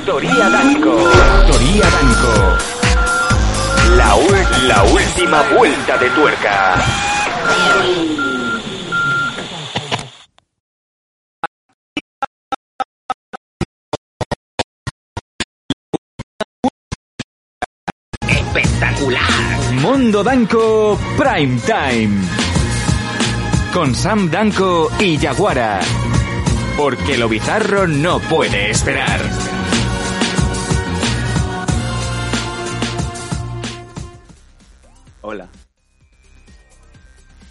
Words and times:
Factoría 0.00 0.48
Danco. 0.48 0.96
Factoría 1.10 1.84
Danco. 1.90 2.32
La, 3.96 4.16
la 4.66 4.82
última 4.84 5.42
vuelta 5.54 5.98
de 5.98 6.08
tuerca. 6.08 6.74
Espectacular. 18.26 19.20
Mundo 19.82 20.24
Danco 20.24 20.98
Prime 21.18 21.60
Time. 21.66 22.26
Con 23.74 23.94
Sam 23.94 24.30
Danco 24.30 24.90
y 24.98 25.18
Yaguara. 25.18 25.80
Porque 26.78 27.18
lo 27.18 27.28
bizarro 27.28 27.86
no 27.86 28.18
puede 28.20 28.70
esperar. 28.70 29.39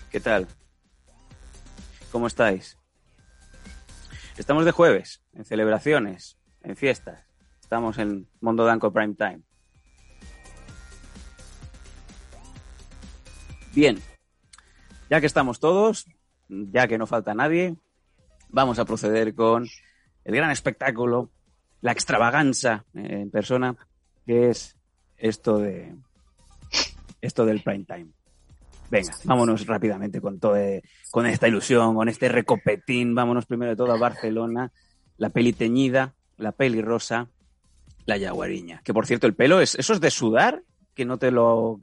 ¿Qué 0.10 0.20
tal? 0.20 0.48
¿Cómo 2.12 2.26
estáis? 2.26 2.80
Estamos 4.38 4.66
de 4.66 4.72
jueves, 4.72 5.22
en 5.34 5.46
celebraciones, 5.46 6.40
en 6.64 6.76
fiestas. 6.76 7.28
Estamos 7.62 8.00
en 8.00 8.28
Mundo 8.42 8.66
Danco 8.66 8.92
Prime 8.92 9.14
Time. 9.14 9.42
Bien, 13.76 14.02
ya 15.12 15.20
que 15.20 15.28
estamos 15.28 15.60
todos, 15.60 16.08
ya 16.48 16.88
que 16.88 16.98
no 16.98 17.06
falta 17.06 17.36
nadie, 17.36 17.76
vamos 18.50 18.80
a 18.80 18.86
proceder 18.86 19.36
con 19.36 19.68
el 20.24 20.36
gran 20.36 20.50
espectáculo, 20.50 21.30
la 21.82 21.92
extravaganza 21.92 22.84
en 22.96 23.30
persona, 23.30 23.76
que 24.26 24.50
es 24.50 24.76
esto 25.18 25.60
de 25.60 25.96
esto 27.22 27.46
del 27.46 27.62
prime 27.62 27.86
time. 27.86 28.19
Venga, 28.90 29.14
vámonos 29.24 29.68
rápidamente 29.68 30.20
con 30.20 30.40
todo, 30.40 30.56
con 31.12 31.26
esta 31.28 31.48
ilusión, 31.48 31.96
con 31.96 32.10
este 32.10 32.28
recopetín. 32.28 33.14
Vámonos 33.14 33.46
primero 33.46 33.72
de 33.72 33.76
todo 33.76 33.92
a 33.92 33.98
Barcelona, 33.98 34.72
la 35.18 35.30
peli 35.30 35.54
teñida, 35.54 36.16
la 36.38 36.52
peli 36.52 36.82
rosa, 36.82 37.28
la 38.06 38.18
yaguariña. 38.18 38.82
Que 38.84 38.94
por 38.94 39.06
cierto, 39.06 39.28
el 39.28 39.36
pelo 39.36 39.62
es, 39.62 39.76
eso 39.76 39.94
es 39.94 40.02
de 40.02 40.10
sudar, 40.10 40.64
que 40.96 41.06
no 41.06 41.18
te 41.18 41.32
lo, 41.32 41.80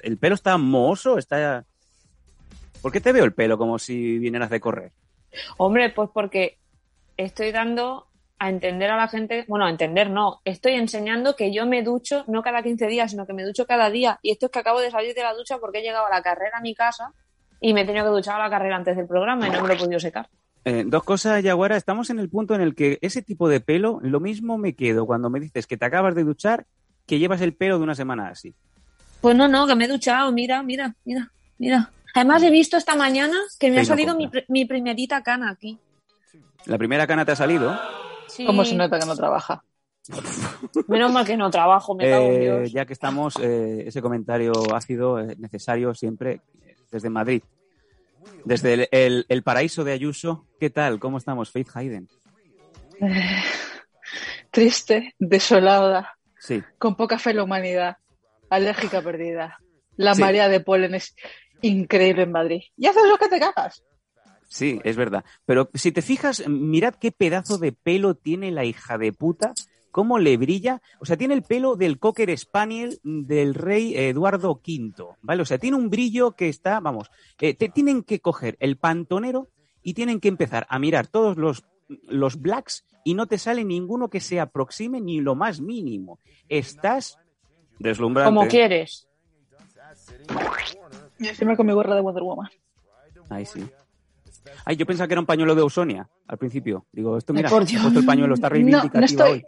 el 0.00 0.18
pelo 0.18 0.34
está 0.34 0.58
mohoso, 0.58 1.18
está. 1.18 1.64
¿Por 2.82 2.92
qué 2.92 3.00
te 3.00 3.12
veo 3.12 3.24
el 3.24 3.34
pelo 3.34 3.56
como 3.56 3.78
si 3.78 4.18
vinieras 4.18 4.50
de 4.50 4.60
correr? 4.60 4.92
Hombre, 5.56 5.90
pues 5.90 6.10
porque 6.12 6.58
estoy 7.16 7.52
dando 7.52 8.09
a 8.40 8.48
entender 8.48 8.90
a 8.90 8.96
la 8.96 9.06
gente, 9.06 9.44
bueno, 9.48 9.66
a 9.66 9.70
entender 9.70 10.08
no, 10.08 10.40
estoy 10.46 10.72
enseñando 10.72 11.36
que 11.36 11.52
yo 11.52 11.66
me 11.66 11.82
ducho 11.82 12.24
no 12.26 12.42
cada 12.42 12.62
15 12.62 12.86
días, 12.86 13.10
sino 13.10 13.26
que 13.26 13.34
me 13.34 13.44
ducho 13.44 13.66
cada 13.66 13.90
día. 13.90 14.18
Y 14.22 14.32
esto 14.32 14.46
es 14.46 14.52
que 14.52 14.58
acabo 14.58 14.80
de 14.80 14.90
salir 14.90 15.14
de 15.14 15.22
la 15.22 15.34
ducha 15.34 15.58
porque 15.58 15.80
he 15.80 15.82
llegado 15.82 16.06
a 16.06 16.10
la 16.10 16.22
carrera 16.22 16.56
a 16.56 16.62
mi 16.62 16.74
casa 16.74 17.12
y 17.60 17.74
me 17.74 17.82
he 17.82 17.84
tenido 17.84 18.06
que 18.06 18.12
duchar 18.12 18.40
a 18.40 18.44
la 18.44 18.50
carrera 18.50 18.76
antes 18.76 18.96
del 18.96 19.06
programa 19.06 19.46
y 19.46 19.50
no 19.50 19.60
me 19.60 19.68
lo 19.68 19.74
he 19.74 19.76
podido 19.76 20.00
secar. 20.00 20.30
Eh, 20.64 20.84
dos 20.86 21.04
cosas, 21.04 21.42
Yaguara. 21.42 21.76
Estamos 21.76 22.08
en 22.08 22.18
el 22.18 22.30
punto 22.30 22.54
en 22.54 22.62
el 22.62 22.74
que 22.74 22.98
ese 23.02 23.20
tipo 23.20 23.46
de 23.46 23.60
pelo, 23.60 24.00
lo 24.02 24.20
mismo 24.20 24.56
me 24.56 24.74
quedo 24.74 25.04
cuando 25.04 25.28
me 25.28 25.38
dices 25.38 25.66
que 25.66 25.76
te 25.76 25.84
acabas 25.84 26.14
de 26.14 26.24
duchar 26.24 26.64
que 27.06 27.18
llevas 27.18 27.42
el 27.42 27.52
pelo 27.52 27.76
de 27.76 27.84
una 27.84 27.94
semana 27.94 28.28
así. 28.28 28.54
Pues 29.20 29.36
no, 29.36 29.48
no, 29.48 29.66
que 29.66 29.74
me 29.74 29.84
he 29.84 29.88
duchado, 29.88 30.32
mira, 30.32 30.62
mira, 30.62 30.94
mira, 31.04 31.30
mira. 31.58 31.90
Además 32.14 32.42
he 32.42 32.50
visto 32.50 32.78
esta 32.78 32.96
mañana 32.96 33.36
que 33.58 33.70
me 33.70 33.80
ha 33.80 33.84
salido 33.84 34.16
mi, 34.16 34.30
mi 34.48 34.64
primerita 34.64 35.22
cana 35.22 35.50
aquí. 35.50 35.78
La 36.64 36.78
primera 36.78 37.06
cana 37.06 37.26
te 37.26 37.32
ha 37.32 37.36
salido. 37.36 37.78
Sí. 38.30 38.46
¿Cómo 38.46 38.64
se 38.64 38.74
nota 38.74 38.98
que 38.98 39.06
no 39.06 39.16
trabaja? 39.16 39.62
Menos 40.88 41.12
mal 41.12 41.26
que 41.26 41.36
no 41.36 41.50
trabajo, 41.50 41.94
me 41.94 42.08
cago 42.08 42.26
en 42.26 42.34
Eh, 42.34 42.38
Dios. 42.40 42.72
ya 42.72 42.86
que 42.86 42.92
estamos, 42.92 43.34
eh, 43.40 43.84
ese 43.86 44.00
comentario 44.02 44.52
ácido 44.74 45.18
eh, 45.20 45.36
necesario 45.38 45.94
siempre 45.94 46.40
desde 46.90 47.10
Madrid. 47.10 47.42
Desde 48.44 48.72
el, 48.74 48.88
el- 48.92 49.26
el 49.28 49.42
paraíso 49.42 49.84
de 49.84 49.92
Ayuso, 49.92 50.46
¿qué 50.58 50.70
tal? 50.70 50.98
¿Cómo 50.98 51.18
estamos? 51.18 51.50
Faith 51.50 51.68
Hayden. 51.74 52.08
Eh, 53.00 53.42
triste, 54.50 55.14
desolada, 55.18 56.16
Sí, 56.38 56.62
con 56.78 56.96
poca 56.96 57.18
fe 57.18 57.30
en 57.30 57.36
la 57.36 57.44
humanidad, 57.44 57.96
alérgica 58.48 59.02
perdida. 59.02 59.58
La 59.96 60.14
Sí. 60.14 60.22
marea 60.22 60.48
de 60.48 60.60
polen 60.60 60.94
es 60.94 61.14
increíble 61.60 62.22
en 62.22 62.32
Madrid. 62.32 62.62
Y 62.78 62.86
haces 62.86 63.02
lo 63.06 63.18
que 63.18 63.28
te 63.28 63.38
cagas. 63.38 63.84
Sí, 64.50 64.80
es 64.84 64.96
verdad. 64.96 65.24
Pero 65.46 65.70
si 65.74 65.92
te 65.92 66.02
fijas, 66.02 66.46
mirad 66.46 66.94
qué 66.94 67.12
pedazo 67.12 67.56
de 67.56 67.72
pelo 67.72 68.14
tiene 68.14 68.50
la 68.50 68.64
hija 68.64 68.98
de 68.98 69.12
puta, 69.12 69.54
cómo 69.90 70.18
le 70.18 70.36
brilla. 70.36 70.82
O 71.00 71.06
sea, 71.06 71.16
tiene 71.16 71.34
el 71.34 71.42
pelo 71.42 71.76
del 71.76 71.98
Cocker 71.98 72.36
Spaniel 72.36 73.00
del 73.02 73.54
rey 73.54 73.94
Eduardo 73.96 74.52
V, 74.52 75.16
¿vale? 75.22 75.42
O 75.42 75.46
sea, 75.46 75.58
tiene 75.58 75.76
un 75.76 75.88
brillo 75.88 76.32
que 76.32 76.48
está, 76.48 76.80
vamos, 76.80 77.10
eh, 77.40 77.54
te 77.54 77.68
tienen 77.68 78.02
que 78.02 78.20
coger 78.20 78.56
el 78.60 78.76
pantonero 78.76 79.48
y 79.82 79.94
tienen 79.94 80.20
que 80.20 80.28
empezar 80.28 80.66
a 80.68 80.78
mirar 80.78 81.06
todos 81.06 81.36
los, 81.36 81.64
los 82.08 82.40
blacks 82.40 82.84
y 83.04 83.14
no 83.14 83.26
te 83.26 83.38
sale 83.38 83.64
ninguno 83.64 84.10
que 84.10 84.20
se 84.20 84.40
aproxime 84.40 85.00
ni 85.00 85.20
lo 85.20 85.34
más 85.34 85.60
mínimo. 85.60 86.18
Estás 86.48 87.18
deslumbrante. 87.78 88.34
Como 88.34 88.48
quieres. 88.48 89.08
Y 91.18 91.28
encima 91.28 91.56
con 91.56 91.66
mi 91.66 91.72
gorra 91.72 91.94
de 91.94 92.00
Wonder 92.00 92.22
Woman. 92.22 92.50
Ay, 93.28 93.46
sí. 93.46 93.64
Ay, 94.64 94.76
yo 94.76 94.86
pensaba 94.86 95.06
que 95.06 95.14
era 95.14 95.20
un 95.20 95.26
pañuelo 95.26 95.54
de 95.54 95.62
Ausonia 95.62 96.08
al 96.26 96.38
principio. 96.38 96.86
Digo, 96.92 97.16
esto 97.18 97.32
mira, 97.32 97.48
por 97.48 97.64
Dios. 97.64 97.84
el 97.94 98.04
pañuelo, 98.04 98.34
está 98.34 98.48
No, 98.48 98.54
reivindicativa 98.54 99.00
no 99.00 99.06
estoy, 99.06 99.30
hoy. 99.30 99.44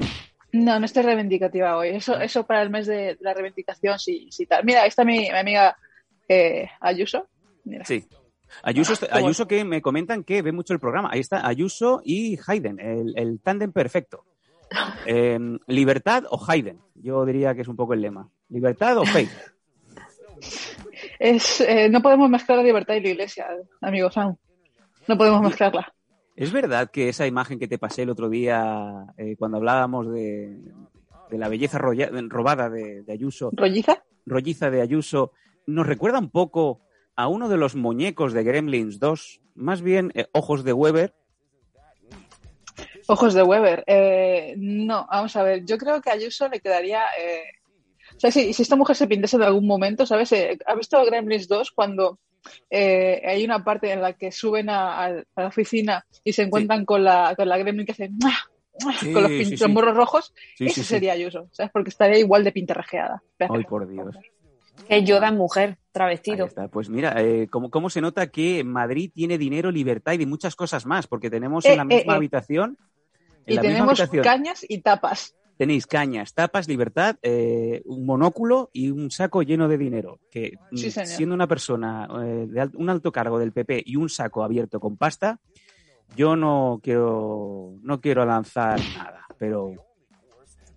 no, 0.53 0.79
no 0.79 0.85
estoy 0.85 1.03
reivindicativa 1.03 1.77
hoy. 1.77 1.89
Eso, 1.89 2.19
eso 2.21 2.47
para 2.47 2.63
el 2.63 2.71
mes 2.71 2.87
de 2.87 3.17
la 3.21 3.35
reivindicación, 3.35 3.99
sí, 3.99 4.29
sí 4.31 4.47
tal. 4.47 4.65
Mira, 4.65 4.83
ahí 4.83 4.89
está 4.89 5.05
mi, 5.05 5.19
mi 5.19 5.29
amiga 5.31 5.77
eh, 6.29 6.69
Ayuso. 6.81 7.29
Mira. 7.65 7.85
Sí. 7.85 8.05
Ayuso, 8.63 8.95
bueno. 9.01 9.17
Ayuso 9.27 9.49
que 9.49 9.65
me 9.65 9.81
comentan 9.81 10.25
que 10.25 10.43
ve 10.43 10.53
mucho 10.53 10.75
el 10.75 10.81
programa. 10.81 11.09
Ahí 11.13 11.21
está 11.21 11.47
Ayuso 11.47 12.03
y 12.05 12.39
Hayden, 12.47 12.79
el, 12.81 13.15
el 13.17 13.41
tándem 13.41 13.73
perfecto. 13.73 14.25
Eh, 15.07 15.39
¿Libertad 15.67 16.25
o 16.31 16.43
Hayden? 16.47 16.79
Yo 16.95 17.25
diría 17.25 17.55
que 17.55 17.63
es 17.63 17.69
un 17.69 17.77
poco 17.77 17.95
el 17.95 18.01
lema. 18.03 18.29
¿Libertad 18.49 18.99
o 18.99 19.05
Faith? 19.05 19.31
Es, 21.19 21.61
eh, 21.61 21.89
no 21.89 22.03
podemos 22.03 22.29
mezclar 22.29 22.59
la 22.59 22.65
libertad 22.65 22.95
y 22.95 23.01
la 23.01 23.09
iglesia, 23.11 23.47
amigo 23.81 24.11
Sam. 24.11 24.37
No 25.09 25.17
podemos 25.19 25.43
mezclarla. 25.43 25.93
¿Es 26.37 26.53
verdad 26.53 26.91
que 26.91 27.09
esa 27.09 27.27
imagen 27.27 27.59
que 27.59 27.69
te 27.69 27.79
pasé 27.79 28.03
el 28.03 28.11
otro 28.11 28.29
día 28.29 29.07
eh, 29.19 29.37
cuando 29.39 29.59
hablábamos 29.59 30.11
de, 30.13 30.59
de 31.31 31.39
la 31.39 31.49
belleza 31.49 31.79
roya- 31.79 32.11
robada 32.29 32.71
de, 32.71 33.03
de 33.03 33.13
Ayuso, 33.13 33.51
¿Rolliza? 33.53 34.03
rolliza 34.25 34.71
de 34.71 34.81
Ayuso, 34.81 35.33
nos 35.67 35.87
recuerda 35.87 36.19
un 36.19 36.31
poco 36.31 36.81
a 37.17 37.29
uno 37.29 37.49
de 37.51 37.59
los 37.59 37.75
muñecos 37.77 38.33
de 38.33 38.45
Gremlins 38.45 38.99
2, 38.99 39.41
más 39.55 39.83
bien 39.83 40.11
eh, 40.15 40.27
ojos 40.33 40.65
de 40.65 40.73
Weber? 40.73 41.15
Ojos 43.09 43.35
de 43.35 43.43
Weber. 43.43 43.85
Eh, 43.87 44.55
no, 44.57 45.07
vamos 45.11 45.35
a 45.37 45.43
ver. 45.43 45.65
Yo 45.67 45.77
creo 45.77 46.01
que 46.01 46.09
a 46.11 46.15
Ayuso 46.15 46.49
le 46.49 46.61
quedaría. 46.61 47.03
eh, 47.21 47.43
o 48.17 48.21
sea, 48.21 48.31
si, 48.31 48.53
si 48.53 48.63
esta 48.63 48.77
mujer 48.77 48.97
se 48.97 49.07
pintase 49.07 49.37
en 49.37 49.43
algún 49.43 49.67
momento, 49.67 50.07
¿sabes? 50.07 50.33
¿Ha 50.67 50.75
visto 50.75 51.05
Gremlins 51.05 51.49
2 51.49 51.73
cuando 51.73 52.19
eh, 52.71 53.23
hay 53.25 53.45
una 53.45 53.63
parte 53.65 53.91
en 53.93 54.01
la 54.03 54.13
que 54.15 54.33
suben 54.33 54.69
a, 54.71 55.05
a- 55.05 55.23
a 55.35 55.41
la 55.43 55.47
oficina 55.49 56.05
y 56.25 56.33
se 56.33 56.43
encuentran 56.43 56.85
con, 56.85 57.05
la, 57.05 57.35
con 57.37 57.49
la 57.49 57.59
Gremlin 57.59 57.87
que 57.87 57.93
hace. 57.93 58.11
con 59.13 59.23
los, 59.23 59.31
sí, 59.31 59.57
los 59.57 59.71
morros 59.71 59.95
rojos? 59.97 60.35
Sí, 60.57 60.67
Ese 60.67 60.75
sí, 60.77 60.81
sí. 60.83 60.87
sería 60.87 61.13
Ayuso, 61.13 61.49
¿sabes? 61.53 61.71
Porque 61.73 61.91
estaría 61.91 62.19
igual 62.19 62.45
de 62.45 62.53
pintarrajeada. 62.53 63.23
Ay, 63.39 63.65
por 63.65 63.87
Dios. 63.89 64.17
Que 64.89 65.05
Yoda 65.05 65.31
mujer, 65.31 65.77
travestido. 65.93 66.47
está. 66.47 66.69
Pues 66.69 66.89
mira, 66.89 67.15
eh, 67.21 67.47
¿cómo, 67.51 67.71
cómo 67.71 67.91
se 67.91 68.01
nota 68.01 68.29
que 68.29 68.65
Madrid 68.65 69.11
tiene 69.15 69.37
dinero, 69.39 69.71
libertad 69.71 70.15
y 70.15 70.25
muchas 70.27 70.57
cosas 70.57 70.87
más? 70.87 71.07
Porque 71.07 71.31
tenemos 71.31 71.65
Eh, 71.67 71.73
en 71.73 71.77
la 71.77 71.83
eh, 71.83 71.87
misma 71.87 72.15
eh. 72.15 72.17
habitación. 72.17 72.79
En 73.47 73.53
Y 73.53 73.57
la 73.57 73.63
misma 73.63 73.75
tenemos 73.77 74.01
habitación 74.01 74.25
cañas 74.25 74.67
y 74.69 74.79
tapas. 74.79 75.35
Tenéis 75.63 75.87
cañas, 75.87 76.35
tapas, 76.35 76.67
libertad, 76.67 77.19
eh, 77.23 77.83
un 77.85 78.05
monóculo 78.05 78.69
y 78.73 78.91
un 78.91 79.13
saco 79.13 79.45
lleno 79.45 79.69
de 79.69 79.79
dinero. 79.79 80.19
Que 80.29 80.59
mm, 80.73 80.77
Sí, 80.77 80.91
siendo 80.91 81.37
una 81.37 81.47
persona 81.47 82.09
eh, 82.21 82.47
de 82.49 82.71
un 82.75 82.91
alto 82.91 83.13
cargo 83.13 83.39
del 83.39 83.53
PP 83.53 83.85
y 83.87 83.95
un 83.95 84.09
saco 84.09 84.43
abierto 84.43 84.81
con 84.81 84.97
pasta, 84.97 85.39
yo 86.17 86.35
no 86.35 86.81
quiero 86.83 87.75
no 87.81 88.01
quiero 88.01 88.27
lanzar 88.27 88.81
nada, 88.97 89.25
pero 89.39 89.71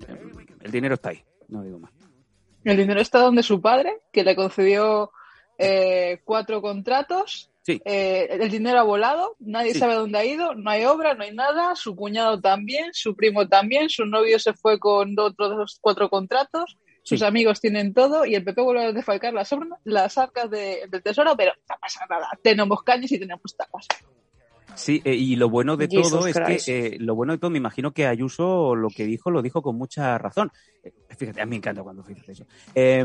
eh, 0.08 0.22
el 0.62 0.72
dinero 0.72 0.94
está 0.94 1.10
ahí, 1.10 1.24
no 1.48 1.64
digo 1.64 1.80
más. 1.80 1.92
El 2.64 2.78
dinero 2.78 3.02
está 3.02 3.18
donde 3.22 3.42
su 3.42 3.60
padre, 3.60 4.04
que 4.12 4.24
le 4.24 4.36
concedió 4.36 5.10
eh, 5.58 6.22
cuatro 6.26 6.62
contratos. 6.62 7.50
Sí. 7.66 7.82
Eh, 7.84 8.28
el 8.30 8.52
dinero 8.52 8.80
ha 8.80 8.84
volado, 8.84 9.36
nadie 9.40 9.74
Sí. 9.74 9.80
sabe 9.80 9.96
dónde 9.96 10.20
ha 10.20 10.26
ido, 10.26 10.54
no 10.54 10.70
hay 10.70 10.86
obra, 10.86 11.16
no 11.16 11.24
hay 11.24 11.34
nada. 11.34 11.76
Su 11.76 11.96
cuñado 11.96 12.40
también, 12.40 12.92
su 12.94 13.16
primo 13.16 13.48
también, 13.48 13.90
su 13.90 14.06
novio 14.06 14.38
se 14.38 14.54
fue 14.54 14.78
con 14.80 15.18
otros 15.18 15.50
de 15.50 15.56
los 15.56 15.80
cuatro 15.82 16.10
contratos. 16.10 16.78
Sus 17.02 17.20
Sí. 17.20 17.26
amigos 17.26 17.62
tienen 17.62 17.94
todo 17.94 18.26
y 18.26 18.36
el 18.36 18.44
PP 18.44 18.62
vuelve 18.62 18.86
a 18.86 18.92
defalcar 18.92 19.34
las, 19.34 19.50
las 19.84 20.18
arcas 20.18 20.50
de- 20.50 20.84
del 20.90 21.02
tesoro, 21.04 21.36
pero 21.36 21.54
no 21.70 21.76
pasa 21.80 22.06
nada. 22.10 22.30
Tenemos 22.44 22.84
cañas 22.84 23.12
y 23.12 23.20
tenemos 23.20 23.56
tapas. 23.58 23.88
Sí, 24.76 25.02
eh, 25.04 25.16
y 25.16 25.36
lo 25.36 25.50
bueno 25.50 25.78
de 25.78 25.88
Jesus 25.88 26.12
todo 26.12 26.28
es 26.28 26.38
que 26.66 26.72
eh, 26.72 26.98
lo 27.00 27.16
bueno 27.16 27.34
de 27.34 27.40
todo, 27.40 27.52
me 27.52 27.58
imagino 27.58 27.92
que 27.92 28.06
Ayuso 28.06 28.76
lo 28.76 28.90
que 28.90 29.06
dijo, 29.06 29.32
lo 29.32 29.42
dijo 29.42 29.62
con 29.62 29.78
mucha 29.78 30.18
razón. 30.18 30.52
Eh, 30.84 30.94
fíjate, 31.18 31.42
a 31.42 31.46
mí 31.46 31.52
me 31.52 31.56
encanta 31.58 31.82
cuando 31.82 32.04
fíjate 32.04 32.34
eso. 32.34 32.46
Eh, 32.74 33.04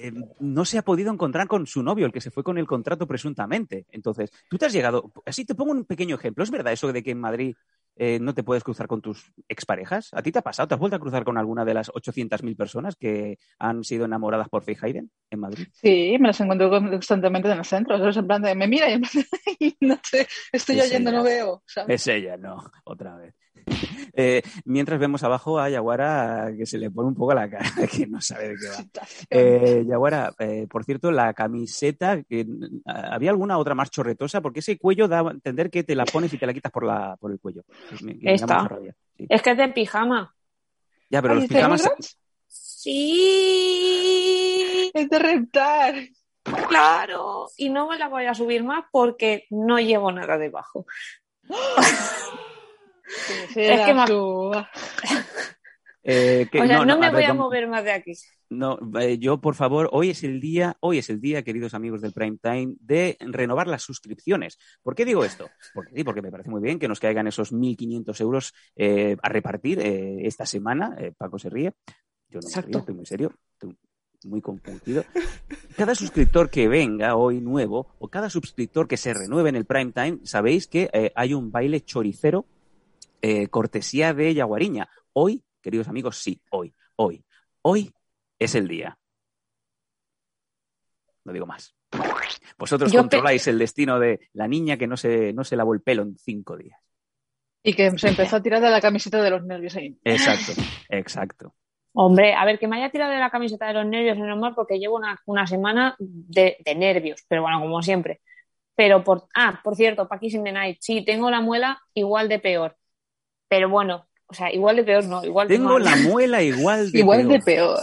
eh, 0.00 0.12
no 0.40 0.64
se 0.64 0.78
ha 0.78 0.82
podido 0.82 1.12
encontrar 1.12 1.48
con 1.48 1.66
su 1.66 1.82
novio, 1.82 2.06
el 2.06 2.12
que 2.12 2.20
se 2.20 2.30
fue 2.30 2.44
con 2.44 2.58
el 2.58 2.66
contrato 2.66 3.06
presuntamente. 3.06 3.86
Entonces, 3.90 4.30
tú 4.48 4.58
te 4.58 4.66
has 4.66 4.72
llegado. 4.72 5.12
Así 5.24 5.44
te 5.44 5.54
pongo 5.54 5.72
un 5.72 5.84
pequeño 5.84 6.16
ejemplo. 6.16 6.44
¿Es 6.44 6.50
verdad 6.50 6.72
eso 6.72 6.92
de 6.92 7.02
que 7.02 7.10
en 7.10 7.20
Madrid 7.20 7.56
eh, 7.96 8.18
no 8.20 8.34
te 8.34 8.42
puedes 8.42 8.62
cruzar 8.62 8.86
con 8.86 9.00
tus 9.02 9.32
exparejas? 9.48 10.10
¿A 10.12 10.22
ti 10.22 10.30
te 10.32 10.38
ha 10.38 10.42
pasado? 10.42 10.68
¿Te 10.68 10.74
has 10.74 10.80
vuelto 10.80 10.96
a 10.96 11.00
cruzar 11.00 11.24
con 11.24 11.38
alguna 11.38 11.64
de 11.64 11.74
las 11.74 11.90
800.000 11.90 12.56
personas 12.56 12.94
que 12.96 13.38
han 13.58 13.82
sido 13.84 14.04
enamoradas 14.04 14.48
por 14.48 14.62
Faye 14.62 14.78
Hayden 14.82 15.10
en 15.30 15.40
Madrid? 15.40 15.66
Sí, 15.72 16.16
me 16.20 16.28
las 16.28 16.40
encuentro 16.40 16.70
con- 16.70 16.88
constantemente 16.90 17.50
en 17.50 17.58
el 17.58 17.64
centro. 17.64 17.96
En 17.96 18.26
plan 18.26 18.42
de, 18.42 18.54
me 18.54 18.68
mira 18.68 18.86
y 18.90 19.00
no 19.80 19.98
sé, 20.02 20.26
estoy 20.52 20.78
Es 20.78 20.86
oyendo, 20.86 21.10
ella. 21.10 21.18
no 21.18 21.24
veo. 21.24 21.62
¿sabes? 21.66 22.02
Es 22.02 22.06
ella, 22.14 22.36
no, 22.36 22.62
otra 22.84 23.16
vez. 23.16 23.34
Eh, 24.18 24.40
mientras 24.64 24.98
vemos 24.98 25.22
abajo 25.24 25.58
a 25.58 25.68
Yaguara 25.68 26.50
que 26.56 26.64
se 26.64 26.78
le 26.78 26.90
pone 26.90 27.08
un 27.08 27.14
poco 27.14 27.34
la 27.34 27.50
cara, 27.50 27.68
que 27.92 28.06
no 28.06 28.18
sabe 28.22 28.48
de 28.48 28.54
qué 28.56 28.66
va. 28.68 28.82
Eh, 29.28 29.84
Yaguara, 29.86 30.32
eh, 30.38 30.66
por 30.70 30.84
cierto, 30.84 31.10
la 31.10 31.34
camiseta, 31.34 32.22
que, 32.22 32.46
¿había 32.86 33.28
alguna 33.28 33.58
otra 33.58 33.74
más 33.74 33.90
chorretosa? 33.90 34.40
Porque 34.40 34.60
ese 34.60 34.78
cuello 34.78 35.06
da 35.06 35.20
a 35.20 35.30
entender 35.32 35.68
que 35.70 35.84
te 35.84 35.94
la 35.94 36.06
pones 36.06 36.32
y 36.32 36.38
te 36.38 36.46
la 36.46 36.54
quitas 36.54 36.72
por, 36.72 36.86
la, 36.86 37.18
por 37.20 37.30
el 37.30 37.38
cuello. 37.38 37.64
Me- 38.00 38.16
Esta. 38.22 38.66
rabia. 38.66 38.94
Sí. 39.18 39.26
Es 39.28 39.42
que 39.42 39.50
es 39.50 39.58
de 39.58 39.68
pijama. 39.68 40.34
Ya, 41.10 41.20
pero 41.20 41.34
los 41.34 41.42
¿es 41.44 41.50
de 41.50 41.54
pijamas... 41.56 41.86
Sí, 43.56 44.90
Es 44.94 45.10
de 45.10 45.18
rentar. 45.18 45.94
claro. 46.70 47.48
Y 47.58 47.68
no 47.68 47.86
me 47.88 47.98
la 47.98 48.08
voy 48.08 48.24
a 48.24 48.32
subir 48.34 48.64
más 48.64 48.86
porque 48.90 49.44
no 49.50 49.78
llevo 49.78 50.10
nada 50.10 50.38
debajo. 50.38 50.86
Es 53.54 53.80
que 53.86 53.92
eh, 56.08 56.48
que- 56.52 56.60
o 56.60 56.66
sea, 56.66 56.84
no, 56.84 56.98
me 56.98 57.06
a 57.06 57.10
voy 57.10 57.24
a 57.24 57.34
mover 57.34 57.68
más 57.68 57.84
de 57.84 57.92
aquí. 57.92 58.12
No, 58.48 58.78
eh, 59.00 59.18
yo, 59.18 59.40
por 59.40 59.56
favor, 59.56 59.88
hoy 59.90 60.10
es 60.10 60.22
el 60.22 60.40
día, 60.40 60.76
hoy 60.78 60.98
es 60.98 61.10
el 61.10 61.20
día, 61.20 61.42
queridos 61.42 61.74
amigos 61.74 62.00
del 62.00 62.12
Prime 62.12 62.38
Time, 62.40 62.74
de 62.78 63.16
renovar 63.20 63.66
las 63.66 63.82
suscripciones. 63.82 64.56
¿Por 64.84 64.94
qué 64.94 65.04
digo 65.04 65.24
esto? 65.24 65.50
Porque 65.74 65.92
sí, 65.96 66.04
porque 66.04 66.22
me 66.22 66.30
parece 66.30 66.48
muy 66.50 66.62
bien 66.62 66.78
que 66.78 66.86
nos 66.86 67.00
caigan 67.00 67.26
esos 67.26 67.52
1.500 67.52 68.20
euros 68.20 68.54
eh, 68.76 69.16
a 69.20 69.28
repartir 69.28 69.80
eh, 69.80 70.18
esta 70.26 70.46
semana. 70.46 70.94
Eh, 70.98 71.12
Paco 71.16 71.40
se 71.40 71.50
ríe. 71.50 71.72
Yo 72.28 72.38
no 72.40 72.48
me 72.48 72.62
río, 72.62 72.78
estoy 72.78 72.94
muy 72.94 73.06
serio, 73.06 73.32
estoy 73.54 73.76
muy 74.24 74.40
confundido. 74.40 75.04
Cada 75.76 75.96
suscriptor 75.96 76.48
que 76.48 76.68
venga 76.68 77.16
hoy 77.16 77.40
nuevo 77.40 77.96
o 77.98 78.08
cada 78.08 78.30
suscriptor 78.30 78.86
que 78.86 78.96
se 78.96 79.12
renueve 79.12 79.48
en 79.48 79.56
el 79.56 79.64
Prime 79.64 79.90
Time, 79.92 80.18
sabéis 80.22 80.68
que 80.68 80.88
eh, 80.92 81.12
hay 81.16 81.34
un 81.34 81.50
baile 81.50 81.80
choricero 81.80 82.46
eh, 83.22 83.48
cortesía 83.48 84.14
de 84.14 84.34
Yaguariña. 84.34 84.88
Hoy, 85.12 85.44
queridos 85.60 85.88
amigos, 85.88 86.18
sí, 86.18 86.40
hoy, 86.50 86.74
hoy, 86.96 87.24
hoy 87.62 87.92
es 88.38 88.54
el 88.54 88.68
día. 88.68 88.98
No 91.24 91.32
digo 91.32 91.46
más. 91.46 91.74
Vosotros 92.58 92.92
Yo 92.92 93.00
controláis 93.00 93.46
el 93.48 93.58
destino 93.58 93.98
de 93.98 94.20
la 94.32 94.48
niña 94.48 94.76
que 94.76 94.86
no 94.86 94.96
se, 94.96 95.32
no 95.32 95.44
se 95.44 95.56
lavó 95.56 95.74
el 95.74 95.82
pelo 95.82 96.02
en 96.02 96.16
cinco 96.16 96.56
días. 96.56 96.78
Y 97.62 97.74
que 97.74 97.98
se 97.98 98.08
empezó 98.08 98.36
a 98.36 98.42
tirar 98.42 98.60
de 98.60 98.70
la 98.70 98.80
camiseta 98.80 99.20
de 99.20 99.30
los 99.30 99.44
nervios 99.44 99.74
ahí. 99.76 99.98
Exacto, 100.04 100.52
exacto. 100.88 101.54
Hombre, 101.92 102.34
a 102.34 102.44
ver, 102.44 102.58
que 102.58 102.68
me 102.68 102.76
haya 102.76 102.90
tirado 102.90 103.10
de 103.10 103.18
la 103.18 103.30
camiseta 103.30 103.66
de 103.66 103.72
los 103.72 103.86
nervios 103.86 104.16
es 104.16 104.22
normal 104.22 104.54
porque 104.54 104.78
llevo 104.78 104.96
una, 104.96 105.18
una 105.26 105.46
semana 105.46 105.96
de, 105.98 106.58
de 106.64 106.74
nervios, 106.74 107.24
pero 107.26 107.42
bueno, 107.42 107.60
como 107.60 107.82
siempre. 107.82 108.20
Pero 108.76 109.02
por. 109.02 109.26
Ah, 109.34 109.60
por 109.64 109.74
cierto, 109.74 110.06
Paquis 110.06 110.34
in 110.34 110.44
the 110.44 110.52
Night. 110.52 110.78
Sí, 110.80 111.04
tengo 111.04 111.30
la 111.30 111.40
muela 111.40 111.80
igual 111.94 112.28
de 112.28 112.38
peor. 112.38 112.76
Pero 113.48 113.68
bueno, 113.68 114.06
o 114.26 114.34
sea, 114.34 114.52
igual 114.52 114.76
de 114.76 114.84
peor 114.84 115.04
no, 115.04 115.24
igual 115.24 115.48
Tengo 115.48 115.78
la 115.78 115.96
muela 115.96 116.42
igual 116.42 116.90
de 116.92 116.98
Igual 116.98 117.20
peor. 117.20 117.32
de 117.32 117.40
peor. 117.40 117.78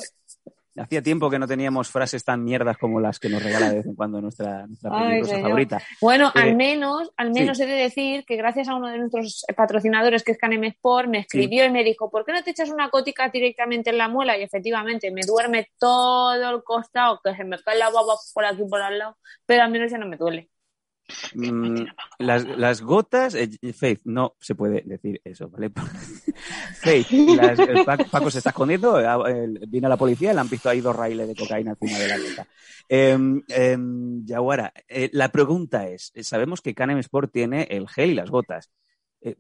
Hacía 0.75 1.03
tiempo 1.03 1.29
que 1.29 1.37
no 1.37 1.47
teníamos 1.47 1.87
frases 1.87 2.25
tan 2.25 2.43
mierdas 2.43 2.79
como 2.79 2.99
las 2.99 3.19
que 3.19 3.29
nos 3.29 3.43
regala 3.43 3.69
de 3.69 3.75
vez 3.75 3.85
en 3.85 3.93
cuando 3.93 4.19
nuestra, 4.19 4.65
nuestra 4.65 4.89
Ay, 4.91 5.23
favorita. 5.23 5.79
Bueno, 6.01 6.29
Eh, 6.29 6.39
al 6.39 6.55
menos, 6.55 7.11
al 7.15 7.29
menos 7.31 7.59
he 7.59 7.67
de 7.67 7.73
decir 7.75 8.25
que 8.25 8.37
gracias 8.37 8.67
a 8.69 8.73
uno 8.75 8.87
de 8.87 8.97
nuestros 8.97 9.45
patrocinadores, 9.55 10.23
que 10.23 10.31
es 10.31 10.37
Canem 10.39 10.63
Sport, 10.63 11.09
me 11.09 11.19
escribió 11.19 11.63
y 11.65 11.69
me 11.69 11.83
dijo, 11.83 12.09
¿por 12.09 12.25
qué 12.25 12.31
no 12.33 12.43
te 12.43 12.49
echas 12.49 12.71
una 12.71 12.89
cótica 12.89 13.29
directamente 13.29 13.91
en 13.91 13.99
la 13.99 14.07
muela? 14.07 14.35
Y 14.35 14.41
efectivamente, 14.41 15.11
me 15.11 15.21
duerme 15.27 15.69
todo 15.77 16.33
el 16.55 16.63
costado, 16.63 17.21
que 17.23 17.35
se 17.35 17.43
me 17.43 17.61
cae 17.61 17.77
la 17.77 17.91
baba 17.91 18.15
por 18.33 18.43
aquí 18.43 18.63
por 18.67 18.81
al 18.81 18.97
lado, 18.97 19.17
pero 19.45 19.61
al 19.61 19.69
menos 19.69 19.91
ya 19.91 19.99
no 19.99 20.07
me 20.07 20.17
duele. 20.17 20.49
Mm, 21.35 21.85
las, 22.19 22.45
las 22.45 22.81
gotas, 22.81 23.35
eh, 23.35 23.49
Faith, 23.73 24.01
no 24.05 24.35
se 24.39 24.55
puede 24.55 24.81
decir 24.85 25.19
eso, 25.23 25.49
¿vale? 25.49 25.71
Faith, 26.81 27.11
las- 27.11 27.59
el 27.59 27.83
Paco, 27.83 28.05
Paco 28.09 28.31
se 28.31 28.37
está 28.39 28.49
escondiendo, 28.51 28.99
eh, 28.99 29.05
eh, 29.29 29.47
viene 29.67 29.89
la 29.89 29.97
policía, 29.97 30.33
le 30.33 30.39
han 30.39 30.49
visto 30.49 30.69
ahí 30.69 30.79
dos 30.81 30.95
raíles 30.95 31.27
de 31.27 31.35
cocaína 31.35 31.71
encima 31.79 31.99
de 31.99 32.07
la 32.07 32.17
gota. 32.17 32.47
Eh, 32.89 33.17
eh, 33.49 33.77
Yaguara, 34.25 34.73
eh, 34.87 35.09
la 35.13 35.29
pregunta 35.29 35.87
es, 35.87 36.11
eh, 36.15 36.23
sabemos 36.23 36.61
que 36.61 36.73
Canem 36.75 36.99
Sport 36.99 37.31
tiene 37.31 37.63
el 37.69 37.87
gel 37.89 38.11
y 38.11 38.15
las 38.15 38.29
gotas. 38.29 38.69
Eh, 39.21 39.35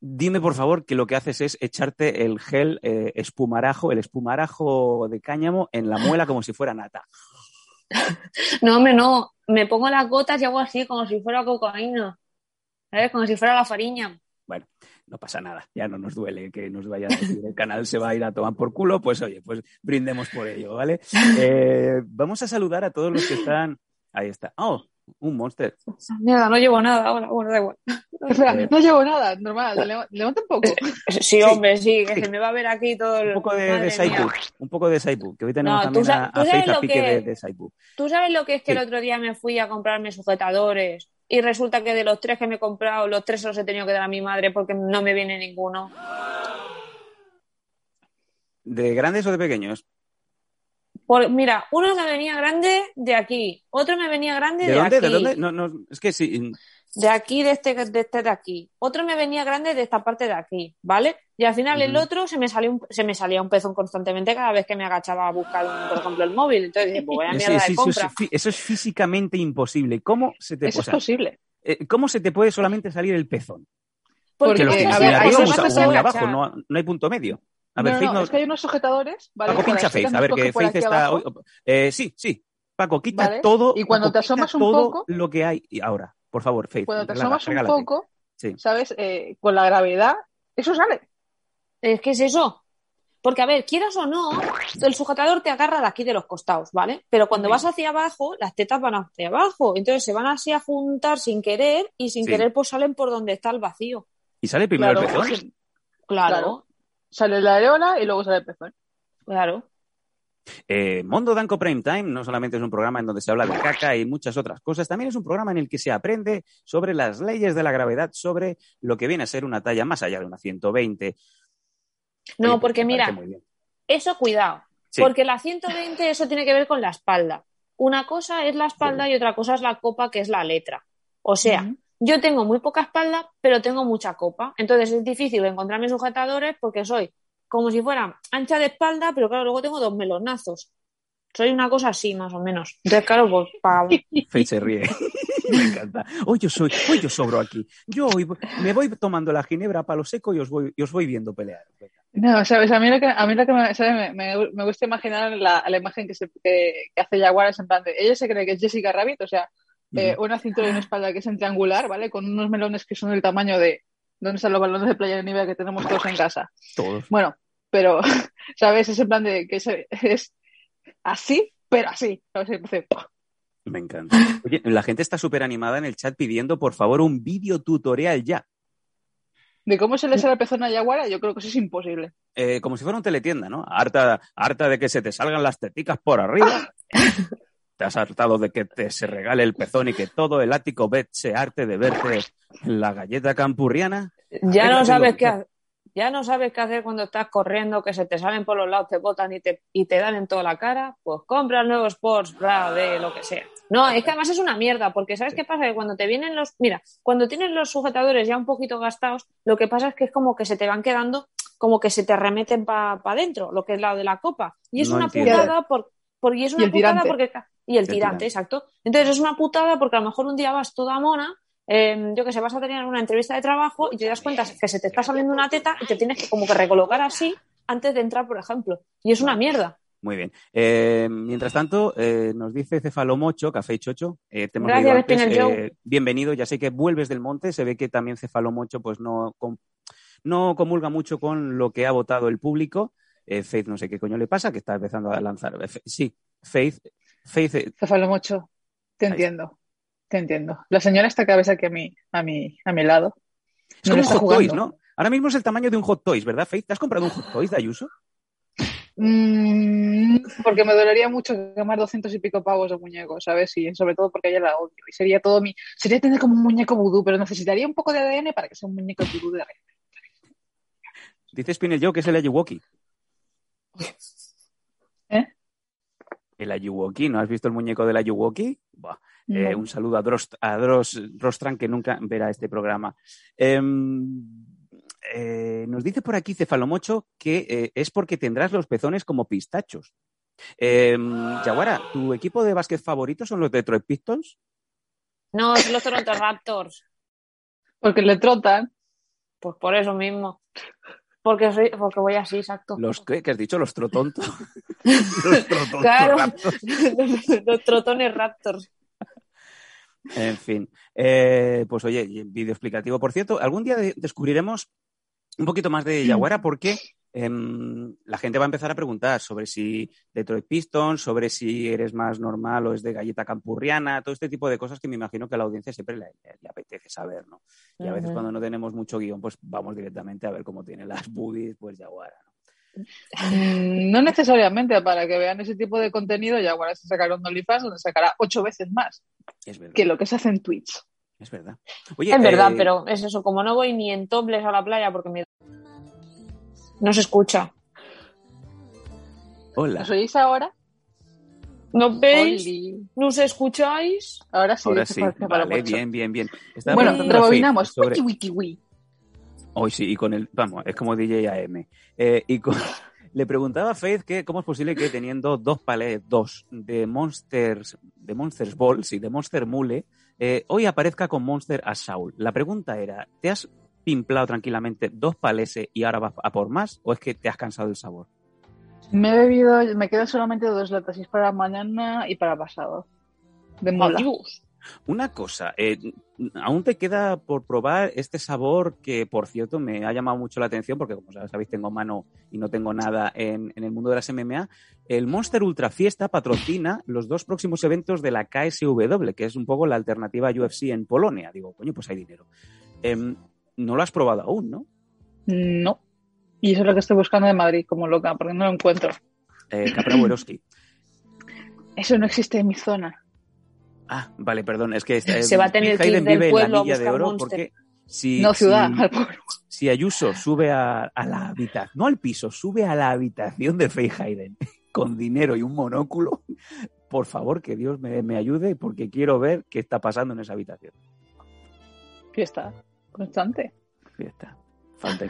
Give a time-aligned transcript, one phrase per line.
[0.00, 5.08] dime, por favor, que lo que haces es echarte el gel eh, espumarajo, el espumarajo
[5.08, 7.06] de cáñamo en la muela como si fuera nata.
[8.62, 12.18] No, hombre, no, me pongo las gotas y hago así, como si fuera cocaína,
[12.90, 13.10] ¿sabes?
[13.10, 14.18] Como si fuera la fariña.
[14.46, 14.66] Bueno,
[15.06, 17.98] no pasa nada, ya no nos duele que nos vaya a decir el canal se
[17.98, 21.00] va a ir a tomar por culo, pues oye, pues brindemos por ello, ¿vale?
[21.38, 23.78] Eh, vamos a saludar a todos los que están.
[24.12, 24.52] Ahí está.
[24.56, 24.84] Oh,
[25.20, 25.76] un monster.
[26.20, 27.76] Mierda, no llevo nada ahora, bueno, da igual.
[28.28, 28.68] Espera, Eh.
[28.70, 29.76] no llevo nada, normal.
[29.86, 30.68] leva- Levanta un poco.
[31.20, 32.20] Sí, hombre, sí, que Sí.
[32.22, 33.28] se me va a ver aquí todo el...
[33.28, 34.28] Un poco de, de Saipu,
[34.58, 37.00] un poco de Saipu, que hoy tenemos No, también sabes Faith a lo pique que-
[37.02, 37.72] de, de Saipu.
[37.96, 38.78] ¿Tú sabes lo que es que Sí.
[38.78, 42.46] el otro día me fui a comprarme sujetadores y resulta que de los tres que
[42.46, 44.74] me he comprado, los tres se los he tenido que dar a mi madre porque
[44.74, 45.90] no me viene ninguno?
[48.64, 49.84] ¿De grandes o de pequeños?
[51.12, 54.96] Por, mira, uno me venía grande de aquí, otro me venía grande ¿De de, dónde?
[54.96, 55.36] aquí, ¿De dónde?
[55.36, 56.52] No, no, es que sí.
[56.94, 60.24] de aquí, de este, de este de aquí, otro me venía grande de esta parte
[60.24, 61.16] de aquí, ¿vale?
[61.36, 64.34] Y al final el otro se me salió un, se me salía un pezón constantemente
[64.34, 66.64] cada vez que me agachaba a buscar, un- por ejemplo, el móvil.
[66.64, 68.06] Entonces dije, pues vaya mierda sí, de eso, compra.
[68.20, 70.00] es, eso es físicamente imposible.
[70.00, 71.40] ¿Cómo se te, Eso o es posible.
[71.62, 73.66] eh, ¿cómo se te puede solamente salir el pezón?
[74.38, 75.98] Porque Que los Porque, tienes a ver, arriba hay o muy- sujetas o muy que
[75.98, 77.40] abajo, no, no hay punto medio.
[77.74, 79.52] A ver, no, Faith no, no- es que hay unos sujetadores, ¿vale?
[79.54, 81.10] Paco, pincha Faith, a ver, que Faith está.
[81.64, 82.44] eh, sí, sí.
[82.76, 83.40] Paco, quita Vale.
[83.40, 83.74] todo.
[83.76, 85.62] Y cuando Paco, te asomas un todo poco- lo que hay.
[85.68, 86.86] Y ahora, por favor, Faith.
[86.86, 88.54] Cuando te regala- asomas un poco, Sí.
[88.58, 88.94] ¿sabes?
[88.98, 90.16] Eh, con la gravedad,
[90.56, 91.08] eso sale.
[91.80, 92.58] Es que es eso.
[93.20, 94.30] Porque, a ver, quieras o no,
[94.82, 97.06] el sujetador te agarra de aquí de los costados, ¿vale?
[97.08, 97.52] Pero cuando Sí.
[97.52, 99.74] vas hacia abajo, las tetas van hacia abajo.
[99.76, 102.30] Entonces se van así a juntar sin querer y sin Sí.
[102.32, 104.08] querer pues salen por donde está el vacío.
[104.40, 105.54] Y sale primero Claro, el pezón.
[106.06, 106.66] Claro.
[107.12, 108.74] Sale la areola y luego sale el pezón.
[109.24, 109.68] claro.
[110.66, 113.56] Eh, Mondo Danco Prime Time no solamente es un programa en donde se habla de
[113.60, 116.94] caca y muchas otras cosas, también es un programa en el que se aprende sobre
[116.94, 120.18] las leyes de la gravedad, sobre lo que viene a ser una talla más allá
[120.18, 121.14] de una 120.
[122.38, 123.16] No, Oye, pues porque mira,
[123.86, 124.62] eso cuidado.
[124.90, 125.00] Sí.
[125.00, 127.44] Porque la 120, eso tiene que ver con la espalda.
[127.76, 130.84] Una cosa es la espalda y otra cosa es la copa, que es la letra.
[131.22, 131.72] O sea.
[132.04, 134.54] Yo tengo muy poca espalda, pero tengo mucha copa.
[134.56, 137.12] Entonces es difícil encontrar mis sujetadores porque soy
[137.46, 140.72] como si fuera ancha de espalda, pero claro, luego tengo dos melonazos.
[141.32, 142.80] Soy una cosa así, más o menos.
[142.82, 143.88] Entonces, claro, pues para...
[144.28, 144.82] Faith se ríe.
[145.50, 146.04] Me encanta.
[146.26, 147.66] Hoy yo soy, hoy yo sobro aquí.
[147.86, 148.26] Yo hoy
[148.62, 151.34] me voy tomando la ginebra para lo seco y os voy, y os voy viendo
[151.34, 151.62] pelear.
[152.12, 154.14] No, sabes, a mí lo que, a mí lo que me, ¿sabes?
[154.14, 157.58] me, me, me gusta imaginar la, la imagen que, se, que, que hace Jaguar es
[157.58, 159.50] en plan de, ella se cree que es Jessica Rabbit, o sea,
[159.94, 162.10] eh, una cintura y una espalda que es en triangular, ¿vale?
[162.10, 163.82] Con unos melones que son del tamaño de,
[164.20, 166.50] ¿dónde están los balones de playa de nieve que tenemos todos en casa?
[166.76, 167.08] Todos.
[167.08, 167.34] Bueno,
[167.70, 168.00] pero,
[168.56, 168.88] ¿sabes?
[168.88, 170.32] Ese plan de que se- es
[171.02, 172.22] así, pero así.
[172.32, 172.50] ¿sabes?
[172.50, 172.84] Entonces,
[173.64, 174.16] Me encanta.
[174.44, 178.22] Oye, la gente está súper animada en el chat pidiendo, por favor, un vídeo tutorial
[178.24, 178.46] ya.
[179.64, 182.12] de cómo se le sale el pezón a Yaguara, yo creo que eso es imposible.
[182.34, 183.64] Eh, como si fuera un teletienda, ¿no?
[183.68, 186.68] Harta, harta de que se te salgan las teticas por arriba.
[187.82, 190.88] Te has hartado de que te se regale el pezón y que todo el ático
[190.88, 192.20] bet se arte de verte
[192.64, 194.12] en la galleta campurriana.
[194.40, 195.46] Ya no sabes qué ha-
[195.96, 198.86] ya no sabes qué hacer cuando estás corriendo, que se te salen por los lados,
[198.88, 201.86] te botan y te, y te dan en toda la cara, pues compra el nuevo
[201.88, 203.42] Sports Bra de lo que sea.
[203.68, 205.64] No, es que además es una mierda, porque ¿sabes qué pasa?
[205.64, 209.56] Que cuando te vienen los, mira, cuando tienes los sujetadores ya un poquito gastados, lo
[209.56, 211.26] que pasa es que es como que se te van quedando,
[211.58, 214.56] como que se te remeten para adentro, lo que es la de la copa.
[214.70, 215.32] Y es No una entiendo.
[215.32, 217.32] putada por, por- y es una putada porque
[217.66, 218.24] y el El tirante, tirante.
[218.26, 218.64] exacto.
[218.84, 221.34] Entonces es una putada porque a lo mejor un día vas toda mona
[221.68, 224.44] eh, yo que sé, vas a tener una entrevista de trabajo y te das cuenta
[224.60, 227.34] que se te está saliendo una teta y te tienes que como que recolocar así
[227.68, 228.80] antes de entrar, por ejemplo.
[229.04, 229.78] Y es una mierda.
[230.02, 230.32] Muy bien.
[230.52, 235.72] Eh, mientras tanto, eh, nos dice Cefalomocho, Café y Chocho, eh, te hemos Gracias, antes,
[235.84, 239.56] bienvenido, ya sé que vuelves del monte, se ve que también Cefalomocho pues no, com-
[240.24, 242.92] no comulga mucho con lo que ha votado el público.
[243.24, 245.56] Faith no sé qué coño le pasa, que está empezando a lanzar.
[245.86, 246.84] Sí, Faith,
[247.24, 247.72] Faith, eh,
[248.96, 249.58] Te Ahí entiendo.
[250.08, 250.58] Te entiendo.
[250.68, 253.14] La señora está cabeza aquí a mi, a mi, a mi lado.
[253.82, 254.46] es No como un Hot jugando.
[254.46, 254.78] Toys, ¿no?
[254.96, 256.66] Ahora mismo es el tamaño de un Hot Toys, ¿verdad, Faith?
[256.66, 257.88] ¿Te has comprado un Hot Toys de Ayuso?
[258.96, 263.56] Mm, porque me dolería mucho quemar doscientos y pico pavos de muñeco, ¿sabes?
[263.56, 264.74] Y sobre todo porque ella la odio.
[264.86, 265.54] Y sería todo mi.
[265.76, 268.68] Sería tener como un muñeco vudú, pero necesitaría un poco de ADN para que sea
[268.68, 270.32] un muñeco vudú de ADN.
[271.32, 272.60] Dice Spinel Joe que es el Ayuwoki.
[276.42, 278.58] El Ayuwoki, ¿no has visto el muñeco del Ayuwoki?
[278.72, 278.96] Buah.
[279.28, 279.58] Eh, No.
[279.58, 282.94] un saludo a Drost, a Dros, Rostran, que nunca verá este programa.
[283.36, 284.20] Em,
[285.14, 289.94] eh, nos dice por aquí Cefalomocho que eh, es porque tendrás los pezones como pistachos.
[290.56, 291.12] Em,
[291.44, 294.38] Yaguara, ¿tu equipo de básquet favorito son los Detroit Pistons?
[295.32, 296.84] No, son los Toronto Raptors.
[297.80, 298.72] Porque le trotan.
[299.40, 300.40] Pues por eso mismo.
[301.22, 302.76] Porque, soy, porque voy así, exacto.
[302.78, 303.22] ¿Los qué?
[303.22, 303.58] ¿Qué has dicho?
[303.58, 304.26] ¿Los trotontos?
[304.84, 308.70] los trotontos Claro, los, los trotones Raptors.
[310.16, 312.98] En fin, eh, pues oye, vídeo explicativo.
[312.98, 314.68] Por cierto, algún día de- descubriremos
[315.38, 316.76] un poquito más de Yaguara porque
[317.12, 321.92] em, la gente va a empezar a preguntar sobre si Detroit Pistons, sobre si eres
[321.94, 325.28] más normal o es de galleta campurriana, todo este tipo de cosas que me imagino
[325.28, 327.42] que a la audiencia siempre le, le- le apetece saber, ¿no?
[327.78, 330.86] Y a veces cuando no tenemos mucho guion, pues vamos directamente a ver cómo tiene
[330.86, 332.32] las boobies, pues Yaguara, ¿no?
[333.30, 337.26] Mm, No necesariamente para que vean ese tipo de contenido, ya ahora se sacará un
[337.26, 339.02] OnlyFans donde sacará ocho veces más
[339.44, 340.80] Es que lo que se hace en Twitch.
[341.18, 341.56] es verdad.
[341.98, 343.22] Oye, Es verdad, eh, pero es eso.
[343.22, 345.24] Como no voy ni en topless a la playa porque me...
[346.82, 347.52] No se escucha.
[349.54, 349.80] Hola.
[349.80, 350.52] ¿Nos oís ahora?
[351.72, 352.42] ¿No veis?
[352.42, 352.86] Oli.
[352.96, 354.18] ¿Nos escucháis?
[354.32, 354.68] Ahora sí.
[354.68, 356.28] Ahora sí, vale, bien, bien, bien.
[356.56, 357.68] Estaba Bueno, Faith rebobinamos.
[357.72, 358.62] sobre- Wiki, wiki, wiki.
[359.54, 361.66] Hoy sí, y con el, vamos, es como DJ AM.
[361.96, 362.54] Eh, y con-
[363.14, 367.78] le preguntaba a Faith que cómo es posible que teniendo dos palets, dos de Monsters,
[367.94, 369.84] de Monsters Balls y de Monster Mule,
[370.18, 372.14] eh, hoy aparezca con Monster Assault.
[372.18, 373.48] La pregunta era, ¿te has
[373.84, 376.80] pimplado tranquilamente dos palese y ahora vas a por más?
[376.82, 378.06] ¿O es que te has cansado del sabor?
[378.92, 382.86] Me he bebido, me quedan solamente dos latas, y es para mañana y para pasado.
[383.60, 383.98] De mola.
[383.98, 384.42] Adiós.
[384.86, 385.78] Una cosa, eh,
[386.34, 390.46] aún te queda por probar este sabor que, por cierto, me ha llamado mucho la
[390.46, 393.96] atención porque, como sabéis, tengo mano y no tengo nada en, en el mundo de
[393.96, 394.48] las MMA.
[394.86, 399.46] El Monster Ultra Fiesta patrocina los dos próximos eventos de la KSW, que es un
[399.46, 401.30] poco la alternativa a UFC en Polonia.
[401.32, 402.26] Digo, coño, pues hay dinero.
[402.82, 403.16] Em,
[403.56, 404.66] no lo has probado aún, ¿no?
[405.26, 405.80] No.
[406.40, 408.90] Y eso es lo que estoy buscando de Madrid, como loca, porque no lo encuentro.
[409.50, 409.96] Eh, Capra.
[411.76, 413.02] Eso no existe en mi zona.
[413.88, 416.26] Ah, vale, perdón, es que eh, Se va a tener que Hayden ir del vive
[416.28, 417.28] en pueblo la a de oro Monster.
[417.28, 417.52] porque
[417.86, 419.14] si, no ciudad, si- al pueblo.
[419.48, 423.68] si Ayuso sube a, a la habitación, no al piso, sube a la habitación de
[423.68, 424.36] Faye Hayden
[424.72, 426.22] con dinero y un monóculo,
[426.90, 430.32] por favor que Dios me, me ayude porque quiero ver qué está pasando en esa
[430.34, 430.72] habitación.
[432.12, 432.52] Fiesta
[432.92, 433.52] constante.
[433.96, 434.36] Fiesta.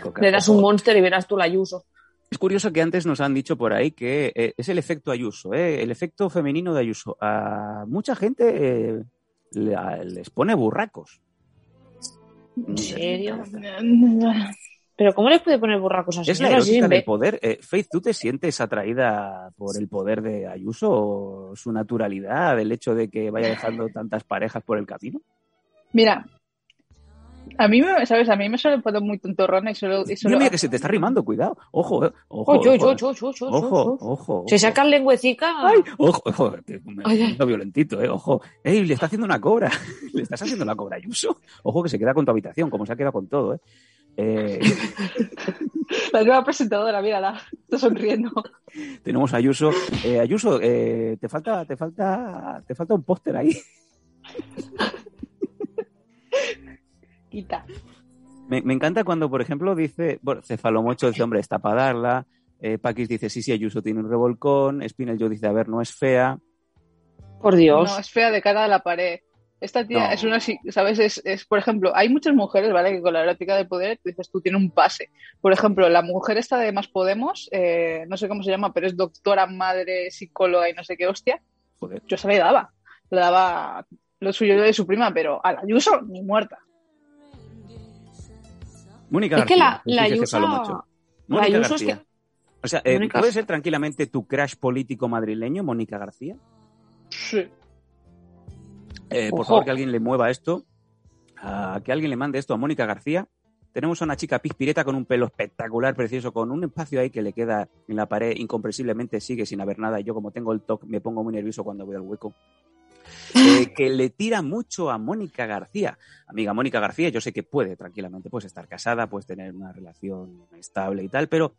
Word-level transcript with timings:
Coca. 0.03 0.21
Le 0.21 0.31
das 0.31 0.49
un 0.49 0.61
monster 0.61 0.95
y 0.97 1.01
verás 1.01 1.27
tú 1.27 1.37
la 1.37 1.45
Ayuso. 1.45 1.85
Es 2.31 2.37
curioso 2.39 2.73
que 2.73 2.83
antes 2.83 3.07
nos 3.07 3.21
han 3.23 3.33
dicho 3.35 3.57
por 3.57 3.73
ahí 3.73 3.91
que 3.93 4.33
eh, 4.35 4.55
es 4.57 4.69
el 4.69 4.79
efecto 4.79 5.11
Ayuso, 5.11 5.55
¿eh? 5.55 5.83
el 5.83 5.91
efecto 5.91 6.29
femenino 6.31 6.75
de 6.75 6.81
Ayuso. 6.81 7.17
A 7.21 7.85
mucha 7.89 8.15
gente 8.15 8.45
eh, 8.91 9.03
le- 9.53 9.75
a- 9.77 10.03
les 10.05 10.29
pone 10.31 10.55
burracos. 10.55 11.21
¿En 12.69 12.77
serio? 12.77 13.43
¿Pero 14.95 15.15
cómo 15.15 15.31
les 15.31 15.41
puede 15.41 15.59
poner 15.59 15.81
burracos 15.81 16.19
a 16.19 16.23
Es 16.23 16.39
la 16.41 16.51
erótica 16.51 16.87
del 16.87 17.03
poder. 17.05 17.39
Eh, 17.43 17.59
Faith, 17.63 17.89
¿tú 17.91 18.01
te 18.03 18.13
sientes 18.13 18.61
atraída 18.61 19.51
por 19.57 19.77
el 19.79 19.89
poder 19.89 20.21
de 20.21 20.47
Ayuso 20.47 20.91
o 20.91 21.57
su 21.57 21.73
naturalidad, 21.73 22.61
el 22.61 22.73
hecho 22.73 22.95
de 22.95 23.09
que 23.09 23.31
vaya 23.31 23.49
dejando 23.49 23.89
tantas 23.89 24.23
parejas 24.25 24.63
por 24.63 24.77
el 24.79 24.87
camino? 24.87 25.21
Mira, 25.93 26.27
a 27.59 27.69
mí 27.69 27.83
me, 27.83 28.07
¿sabes? 28.07 28.29
A 28.29 28.37
mí 28.37 28.49
me 28.49 28.59
suele 28.59 28.79
poner 28.81 29.01
muy 29.03 29.19
tontorrona 29.19 29.71
y 29.71 29.75
solo... 29.75 30.03
Y 30.09 30.17
solo 30.17 30.31
Mira, 30.31 30.39
mira 30.39 30.51
que 30.51 30.59
se 30.59 30.69
te 30.69 30.77
está 30.77 30.89
rimando, 30.89 31.25
cuidado. 31.25 31.57
Ojo, 31.71 32.05
eh, 32.07 32.13
ojo. 32.29 32.53
Ojo, 32.53 32.61
oye, 32.61 32.71
oye, 32.71 32.85
oye, 32.85 33.05
ojo, 33.05 33.17
oye. 33.17 33.37
ojo, 34.01 34.45
Se 34.49 34.55
ojo. 34.55 34.59
saca 34.59 34.83
el 34.83 34.91
lengüecica. 34.91 35.55
Ay, 35.67 35.77
ojo, 35.99 36.23
ojo, 36.25 36.51
me- 36.85 37.03
Ay, 37.05 37.21
ay. 37.21 37.27
siento 37.27 37.47
violentito, 37.47 38.03
eh, 38.03 38.09
ojo. 38.09 38.41
Ey, 38.65 38.85
le 38.85 38.95
está 38.95 39.07
haciendo 39.07 39.25
una 39.27 39.41
cobra. 39.41 39.71
le 40.13 40.23
estás 40.23 40.43
haciendo 40.43 40.65
la 40.65 40.75
cobra, 40.75 40.97
Ayuso. 40.97 41.39
Ojo 41.63 41.83
que 41.83 41.89
se 41.89 41.99
queda 41.99 42.15
con 42.15 42.25
tu 42.25 42.31
habitación, 42.31 42.71
como 42.71 42.87
se 42.87 42.93
ha 42.93 42.97
quedado 42.97 43.13
con 43.13 43.27
todo, 43.29 43.55
eh. 43.55 43.59
Eh, 44.17 44.61
La 46.13 46.23
nueva 46.23 46.45
presentadora, 46.45 47.01
mírala, 47.03 47.41
está 47.53 47.79
sonriendo. 47.79 48.31
tenemos 49.03 49.33
a 49.35 49.39
Ayuso. 49.39 49.71
Eh, 50.05 50.19
Ayuso, 50.21 50.59
eh, 50.63 51.17
te 51.21 51.29
falta, 51.29 51.65
te 51.65 51.77
falta, 51.77 52.63
te 52.67 52.75
falta 52.75 52.95
un 52.95 53.03
póster 53.03 53.37
ahí. 53.37 53.53
Quita. 57.33 57.65
Me, 58.49 58.61
me 58.63 58.75
encanta 58.75 59.03
cuando, 59.05 59.31
por 59.31 59.41
ejemplo, 59.41 59.75
dice, 59.75 60.19
bueno, 60.23 60.43
Cefalomocho 60.43 61.09
dice, 61.09 61.23
hombre, 61.23 61.41
está 61.41 61.59
para 61.59 61.85
darla. 61.85 62.27
Eh, 62.61 62.79
Paquis 62.79 63.09
dice, 63.09 63.29
sí, 63.31 63.43
sí, 63.43 63.51
Ayuso 63.53 63.83
tiene 63.83 64.01
un 64.01 64.11
revolcón. 64.11 64.87
Spinel 64.89 65.19
Joe 65.19 65.31
dice, 65.31 65.47
a 65.47 65.53
ver, 65.53 65.69
no 65.69 65.81
es 65.81 65.93
fea. 65.95 66.39
Por 67.41 67.57
Dios. 67.57 67.91
No, 67.91 67.99
es 67.99 68.11
fea 68.11 68.31
de 68.31 68.43
cara 68.43 68.65
a 68.65 68.69
la 68.69 68.81
pared. 68.81 69.21
Esta 69.61 69.87
tía 69.87 70.09
No. 70.09 70.13
es 70.13 70.25
una, 70.25 70.41
si- 70.41 70.59
¿sabes? 70.71 70.99
Es, 70.99 71.23
es, 71.25 71.45
por 71.47 71.59
ejemplo, 71.59 71.93
hay 71.95 72.09
muchas 72.09 72.35
mujeres, 72.35 72.73
¿vale? 72.73 72.91
Que 72.93 73.01
con 73.01 73.13
la 73.15 73.23
erótica 73.23 73.57
del 73.57 73.69
poder, 73.69 73.99
dices, 74.05 74.29
tú 74.31 74.41
tienes 74.41 74.61
un 74.61 74.71
pase. 74.71 75.11
Por 75.41 75.53
ejemplo, 75.53 75.89
la 75.89 76.03
mujer 76.03 76.37
esta 76.37 76.59
de 76.59 76.73
Más 76.73 76.89
Podemos, 76.89 77.49
eh, 77.53 78.05
no 78.09 78.17
sé 78.17 78.29
cómo 78.29 78.43
se 78.43 78.51
llama, 78.51 78.73
pero 78.73 78.87
es 78.89 78.97
doctora, 78.97 79.47
madre, 79.47 80.11
psicóloga 80.11 80.69
y 80.69 80.73
no 80.75 80.83
sé 80.85 80.97
qué 80.97 81.07
hostia. 81.07 81.41
Joder. 81.79 82.03
Yo 82.09 82.17
se 82.17 82.29
le 82.29 82.39
daba. 82.39 82.73
Le 83.11 83.21
daba 83.21 83.87
lo 84.21 84.33
suyo 84.33 84.61
de 84.61 84.73
su 84.73 84.87
prima, 84.87 85.13
pero 85.15 85.41
a 85.45 85.53
la 85.53 85.61
Ayuso 85.61 86.01
ni 86.03 86.23
muerta. 86.23 86.59
Mónica 89.13 89.39
Es 89.39 89.45
que 89.45 89.57
García. 89.57 89.83
la, 89.85 90.09
la. 90.09 90.09
La 90.09 90.85
Mónica 91.29 91.59
es 91.59 91.69
García. 91.69 91.97
que... 91.99 92.07
O 92.65 92.69
sea, 92.69 92.83
eh, 92.85 92.95
Mónica- 92.95 93.19
¿puede 93.21 93.33
ser 93.33 93.45
tranquilamente 93.47 94.07
tu 94.07 94.27
crash 94.27 94.57
político 94.57 95.09
madrileño, 95.09 95.63
Mónica 95.63 95.99
García? 95.99 96.37
Sí. 97.11 97.49
Eh, 99.11 99.31
por 99.31 99.45
favor, 99.47 99.65
que 99.65 99.71
alguien 99.71 99.93
le 99.93 100.01
mueva 100.01 100.31
esto. 100.31 100.65
que 101.85 101.93
alguien 101.93 102.11
le 102.11 102.17
mande 102.17 102.39
esto 102.39 102.55
a 102.55 102.57
Mónica 102.57 102.87
García. 102.87 103.27
Tenemos 103.73 104.01
a 104.03 104.05
una 104.05 104.17
chica 104.17 104.39
pispireta 104.39 104.85
con 104.85 104.95
un 104.95 105.07
pelo 105.07 105.27
espectacular, 105.27 105.95
precioso, 105.95 106.33
con 106.33 106.51
un 106.51 106.63
espacio 106.65 107.01
ahí 107.01 107.09
que 107.11 107.23
le 107.23 107.33
queda 107.33 107.69
en 107.89 107.97
la 107.97 108.07
pared, 108.07 108.37
incomprensiblemente 108.37 109.19
sigue 109.21 109.47
sin 109.47 109.61
haber 109.63 109.79
nada. 109.79 109.99
Y 109.99 110.05
yo, 110.05 110.13
como 110.15 110.31
tengo 110.31 110.53
el 110.53 110.61
TOC, 110.61 110.85
me 110.85 111.01
pongo 111.01 111.25
muy 111.25 111.33
nervioso 111.33 111.65
cuando 111.65 111.87
voy 111.87 111.97
al 111.97 112.03
hueco. 112.03 112.35
Eh, 113.35 113.73
que 113.75 113.91
le 113.91 114.11
tira 114.11 114.43
mucho 114.43 114.91
a 114.91 114.99
Mónica 114.99 115.47
García. 115.47 115.99
Amiga 116.27 116.53
Mónica 116.53 116.81
García, 116.81 117.09
yo 117.09 117.21
sé 117.21 117.33
que 117.33 117.43
puede 117.43 117.77
tranquilamente, 117.77 118.31
puedes 118.31 118.47
estar 118.47 118.69
casada, 118.69 119.09
puedes 119.09 119.27
tener 119.27 119.55
una 119.55 119.73
relación 119.73 120.47
estable 120.59 121.03
y 121.03 121.09
tal, 121.09 121.29
pero 121.29 121.55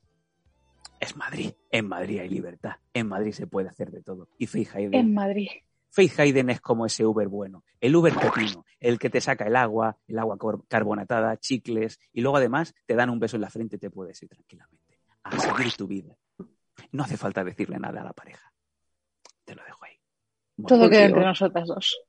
es 1.00 1.15
Madrid. 1.15 1.51
En 1.72 1.88
Madrid 1.88 2.20
hay 2.20 2.29
libertad. 2.29 2.75
En 2.93 3.08
Madrid 3.08 3.32
se 3.32 3.48
puede 3.48 3.70
hacer 3.70 3.91
de 3.91 4.01
todo. 4.01 4.29
Y 4.38 4.47
Faith 4.47 4.76
Hayden 4.76 4.93
En 4.93 5.13
Madrid. 5.13 5.49
Faith 5.89 6.19
Hayden 6.19 6.49
es 6.49 6.62
como 6.62 6.86
ese 6.86 7.06
Uber 7.06 7.28
bueno, 7.28 7.63
el 7.80 7.95
Uber 7.95 8.13
pepino, 8.15 8.65
el 8.80 8.97
que 8.97 9.12
te 9.12 9.21
saca 9.21 9.45
el 9.45 9.56
agua, 9.56 9.95
el 10.08 10.17
agua 10.17 10.38
carbonatada, 10.67 11.38
chicles, 11.38 11.99
y 12.12 12.21
luego 12.21 12.38
además 12.38 12.73
te 12.88 12.95
dan 12.95 13.12
un 13.12 13.19
beso 13.19 13.38
en 13.38 13.41
la 13.41 13.52
frente 13.52 13.76
y 13.76 13.80
te 13.80 13.91
puedes 13.91 14.21
ir 14.23 14.30
tranquilamente 14.30 14.99
a 15.23 15.38
seguir 15.38 15.73
tu 15.73 15.88
vida. 15.88 16.17
No 16.91 17.04
hace 17.04 17.15
falta 17.15 17.43
decirle 17.43 17.78
nada 17.78 18.02
a 18.02 18.06
la 18.06 18.13
pareja. 18.13 18.52
Te 19.45 19.54
lo 19.54 19.63
dejo. 19.63 19.83
Todo 20.67 20.89
queda 20.89 21.05
entre 21.05 21.23
nosotras 21.25 21.67
dos. 21.67 21.99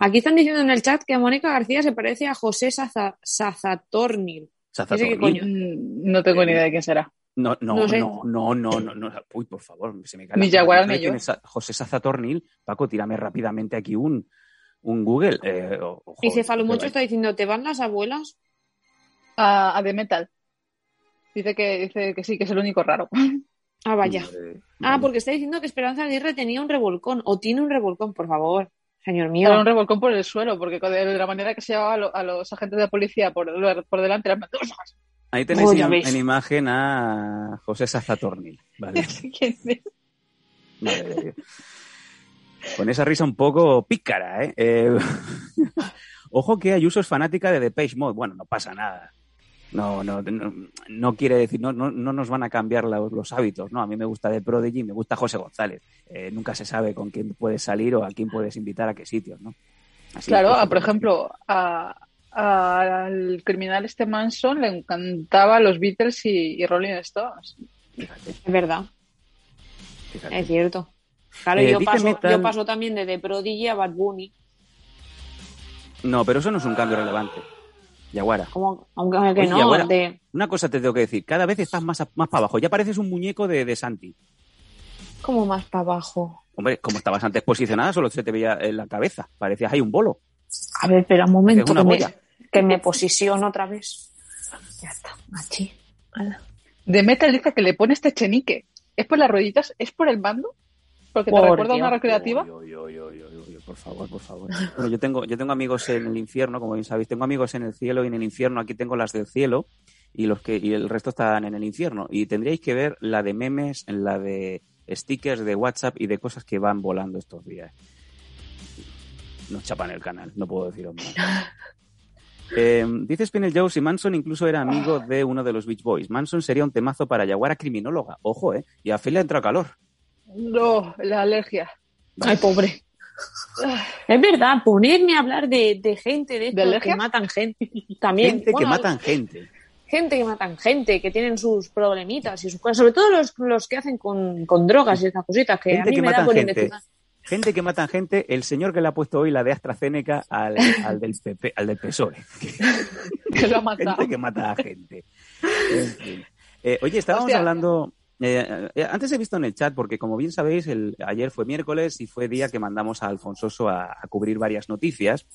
Aquí 0.00 0.18
están 0.18 0.36
diciendo 0.36 0.60
en 0.60 0.70
el 0.70 0.82
chat 0.82 1.02
que 1.06 1.16
Mónica 1.18 1.48
García 1.50 1.82
se 1.82 1.92
parece 1.92 2.26
a 2.26 2.34
José 2.34 2.70
Saza- 2.70 3.18
Sazatornil. 3.22 4.50
Sazatorni. 4.70 5.04
Ese 5.06 5.14
qué 5.14 5.18
coño. 5.20 5.42
Mm, 5.44 6.10
No 6.12 6.22
tengo 6.22 6.44
ni 6.44 6.52
idea 6.52 6.64
de 6.64 6.70
quién 6.70 6.82
será. 6.82 7.10
No, 7.36 7.56
no, 7.60 7.76
No 7.76 7.88
sé. 7.88 7.98
no, 8.00 8.20
no, 8.24 8.54
no, 8.54 8.80
no, 8.80 8.94
no. 8.94 9.12
Uy, 9.32 9.46
por 9.46 9.60
favor, 9.62 9.94
se 10.04 10.18
me 10.18 10.26
cae 10.28 10.38
Ni 10.38 10.50
Jaguar 10.50 10.86
ni 10.88 10.98
¿Quién 10.98 11.16
yo. 11.18 11.32
José 11.44 11.72
Sazatornil. 11.72 12.44
Paco, 12.64 12.88
tírame 12.88 13.16
rápidamente 13.16 13.76
aquí 13.76 13.94
un, 13.94 14.28
un 14.82 15.04
Google. 15.04 15.38
Eh, 15.42 15.78
Y 16.20 16.30
Cefalomocho 16.32 16.80
que 16.80 16.86
está 16.88 17.00
diciendo, 17.00 17.34
¿te 17.34 17.46
van 17.46 17.64
las 17.64 17.80
abuelas? 17.80 18.36
A, 19.36 19.78
a 19.78 19.82
The 19.82 19.92
Metal. 19.94 20.28
Dice 21.34 21.54
que, 21.54 21.78
dice 21.78 22.12
que 22.14 22.24
sí, 22.24 22.36
que 22.36 22.44
es 22.44 22.50
el 22.50 22.58
único 22.58 22.82
raro. 22.82 23.08
Ah, 23.84 23.94
vaya. 23.94 24.24
Ah, 24.82 24.98
porque 25.00 25.18
está 25.18 25.30
diciendo 25.32 25.60
que 25.60 25.66
Esperanza 25.66 26.04
Aguirre 26.04 26.34
tenía 26.34 26.60
un 26.60 26.68
revolcón, 26.68 27.22
o 27.24 27.38
tiene 27.38 27.60
un 27.60 27.70
revolcón, 27.70 28.12
por 28.14 28.26
favor. 28.28 28.70
Señor 29.04 29.30
mío. 29.30 29.48
Era 29.48 29.60
un 29.60 29.64
revolcón 29.66 30.00
por 30.00 30.12
el 30.12 30.22
suelo, 30.24 30.58
porque 30.58 30.78
de 30.80 31.16
la 31.16 31.26
manera 31.26 31.54
que 31.54 31.60
se 31.60 31.72
llevaba 31.72 31.94
a, 31.94 31.96
lo- 31.96 32.14
a 32.14 32.22
los 32.22 32.52
agentes 32.52 32.78
de 32.78 32.88
policía 32.88 33.30
por, 33.32 33.46
por 33.88 34.00
delante 34.02 34.28
eran 34.28 34.40
Ahí 35.30 35.44
tenéis 35.44 35.68
Oh, 35.68 35.72
en, 35.72 36.16
imagen 36.16 36.68
a 36.68 37.60
José 37.64 37.86
Sazatornil. 37.86 38.58
Vale. 38.78 39.06
¿Quién 39.38 39.56
es? 39.64 39.80
Madre 40.80 41.02
de 41.14 41.22
Dios. 41.22 41.34
Con 42.76 42.88
esa 42.88 43.04
risa 43.04 43.24
un 43.24 43.34
poco 43.36 43.86
pícara, 43.86 44.44
¿eh? 44.44 44.54
Eh, 44.56 44.98
Ojo 46.30 46.58
que 46.58 46.72
Ayuso 46.74 47.00
es 47.00 47.06
fanática 47.06 47.50
de 47.52 47.60
Depeche 47.60 47.96
Mode. 47.96 48.14
Bueno, 48.14 48.34
no 48.34 48.44
pasa 48.44 48.74
nada. 48.74 49.14
No, 49.72 50.02
no, 50.02 50.22
no, 50.22 50.52
no 50.88 51.14
quiere 51.14 51.36
decir, 51.36 51.60
no, 51.60 51.72
no, 51.74 51.90
no 51.90 52.12
nos 52.14 52.30
van 52.30 52.42
a 52.42 52.48
cambiar 52.48 52.84
los, 52.84 53.12
los 53.12 53.32
hábitos, 53.32 53.70
¿no? 53.70 53.82
A 53.82 53.86
mí 53.86 53.96
me 53.96 54.06
gusta 54.06 54.30
de 54.30 54.40
Prodigy, 54.40 54.82
me 54.82 54.94
gusta 54.94 55.14
José 55.14 55.36
González. 55.36 55.82
Eh, 56.08 56.30
nunca 56.32 56.54
se 56.54 56.64
sabe 56.64 56.94
con 56.94 57.10
quién 57.10 57.34
puedes 57.34 57.62
salir 57.62 57.94
o 57.94 58.02
a 58.04 58.08
quién 58.08 58.30
puedes 58.30 58.56
invitar 58.56 58.88
a 58.88 58.94
qué 58.94 59.04
sitios, 59.04 59.40
¿no? 59.42 59.54
Así 60.14 60.30
Claro, 60.30 60.48
pues, 60.48 60.60
a, 60.62 60.66
por 60.66 60.78
ejemplo, 60.78 61.30
a- 61.46 61.94
a- 62.30 63.04
al 63.04 63.42
criminal 63.44 63.84
este 63.84 64.06
Manson 64.06 64.60
le 64.62 64.68
encantaba 64.68 65.60
los 65.60 65.78
Beatles 65.78 66.24
y, 66.24 66.62
y 66.62 66.66
Rolling 66.66 66.92
Stones. 67.00 67.56
fíjate, 67.94 68.30
Es 68.30 68.42
verdad, 68.46 68.84
fíjate. 70.12 70.38
es 70.38 70.46
cierto. 70.46 70.88
Claro, 71.44 71.60
Eh, 71.60 71.72
yo, 71.72 71.80
paso, 71.82 72.04
Metal- 72.04 72.30
yo 72.32 72.40
paso 72.42 72.64
también 72.64 72.94
de 72.94 73.04
The 73.04 73.18
Prodigy 73.18 73.68
a 73.68 73.74
Bad 73.74 73.90
Bunny. 73.90 74.32
No, 76.04 76.24
pero 76.24 76.38
eso 76.38 76.50
no 76.50 76.56
es 76.58 76.64
un 76.64 76.74
cambio 76.74 76.96
relevante. 76.96 77.34
Yaguara. 78.12 78.46
Como, 78.50 78.86
aunque 78.94 79.18
que 79.34 79.40
Oye, 79.42 79.48
no, 79.50 79.62
ahora- 79.62 79.86
de, 79.86 80.20
Una 80.32 80.48
cosa 80.48 80.68
te 80.68 80.80
tengo 80.80 80.94
que 80.94 81.00
decir, 81.00 81.24
cada 81.24 81.44
vez 81.46 81.58
estás 81.58 81.82
más, 81.82 81.98
más 82.14 82.28
para 82.28 82.38
abajo. 82.38 82.58
Ya 82.58 82.68
pareces 82.70 82.96
un 82.98 83.10
muñeco 83.10 83.46
de, 83.46 83.64
de 83.64 83.76
Santi. 83.76 84.14
como 85.22 85.44
más 85.46 85.64
para 85.66 85.82
abajo. 85.82 86.44
Hombre, 86.54 86.78
como 86.78 86.98
estabas 86.98 87.22
antes 87.22 87.42
posicionada, 87.42 87.92
solo 87.92 88.08
se 88.10 88.22
te 88.22 88.32
veía 88.32 88.58
en 88.60 88.76
la 88.76 88.86
cabeza. 88.86 89.28
Parecías 89.38 89.72
ahí 89.72 89.80
un 89.80 89.90
bolo. 89.92 90.20
A 90.82 90.88
ver, 90.88 91.00
espera 91.00 91.26
un 91.26 91.32
momento, 91.32 91.64
Es 91.64 91.70
una 91.70 91.82
que 91.82 91.86
me, 91.88 92.14
que 92.50 92.62
me 92.62 92.78
posiciono 92.78 93.46
otra 93.48 93.66
vez. 93.66 94.10
Ya 94.82 94.88
está, 94.88 95.10
machi. 95.28 95.72
Ala. 96.12 96.40
De 96.86 97.02
Metal 97.02 97.30
dice 97.30 97.52
que 97.52 97.62
le 97.62 97.74
pone 97.74 97.92
este 97.92 98.12
chenique. 98.14 98.64
¿Es 98.96 99.06
por 99.06 99.18
las 99.18 99.30
rueditas? 99.30 99.74
¿Es 99.78 99.92
por 99.92 100.08
el 100.08 100.18
mando? 100.18 100.54
Porque 101.12 101.30
te 101.30 101.36
Por 101.36 101.50
recuerda 101.50 101.74
a 101.74 101.76
una 101.76 101.90
recreativa. 101.90 102.42
Uy, 102.42 102.74
uy, 102.74 102.98
uy, 102.98 103.22
por 103.68 103.76
favor, 103.76 104.08
por 104.08 104.20
favor. 104.20 104.50
Bueno, 104.76 104.90
yo 104.90 104.98
tengo, 104.98 105.24
yo 105.26 105.36
tengo 105.36 105.52
amigos 105.52 105.90
en 105.90 106.06
el 106.06 106.16
infierno, 106.16 106.58
como 106.58 106.72
bien 106.72 106.84
sabéis, 106.84 107.06
tengo 107.06 107.24
amigos 107.24 107.54
en 107.54 107.64
el 107.64 107.74
cielo 107.74 108.02
y 108.02 108.06
en 108.06 108.14
el 108.14 108.22
infierno. 108.22 108.60
Aquí 108.60 108.74
tengo 108.74 108.96
las 108.96 109.12
del 109.12 109.26
cielo 109.26 109.66
y 110.14 110.26
los 110.26 110.40
que 110.40 110.56
y 110.56 110.72
el 110.72 110.88
resto 110.88 111.10
están 111.10 111.44
en 111.44 111.54
el 111.54 111.62
infierno. 111.62 112.06
Y 112.10 112.24
tendríais 112.24 112.60
que 112.60 112.72
ver 112.72 112.96
la 113.00 113.22
de 113.22 113.34
memes, 113.34 113.84
la 113.86 114.18
de 114.18 114.62
stickers 114.88 115.44
de 115.44 115.54
WhatsApp 115.54 115.96
y 115.98 116.06
de 116.06 116.16
cosas 116.16 116.44
que 116.44 116.58
van 116.58 116.80
volando 116.80 117.18
estos 117.18 117.44
días. 117.44 117.74
Nos 119.50 119.64
chapan 119.64 119.90
el 119.90 120.00
canal, 120.00 120.32
no 120.34 120.46
puedo 120.46 120.70
deciros 120.70 120.94
más. 120.94 121.14
Eh, 122.56 122.86
dice 123.02 123.26
Spinel 123.26 123.52
Joe 123.52 123.68
si 123.68 123.82
Manson 123.82 124.14
incluso 124.14 124.46
era 124.46 124.62
amigo 124.62 125.00
de 125.00 125.22
uno 125.22 125.44
de 125.44 125.52
los 125.52 125.66
Beach 125.66 125.82
Boys. 125.82 126.08
Manson 126.08 126.40
sería 126.40 126.64
un 126.64 126.72
temazo 126.72 127.06
para 127.06 127.26
Yaguara 127.26 127.56
criminóloga. 127.56 128.16
Ojo, 128.22 128.54
¿eh? 128.54 128.64
Y 128.82 128.90
a 128.90 128.96
Phil 128.96 129.12
le 129.12 129.20
entra 129.20 129.42
calor. 129.42 129.66
No, 130.34 130.94
la 130.96 131.20
alergia. 131.20 131.70
Ay, 132.22 132.38
pobre. 132.38 132.87
Es 134.06 134.20
verdad, 134.20 134.62
ponerme 134.64 135.16
a 135.16 135.20
hablar 135.20 135.48
de, 135.48 135.80
de 135.82 135.96
gente 135.96 136.38
de, 136.38 136.48
alergias? 136.62 136.94
que 136.94 136.96
matan 136.96 137.28
gente. 137.28 137.70
También. 138.00 138.30
Gente 138.36 138.52
que 138.56 138.66
matan 138.66 138.98
gente. 139.00 139.48
gente 139.86 140.18
que 140.18 140.24
matan 140.24 140.56
gente, 140.58 141.00
que 141.00 141.10
tienen 141.10 141.38
sus 141.38 141.68
problemitas 141.70 142.44
y 142.44 142.50
sus 142.50 142.60
cosas, 142.60 142.78
sobre 142.78 142.92
todo 142.92 143.10
los, 143.10 143.34
los 143.38 143.66
que 143.66 143.76
hacen 143.78 143.98
con, 143.98 144.46
con 144.46 144.66
drogas 144.66 145.02
y 145.02 145.06
esas 145.06 145.24
cositas 145.24 145.58
que 145.60 145.70
Gente 145.70 145.88
a 145.88 145.90
mí 145.90 145.96
que 145.96 146.02
me 146.02 146.06
da 146.08 146.12
matan 146.12 146.26
por 146.26 146.34
gente. 146.34 146.70
gente 147.22 147.54
que 147.54 147.62
matan 147.62 147.88
gente, 147.88 148.34
el 148.34 148.42
señor 148.44 148.72
que 148.72 148.80
le 148.80 148.88
ha 148.88 148.92
puesto 148.92 149.20
hoy 149.20 149.30
la 149.30 149.42
de 149.42 149.52
AstraZeneca 149.52 150.24
al, 150.28 150.56
al 150.84 151.00
del 151.00 151.14
PP, 151.22 151.52
al 151.56 151.66
del 151.66 151.78
PSOE. 151.78 152.14
Que 153.34 153.46
lo 153.46 153.58
ha 153.58 153.60
matado. 153.60 153.96
gente 153.96 154.08
que 154.10 154.18
mata 154.18 154.50
a 154.52 154.56
gente. 154.56 155.04
En 155.70 155.86
fin. 155.86 156.24
Eh, 156.62 156.78
oye, 156.82 156.98
estábamos 156.98 157.26
Hostia. 157.26 157.38
hablando. 157.38 157.92
Eh, 158.20 158.68
eh, 158.74 158.88
antes 158.90 159.12
he 159.12 159.18
visto 159.18 159.36
en 159.36 159.44
el 159.44 159.54
chat, 159.54 159.74
porque 159.74 159.98
como 159.98 160.16
bien 160.16 160.32
sabéis, 160.32 160.66
el, 160.66 160.96
ayer 161.06 161.30
fue 161.30 161.44
miércoles 161.44 162.00
y 162.00 162.06
fue 162.06 162.28
día 162.28 162.48
que 162.48 162.58
mandamos 162.58 163.02
a 163.02 163.06
Alfonsoso 163.06 163.68
a, 163.68 163.84
a 163.84 164.06
cubrir 164.08 164.38
varias 164.38 164.68
noticias. 164.68 165.26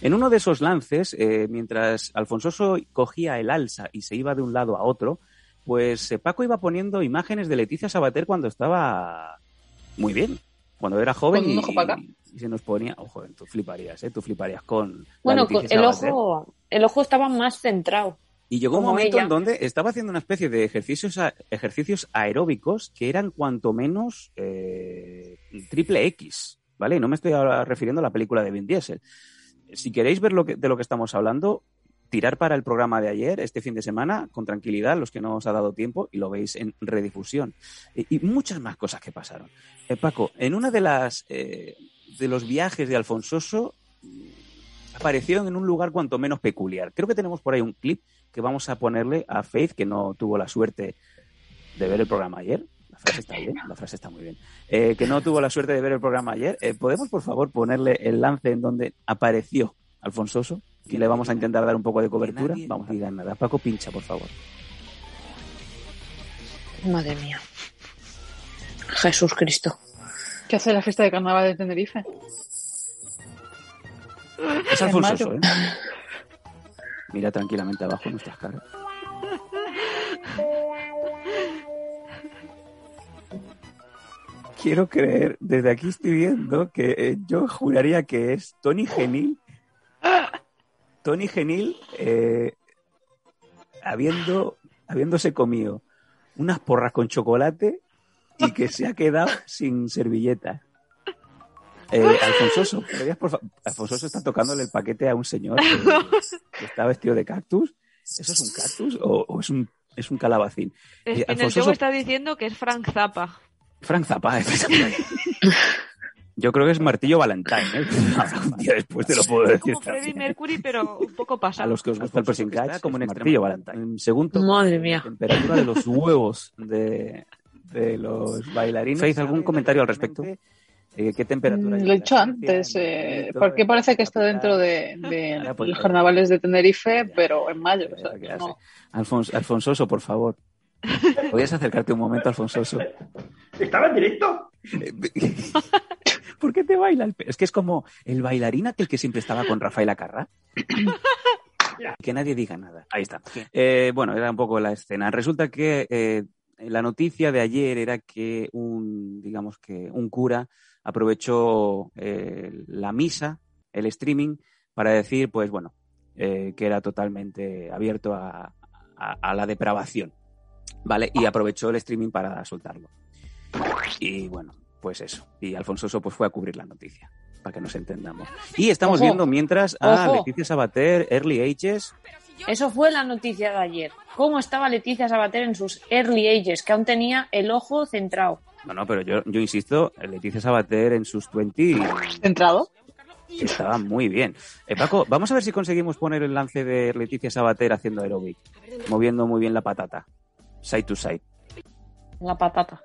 En 0.00 0.12
uno 0.14 0.28
de 0.30 0.38
esos 0.38 0.60
lances, 0.60 1.14
eh, 1.18 1.46
mientras 1.48 2.10
Alfonsoso 2.14 2.76
cogía 2.92 3.38
el 3.38 3.50
alza 3.50 3.88
y 3.92 4.02
se 4.02 4.16
iba 4.16 4.34
de 4.34 4.42
un 4.42 4.52
lado 4.52 4.76
a 4.76 4.82
otro, 4.82 5.20
pues 5.64 6.10
eh, 6.12 6.18
Paco 6.18 6.42
iba 6.44 6.58
poniendo 6.60 7.02
imágenes 7.02 7.48
de 7.48 7.56
Leticia 7.56 7.88
Sabater 7.88 8.26
cuando 8.26 8.48
estaba 8.48 9.38
muy 9.96 10.12
bien, 10.12 10.38
cuando 10.78 11.00
era 11.00 11.14
joven 11.14 11.42
Con 11.42 11.50
un 11.52 11.56
y, 11.56 11.58
ojo 11.60 11.74
para 11.74 11.94
acá. 11.94 12.02
y 12.32 12.38
se 12.38 12.48
nos 12.48 12.62
ponía, 12.62 12.94
ojo, 12.98 13.22
tú 13.36 13.44
fliparías, 13.46 14.02
¿eh? 14.04 14.10
Tú 14.10 14.22
fliparías 14.22 14.62
con 14.62 15.04
Bueno, 15.22 15.46
con- 15.46 15.66
el 15.68 15.84
ojo, 15.84 16.54
el 16.70 16.84
ojo 16.84 17.02
estaba 17.02 17.28
más 17.28 17.60
centrado. 17.60 18.18
Y 18.48 18.60
llegó 18.60 18.78
un 18.78 18.84
momento 18.84 19.16
ella. 19.16 19.24
en 19.24 19.28
donde 19.28 19.58
estaba 19.60 19.90
haciendo 19.90 20.10
una 20.10 20.20
especie 20.20 20.48
de 20.48 20.64
ejercicios, 20.64 21.18
a- 21.18 21.34
ejercicios 21.50 22.08
aeróbicos 22.12 22.90
que 22.96 23.08
eran 23.10 23.30
cuanto 23.30 23.72
menos 23.72 24.32
eh, 24.36 25.38
triple 25.70 26.06
X, 26.06 26.58
¿vale? 26.78 26.96
Y 26.96 27.00
no 27.00 27.08
me 27.08 27.14
estoy 27.16 27.32
ahora 27.32 27.64
refiriendo 27.64 28.00
a 28.00 28.02
la 28.02 28.10
película 28.10 28.42
de 28.42 28.50
Vin 28.50 28.66
Diesel. 28.66 29.00
Si 29.74 29.92
queréis 29.92 30.20
ver 30.20 30.32
lo 30.32 30.46
que, 30.46 30.56
de 30.56 30.68
lo 30.68 30.76
que 30.76 30.82
estamos 30.82 31.14
hablando, 31.14 31.62
tirar 32.08 32.38
para 32.38 32.54
el 32.54 32.62
programa 32.62 33.02
de 33.02 33.08
ayer, 33.08 33.38
este 33.38 33.60
fin 33.60 33.74
de 33.74 33.82
semana, 33.82 34.28
con 34.32 34.46
tranquilidad, 34.46 34.96
los 34.96 35.10
que 35.10 35.20
no 35.20 35.36
os 35.36 35.46
ha 35.46 35.52
dado 35.52 35.74
tiempo, 35.74 36.08
y 36.10 36.16
lo 36.16 36.30
veis 36.30 36.56
en 36.56 36.74
redifusión. 36.80 37.52
Y, 37.94 38.06
y 38.16 38.18
muchas 38.20 38.60
más 38.60 38.78
cosas 38.78 39.02
que 39.02 39.12
pasaron. 39.12 39.50
Eh, 39.90 39.96
Paco, 39.96 40.30
en 40.38 40.54
una 40.54 40.70
de 40.70 40.80
las 40.80 41.26
eh, 41.28 41.76
de 42.18 42.28
los 42.28 42.48
viajes 42.48 42.88
de 42.88 42.96
Alfonsoso 42.96 43.74
apareció 44.94 45.46
en 45.46 45.54
un 45.54 45.66
lugar 45.66 45.90
cuanto 45.92 46.18
menos 46.18 46.40
peculiar. 46.40 46.92
Creo 46.94 47.06
que 47.06 47.14
tenemos 47.14 47.40
por 47.40 47.52
ahí 47.54 47.60
un 47.60 47.74
clip 47.74 48.00
que 48.38 48.42
vamos 48.42 48.68
a 48.68 48.76
ponerle 48.76 49.24
a 49.26 49.42
Faith, 49.42 49.72
que 49.72 49.84
no 49.84 50.14
tuvo 50.14 50.38
la 50.38 50.46
suerte 50.46 50.94
de 51.76 51.88
ver 51.88 52.02
el 52.02 52.06
programa 52.06 52.38
ayer. 52.38 52.64
La 52.88 52.96
frase 52.96 53.18
está 53.18 53.36
bien, 53.36 53.56
la 53.68 53.74
frase 53.74 53.96
está 53.96 54.10
muy 54.10 54.22
bien. 54.22 54.38
Eh, 54.68 54.94
que 54.96 55.08
no 55.08 55.20
tuvo 55.22 55.40
la 55.40 55.50
suerte 55.50 55.72
de 55.72 55.80
ver 55.80 55.90
el 55.90 55.98
programa 55.98 56.34
ayer. 56.34 56.56
Eh, 56.60 56.72
¿Podemos, 56.74 57.08
por 57.08 57.20
favor, 57.20 57.50
ponerle 57.50 57.98
el 58.00 58.20
lance 58.20 58.52
en 58.52 58.60
donde 58.60 58.94
apareció 59.06 59.74
Alfonsoso? 60.02 60.62
Y 60.86 60.98
le 60.98 61.08
vamos 61.08 61.28
a 61.28 61.32
intentar 61.32 61.66
dar 61.66 61.74
un 61.74 61.82
poco 61.82 62.00
de 62.00 62.08
cobertura. 62.08 62.54
Vamos 62.68 62.88
a 62.88 62.92
digan 62.92 63.16
nada. 63.16 63.34
Paco, 63.34 63.58
pincha, 63.58 63.90
por 63.90 64.02
favor. 64.02 64.28
Madre 66.84 67.16
mía. 67.16 67.40
Jesús 68.86 69.34
Cristo. 69.34 69.76
¿Qué 70.48 70.54
hace 70.54 70.72
la 70.72 70.80
fiesta 70.80 71.02
de 71.02 71.10
carnaval 71.10 71.42
de 71.42 71.56
Tenerife? 71.56 72.04
Es 74.70 74.94
mayo. 74.94 75.32
¿eh? 75.32 75.40
Mira 77.12 77.30
tranquilamente 77.30 77.84
abajo 77.84 78.10
nuestras 78.10 78.36
caras. 78.36 78.62
Quiero 84.60 84.88
creer, 84.88 85.36
desde 85.40 85.70
aquí 85.70 85.88
estoy 85.88 86.10
viendo 86.12 86.70
que 86.72 86.94
eh, 86.98 87.16
yo 87.26 87.46
juraría 87.46 88.02
que 88.02 88.32
es 88.32 88.56
Tony 88.60 88.86
Genil. 88.86 89.38
Tony 91.02 91.28
Genil 91.28 91.76
eh, 91.96 92.54
habiendo, 93.82 94.58
habiéndose 94.86 95.32
comido 95.32 95.82
unas 96.36 96.58
porras 96.58 96.92
con 96.92 97.08
chocolate 97.08 97.80
y 98.38 98.52
que 98.52 98.68
se 98.68 98.86
ha 98.86 98.94
quedado 98.94 99.30
sin 99.46 99.88
servilleta. 99.88 100.62
Eh, 101.90 102.18
Alfonsoso, 102.22 102.82
¿podrías, 102.82 103.16
por 103.16 103.30
fa- 103.30 103.40
Alfonsoso 103.64 104.06
está 104.06 104.22
tocándole 104.22 104.62
el 104.64 104.70
paquete 104.70 105.08
a 105.08 105.14
un 105.14 105.24
señor 105.24 105.58
que, 105.58 106.58
que 106.58 106.64
está 106.66 106.86
vestido 106.86 107.14
de 107.14 107.24
cactus. 107.24 107.74
¿Eso 108.04 108.32
es 108.32 108.40
un 108.40 108.48
cactus 108.54 108.98
o, 109.00 109.24
o 109.28 109.40
es, 109.40 109.50
un, 109.50 109.68
es 109.96 110.10
un 110.10 110.18
calabacín? 110.18 110.72
Es 111.04 111.20
Eh, 111.20 111.24
en 111.28 111.32
el 111.32 111.36
Alfonso 111.46 111.60
juego 111.60 111.72
está 111.72 111.90
diciendo 111.90 112.36
que 112.36 112.46
es 112.46 112.56
Frank 112.56 112.90
Zappa. 112.92 113.40
Frank 113.80 114.04
Zappa. 114.06 114.38
efectivamente. 114.40 114.98
Yo 116.36 116.52
creo 116.52 116.66
que 116.66 116.72
es 116.72 116.80
Martillo 116.80 117.18
Valentine. 117.18 117.62
¿eh? 117.74 117.86
Un 118.44 118.56
día 118.58 118.74
después 118.74 119.06
te 119.06 119.16
lo 119.16 119.24
puedo 119.24 119.44
Es 119.44 119.50
decir. 119.52 119.74
como 119.74 119.80
Freddie. 119.80 120.14
Mercury, 120.14 120.58
pero 120.58 120.98
un 120.98 121.14
poco 121.14 121.34
A 121.34 121.40
pasado. 121.40 121.68
los 121.70 121.82
que 121.82 121.90
os 121.90 121.98
gusta 121.98 122.20
el 122.20 122.24
pressing 122.24 122.48
catch, 122.50 122.80
como 122.80 122.96
en 122.98 123.06
Martillo 123.06 123.40
Valentine. 123.40 123.76
En 123.82 123.98
segundo, 123.98 124.40
Madre 124.42 124.78
mía. 124.78 125.00
temperatura 125.02 125.56
de 125.56 125.64
los 125.64 125.84
huevos 125.86 126.52
de, 126.56 127.26
de 127.72 127.98
los 127.98 128.54
bailarines. 128.54 129.00
Faith, 129.00 129.18
¿algún 129.18 129.42
comentario 129.42 129.82
al 129.82 129.88
respecto? 129.88 130.22
Eh, 130.96 131.12
¿Qué 131.16 131.24
temperatura? 131.24 131.76
Mm, 131.76 131.80
hay 131.80 131.86
Lo 131.86 131.92
he 131.94 132.02
la 132.10 132.22
antes, 132.22 132.74
eh, 132.76 133.30
porque 133.38 133.64
parece 133.66 133.96
que 133.96 134.02
está 134.02 134.20
dentro 134.20 134.56
de, 134.56 134.96
de 135.10 135.40
Ya, 135.44 135.54
pues, 135.54 135.70
los 135.70 135.78
carnavales 135.78 136.28
de 136.28 136.38
Tenerife, 136.40 137.04
ya. 137.06 137.12
pero 137.14 137.48
en 137.50 137.58
mayo. 137.60 137.86
o 137.92 137.96
sea, 137.98 138.10
Verá 138.12 138.18
qué 138.20 138.32
hace. 138.32 138.44
no. 138.46 138.56
Alfons- 138.92 139.32
Alfonsoso, 139.34 139.86
por 139.86 140.00
favor. 140.00 140.36
¿Podrías 141.30 141.52
acercarte 141.52 141.92
un 141.92 141.98
momento, 142.00 142.28
Alfonsoso? 142.28 142.78
¿Estaba 143.58 143.88
en 143.88 143.94
directo? 143.94 144.50
Eh, 144.80 144.92
¿Por 146.38 146.52
qué 146.52 146.62
te 146.64 146.76
baila 146.76 147.04
el 147.04 147.14
Es 147.18 147.36
que 147.36 147.44
es 147.44 147.52
como 147.52 147.84
el 148.04 148.22
bailarín 148.22 148.66
aquel 148.68 148.86
que 148.88 148.98
siempre 148.98 149.20
estaba 149.20 149.44
con 149.44 149.58
Rafael 149.60 149.88
Acarra. 149.88 150.28
que 152.02 152.12
nadie 152.12 152.34
diga 152.34 152.56
nada. 152.56 152.86
Ahí 152.90 153.02
está. 153.02 153.20
Eh, 153.52 153.92
bueno, 153.94 154.16
era 154.16 154.30
un 154.30 154.36
poco 154.36 154.58
la 154.60 154.72
escena. 154.72 155.10
Resulta 155.10 155.48
que 155.48 155.86
eh, 155.90 156.24
la 156.58 156.82
noticia 156.82 157.32
de 157.32 157.40
ayer 157.40 157.78
era 157.78 157.98
que 157.98 158.48
un, 158.52 159.20
digamos 159.20 159.58
que 159.58 159.88
un 159.92 160.08
cura 160.08 160.48
aprovechó 160.88 161.92
eh, 161.96 162.50
la 162.66 162.92
misa, 162.92 163.40
el 163.72 163.84
streaming, 163.86 164.36
para 164.74 164.90
decir, 164.92 165.30
pues 165.30 165.50
bueno, 165.50 165.74
eh, 166.16 166.54
que 166.56 166.64
era 166.66 166.80
totalmente 166.80 167.70
abierto 167.70 168.14
a, 168.14 168.54
a- 168.96 169.16
a 169.20 169.34
la 169.34 169.46
depravación. 169.46 170.12
¿Vale? 170.84 171.10
Y 171.12 171.26
aprovechó 171.26 171.68
el 171.70 171.76
streaming 171.76 172.10
para 172.10 172.42
soltarlo. 172.44 172.88
Y 174.00 174.28
bueno, 174.28 174.54
pues 174.80 175.00
eso. 175.00 175.26
Y 175.40 175.54
Alfonsoso 175.54 176.00
pues 176.00 176.14
fue 176.14 176.26
a 176.26 176.30
cubrir 176.30 176.56
la 176.56 176.64
noticia, 176.64 177.10
para 177.42 177.52
que 177.54 177.60
nos 177.60 177.74
entendamos. 177.74 178.28
Y 178.56 178.70
estamos 178.70 178.96
Ojo. 179.00 179.04
viendo 179.04 179.26
mientras 179.26 179.76
a 179.80 180.04
Ojo. 180.10 180.16
Leticia 180.16 180.44
Sabater, 180.44 181.06
Early 181.10 181.42
Ages. 181.42 181.94
Eso 182.46 182.70
fue 182.70 182.90
la 182.92 183.02
noticia 183.04 183.50
de 183.50 183.56
ayer. 183.56 183.90
¿Cómo 184.16 184.38
estaba 184.38 184.68
Leticia 184.68 185.08
Sabater 185.08 185.42
en 185.42 185.54
sus 185.56 185.82
early 185.90 186.28
ages? 186.28 186.62
Que 186.62 186.72
aún 186.72 186.84
tenía 186.84 187.28
el 187.32 187.50
ojo 187.50 187.84
centrado. 187.84 188.40
No, 188.64 188.74
no, 188.74 188.86
pero 188.86 189.02
yo, 189.02 189.22
yo 189.24 189.40
insisto, 189.40 189.92
Leticia 190.08 190.40
Sabater 190.40 190.92
en 190.92 191.04
sus 191.04 191.30
20 191.32 191.76
¿Entrado? 192.22 192.68
estaba 193.28 193.78
muy 193.78 194.08
bien. 194.08 194.34
Eh, 194.66 194.74
Paco, 194.76 195.04
vamos 195.08 195.30
a 195.30 195.34
ver 195.34 195.42
si 195.42 195.52
conseguimos 195.52 195.96
poner 195.96 196.22
el 196.22 196.34
lance 196.34 196.64
de 196.64 196.92
Leticia 196.94 197.30
Sabater 197.30 197.72
haciendo 197.72 198.02
aeróbic, 198.02 198.36
moviendo 198.88 199.26
muy 199.26 199.40
bien 199.40 199.54
la 199.54 199.60
patata, 199.62 200.06
side 200.60 200.82
to 200.84 200.96
side. 200.96 201.20
La 202.20 202.36
patata. 202.36 202.80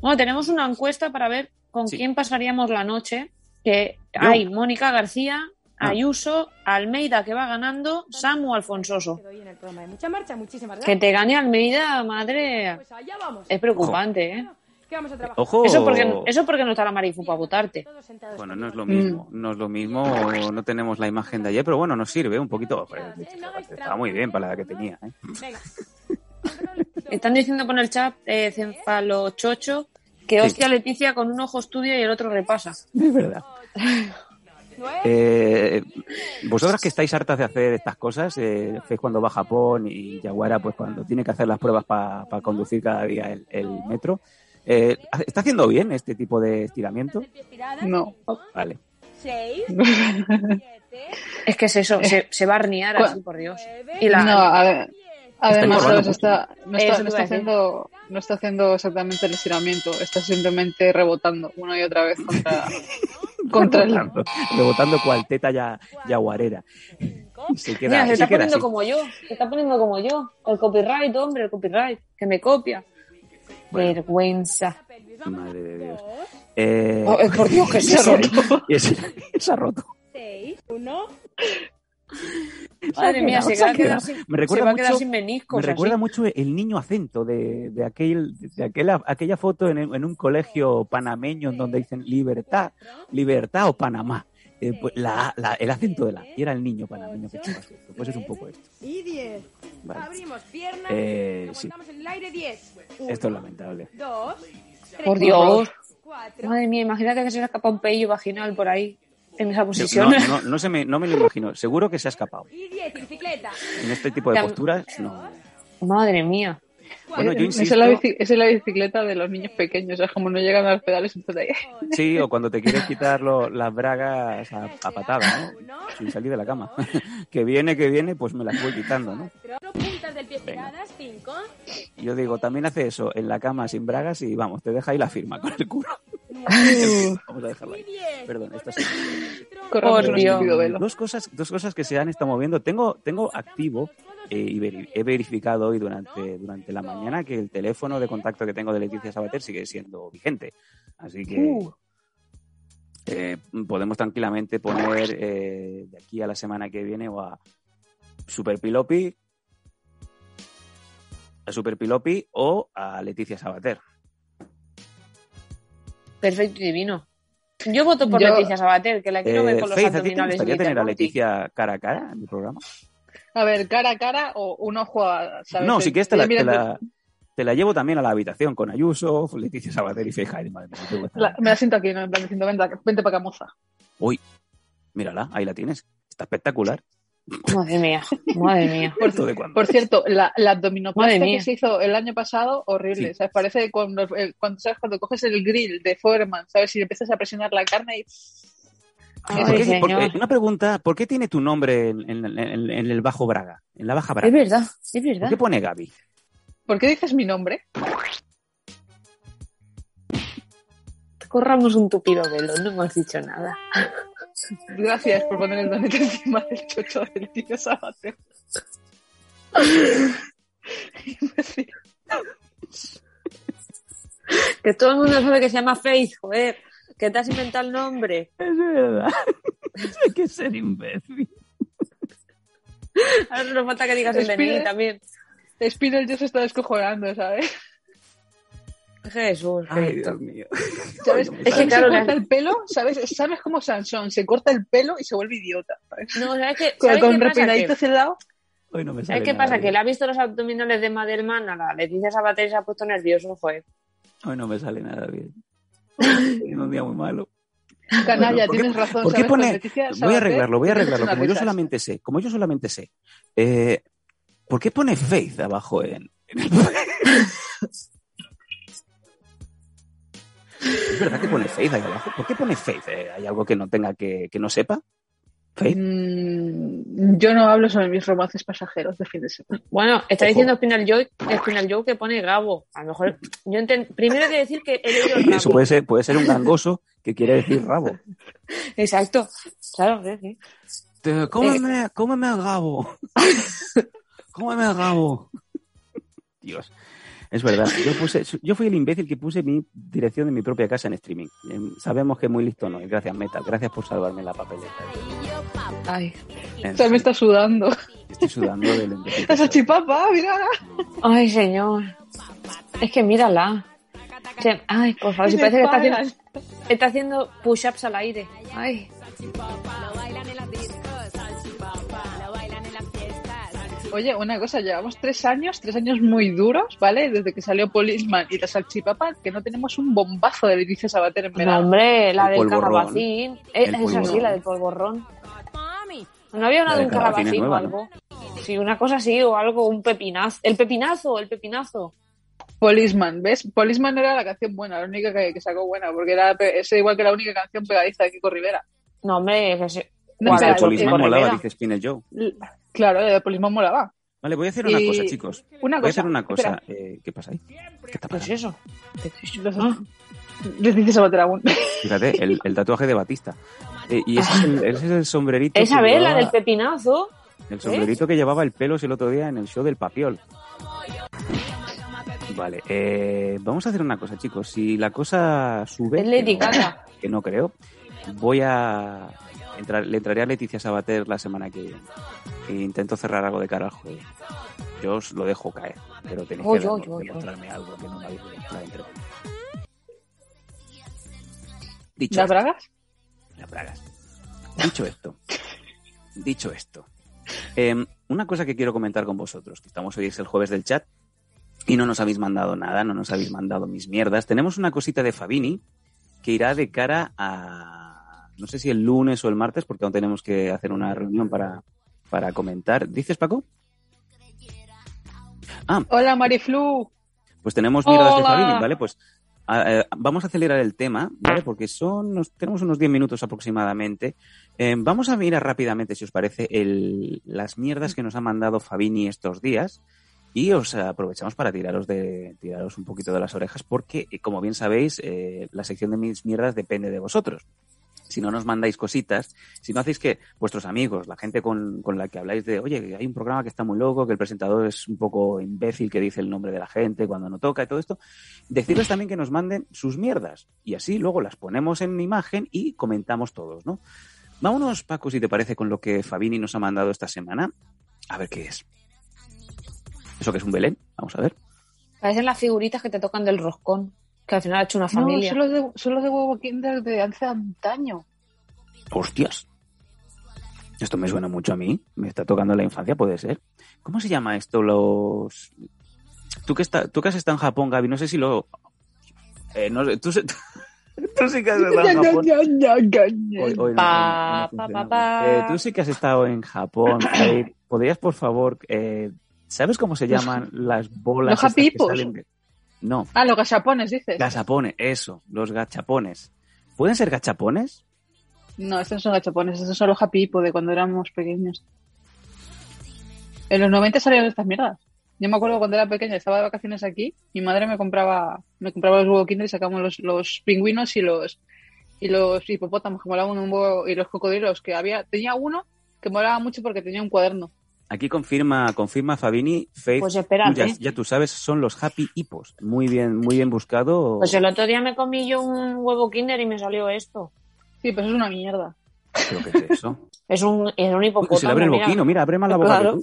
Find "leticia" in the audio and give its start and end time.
30.68-31.14, 148.80-149.12, 163.02-163.36, 168.30-168.56, 170.84-171.50, 179.36-179.70, 251.74-252.10, 259.52-259.90, 330.56-330.88, 360.60-360.92, 380.26-380.60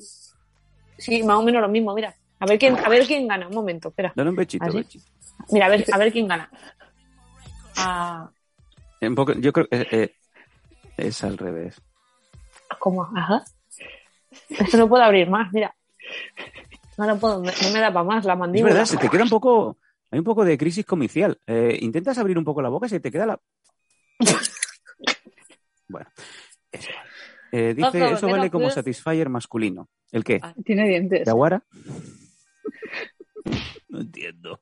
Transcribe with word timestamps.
Sí, 0.97 1.21
más 1.21 1.37
o 1.37 1.43
menos 1.43 1.61
lo 1.61 1.69
mismo, 1.69 1.93
mira. 1.93 2.15
A 2.39 2.47
ver 2.47 2.57
quién, 2.57 2.75
a 2.83 2.89
ver 2.89 3.05
quién 3.05 3.27
gana. 3.27 3.47
Un 3.47 3.53
momento, 3.53 3.89
espera. 3.89 4.11
Dale 4.15 4.31
un 4.31 4.35
bechito, 4.35 4.65
¿Ah, 4.65 4.71
sí? 4.71 4.77
bechito. 4.77 5.05
Mira, 5.51 5.67
a 5.67 5.69
ver, 5.69 5.85
a 5.93 5.97
ver 5.99 6.11
quién 6.11 6.27
gana. 6.27 6.49
Ah, 7.77 8.29
Un 9.01 9.13
poco, 9.15 9.33
yo 9.33 9.53
creo 9.53 9.67
que 9.67 9.77
eh, 9.77 9.87
eh, 9.91 10.15
es 10.97 11.23
al 11.23 11.37
revés. 11.37 11.79
¿Cómo? 12.79 13.03
Ajá. 13.15 13.43
Esto 14.49 14.77
no 14.77 14.89
puedo 14.89 15.03
abrir 15.03 15.29
más, 15.29 15.51
mira. 15.53 15.75
No, 16.97 17.05
no 17.05 17.19
puedo, 17.19 17.41
no 17.41 17.51
me 17.73 17.79
da 17.79 17.91
para 17.91 18.03
más 18.03 18.25
la 18.25 18.33
Es 18.33 18.39
mandíbula. 18.39 18.73
verdad, 18.73 18.85
se 18.85 18.97
te 18.97 19.09
queda 19.09 19.23
un 19.23 19.29
poco. 19.29 19.77
Hay 20.11 20.19
un 20.19 20.25
poco 20.25 20.43
de 20.43 20.57
crisis 20.57 20.85
comicial. 20.85 21.39
Eh, 21.47 21.77
intentas 21.81 22.17
abrir 22.17 22.37
un 22.37 22.43
poco 22.43 22.61
la 22.61 22.69
boca 22.69 22.85
y 22.85 22.89
se 22.89 22.99
te 22.99 23.11
queda 23.11 23.25
la. 23.25 23.39
bueno, 25.87 26.09
eso. 26.71 26.89
Eh, 27.53 27.73
dice, 27.75 28.03
Ojo, 28.03 28.15
eso 28.15 28.29
vale 28.29 28.49
como 28.49 28.69
satisfier 28.69 29.29
masculino. 29.29 29.89
¿El 30.11 30.23
qué? 30.23 30.39
Ah. 30.41 30.53
Tiene 30.63 30.87
dientes. 30.87 31.25
¿Yaguara? 31.25 31.63
no 33.89 33.99
entiendo. 33.99 34.61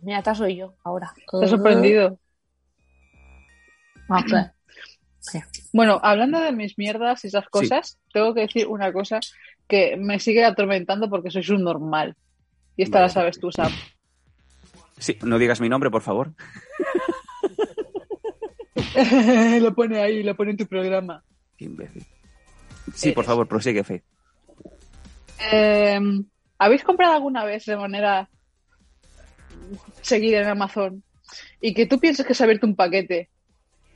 Mira, 0.00 0.18
esta 0.18 0.34
soy 0.34 0.56
yo 0.56 0.74
ahora. 0.84 1.12
Te 1.30 1.44
has 1.44 1.50
sorprendido. 1.50 2.18
Ah. 4.08 4.52
Bueno, 5.72 6.00
hablando 6.02 6.40
de 6.40 6.52
mis 6.52 6.78
mierdas 6.78 7.24
y 7.24 7.28
esas 7.28 7.48
cosas, 7.48 7.98
tengo 8.12 8.34
que 8.34 8.42
decir 8.42 8.66
una 8.66 8.92
cosa 8.92 9.20
que 9.68 9.96
me 9.96 10.18
sigue 10.18 10.44
atormentando 10.44 11.08
porque 11.08 11.30
sois 11.30 11.48
un 11.50 11.62
normal. 11.62 12.16
Y 12.76 12.82
esta 12.82 12.98
Vale. 12.98 13.06
la 13.06 13.12
sabes 13.12 13.38
tú, 13.38 13.52
Sam. 13.52 13.72
Sí, 14.98 15.16
no 15.22 15.38
digas 15.38 15.60
mi 15.60 15.68
nombre, 15.68 15.90
por 15.90 16.02
favor. 16.02 16.32
lo 19.60 19.74
pone 19.74 20.00
ahí, 20.00 20.22
lo 20.22 20.34
pone 20.34 20.52
en 20.52 20.56
tu 20.56 20.66
programa. 20.66 21.22
Qué 21.56 21.66
imbécil. 21.66 22.04
Sí, 22.94 23.12
por 23.12 23.22
Eres. 23.22 23.28
favor, 23.28 23.46
prosigue, 23.48 23.84
Fe. 23.84 24.02
Eh, 25.52 26.00
¿Habéis 26.58 26.82
comprado 26.84 27.14
alguna 27.14 27.44
vez 27.44 27.64
de 27.64 27.76
manera 27.76 28.28
seguida 30.02 30.40
en 30.40 30.48
Amazon 30.48 31.02
y 31.60 31.74
que 31.74 31.86
tú 31.86 31.98
piensas 31.98 32.26
que 32.26 32.32
has 32.32 32.40
abierto 32.40 32.66
un 32.66 32.76
paquete, 32.76 33.30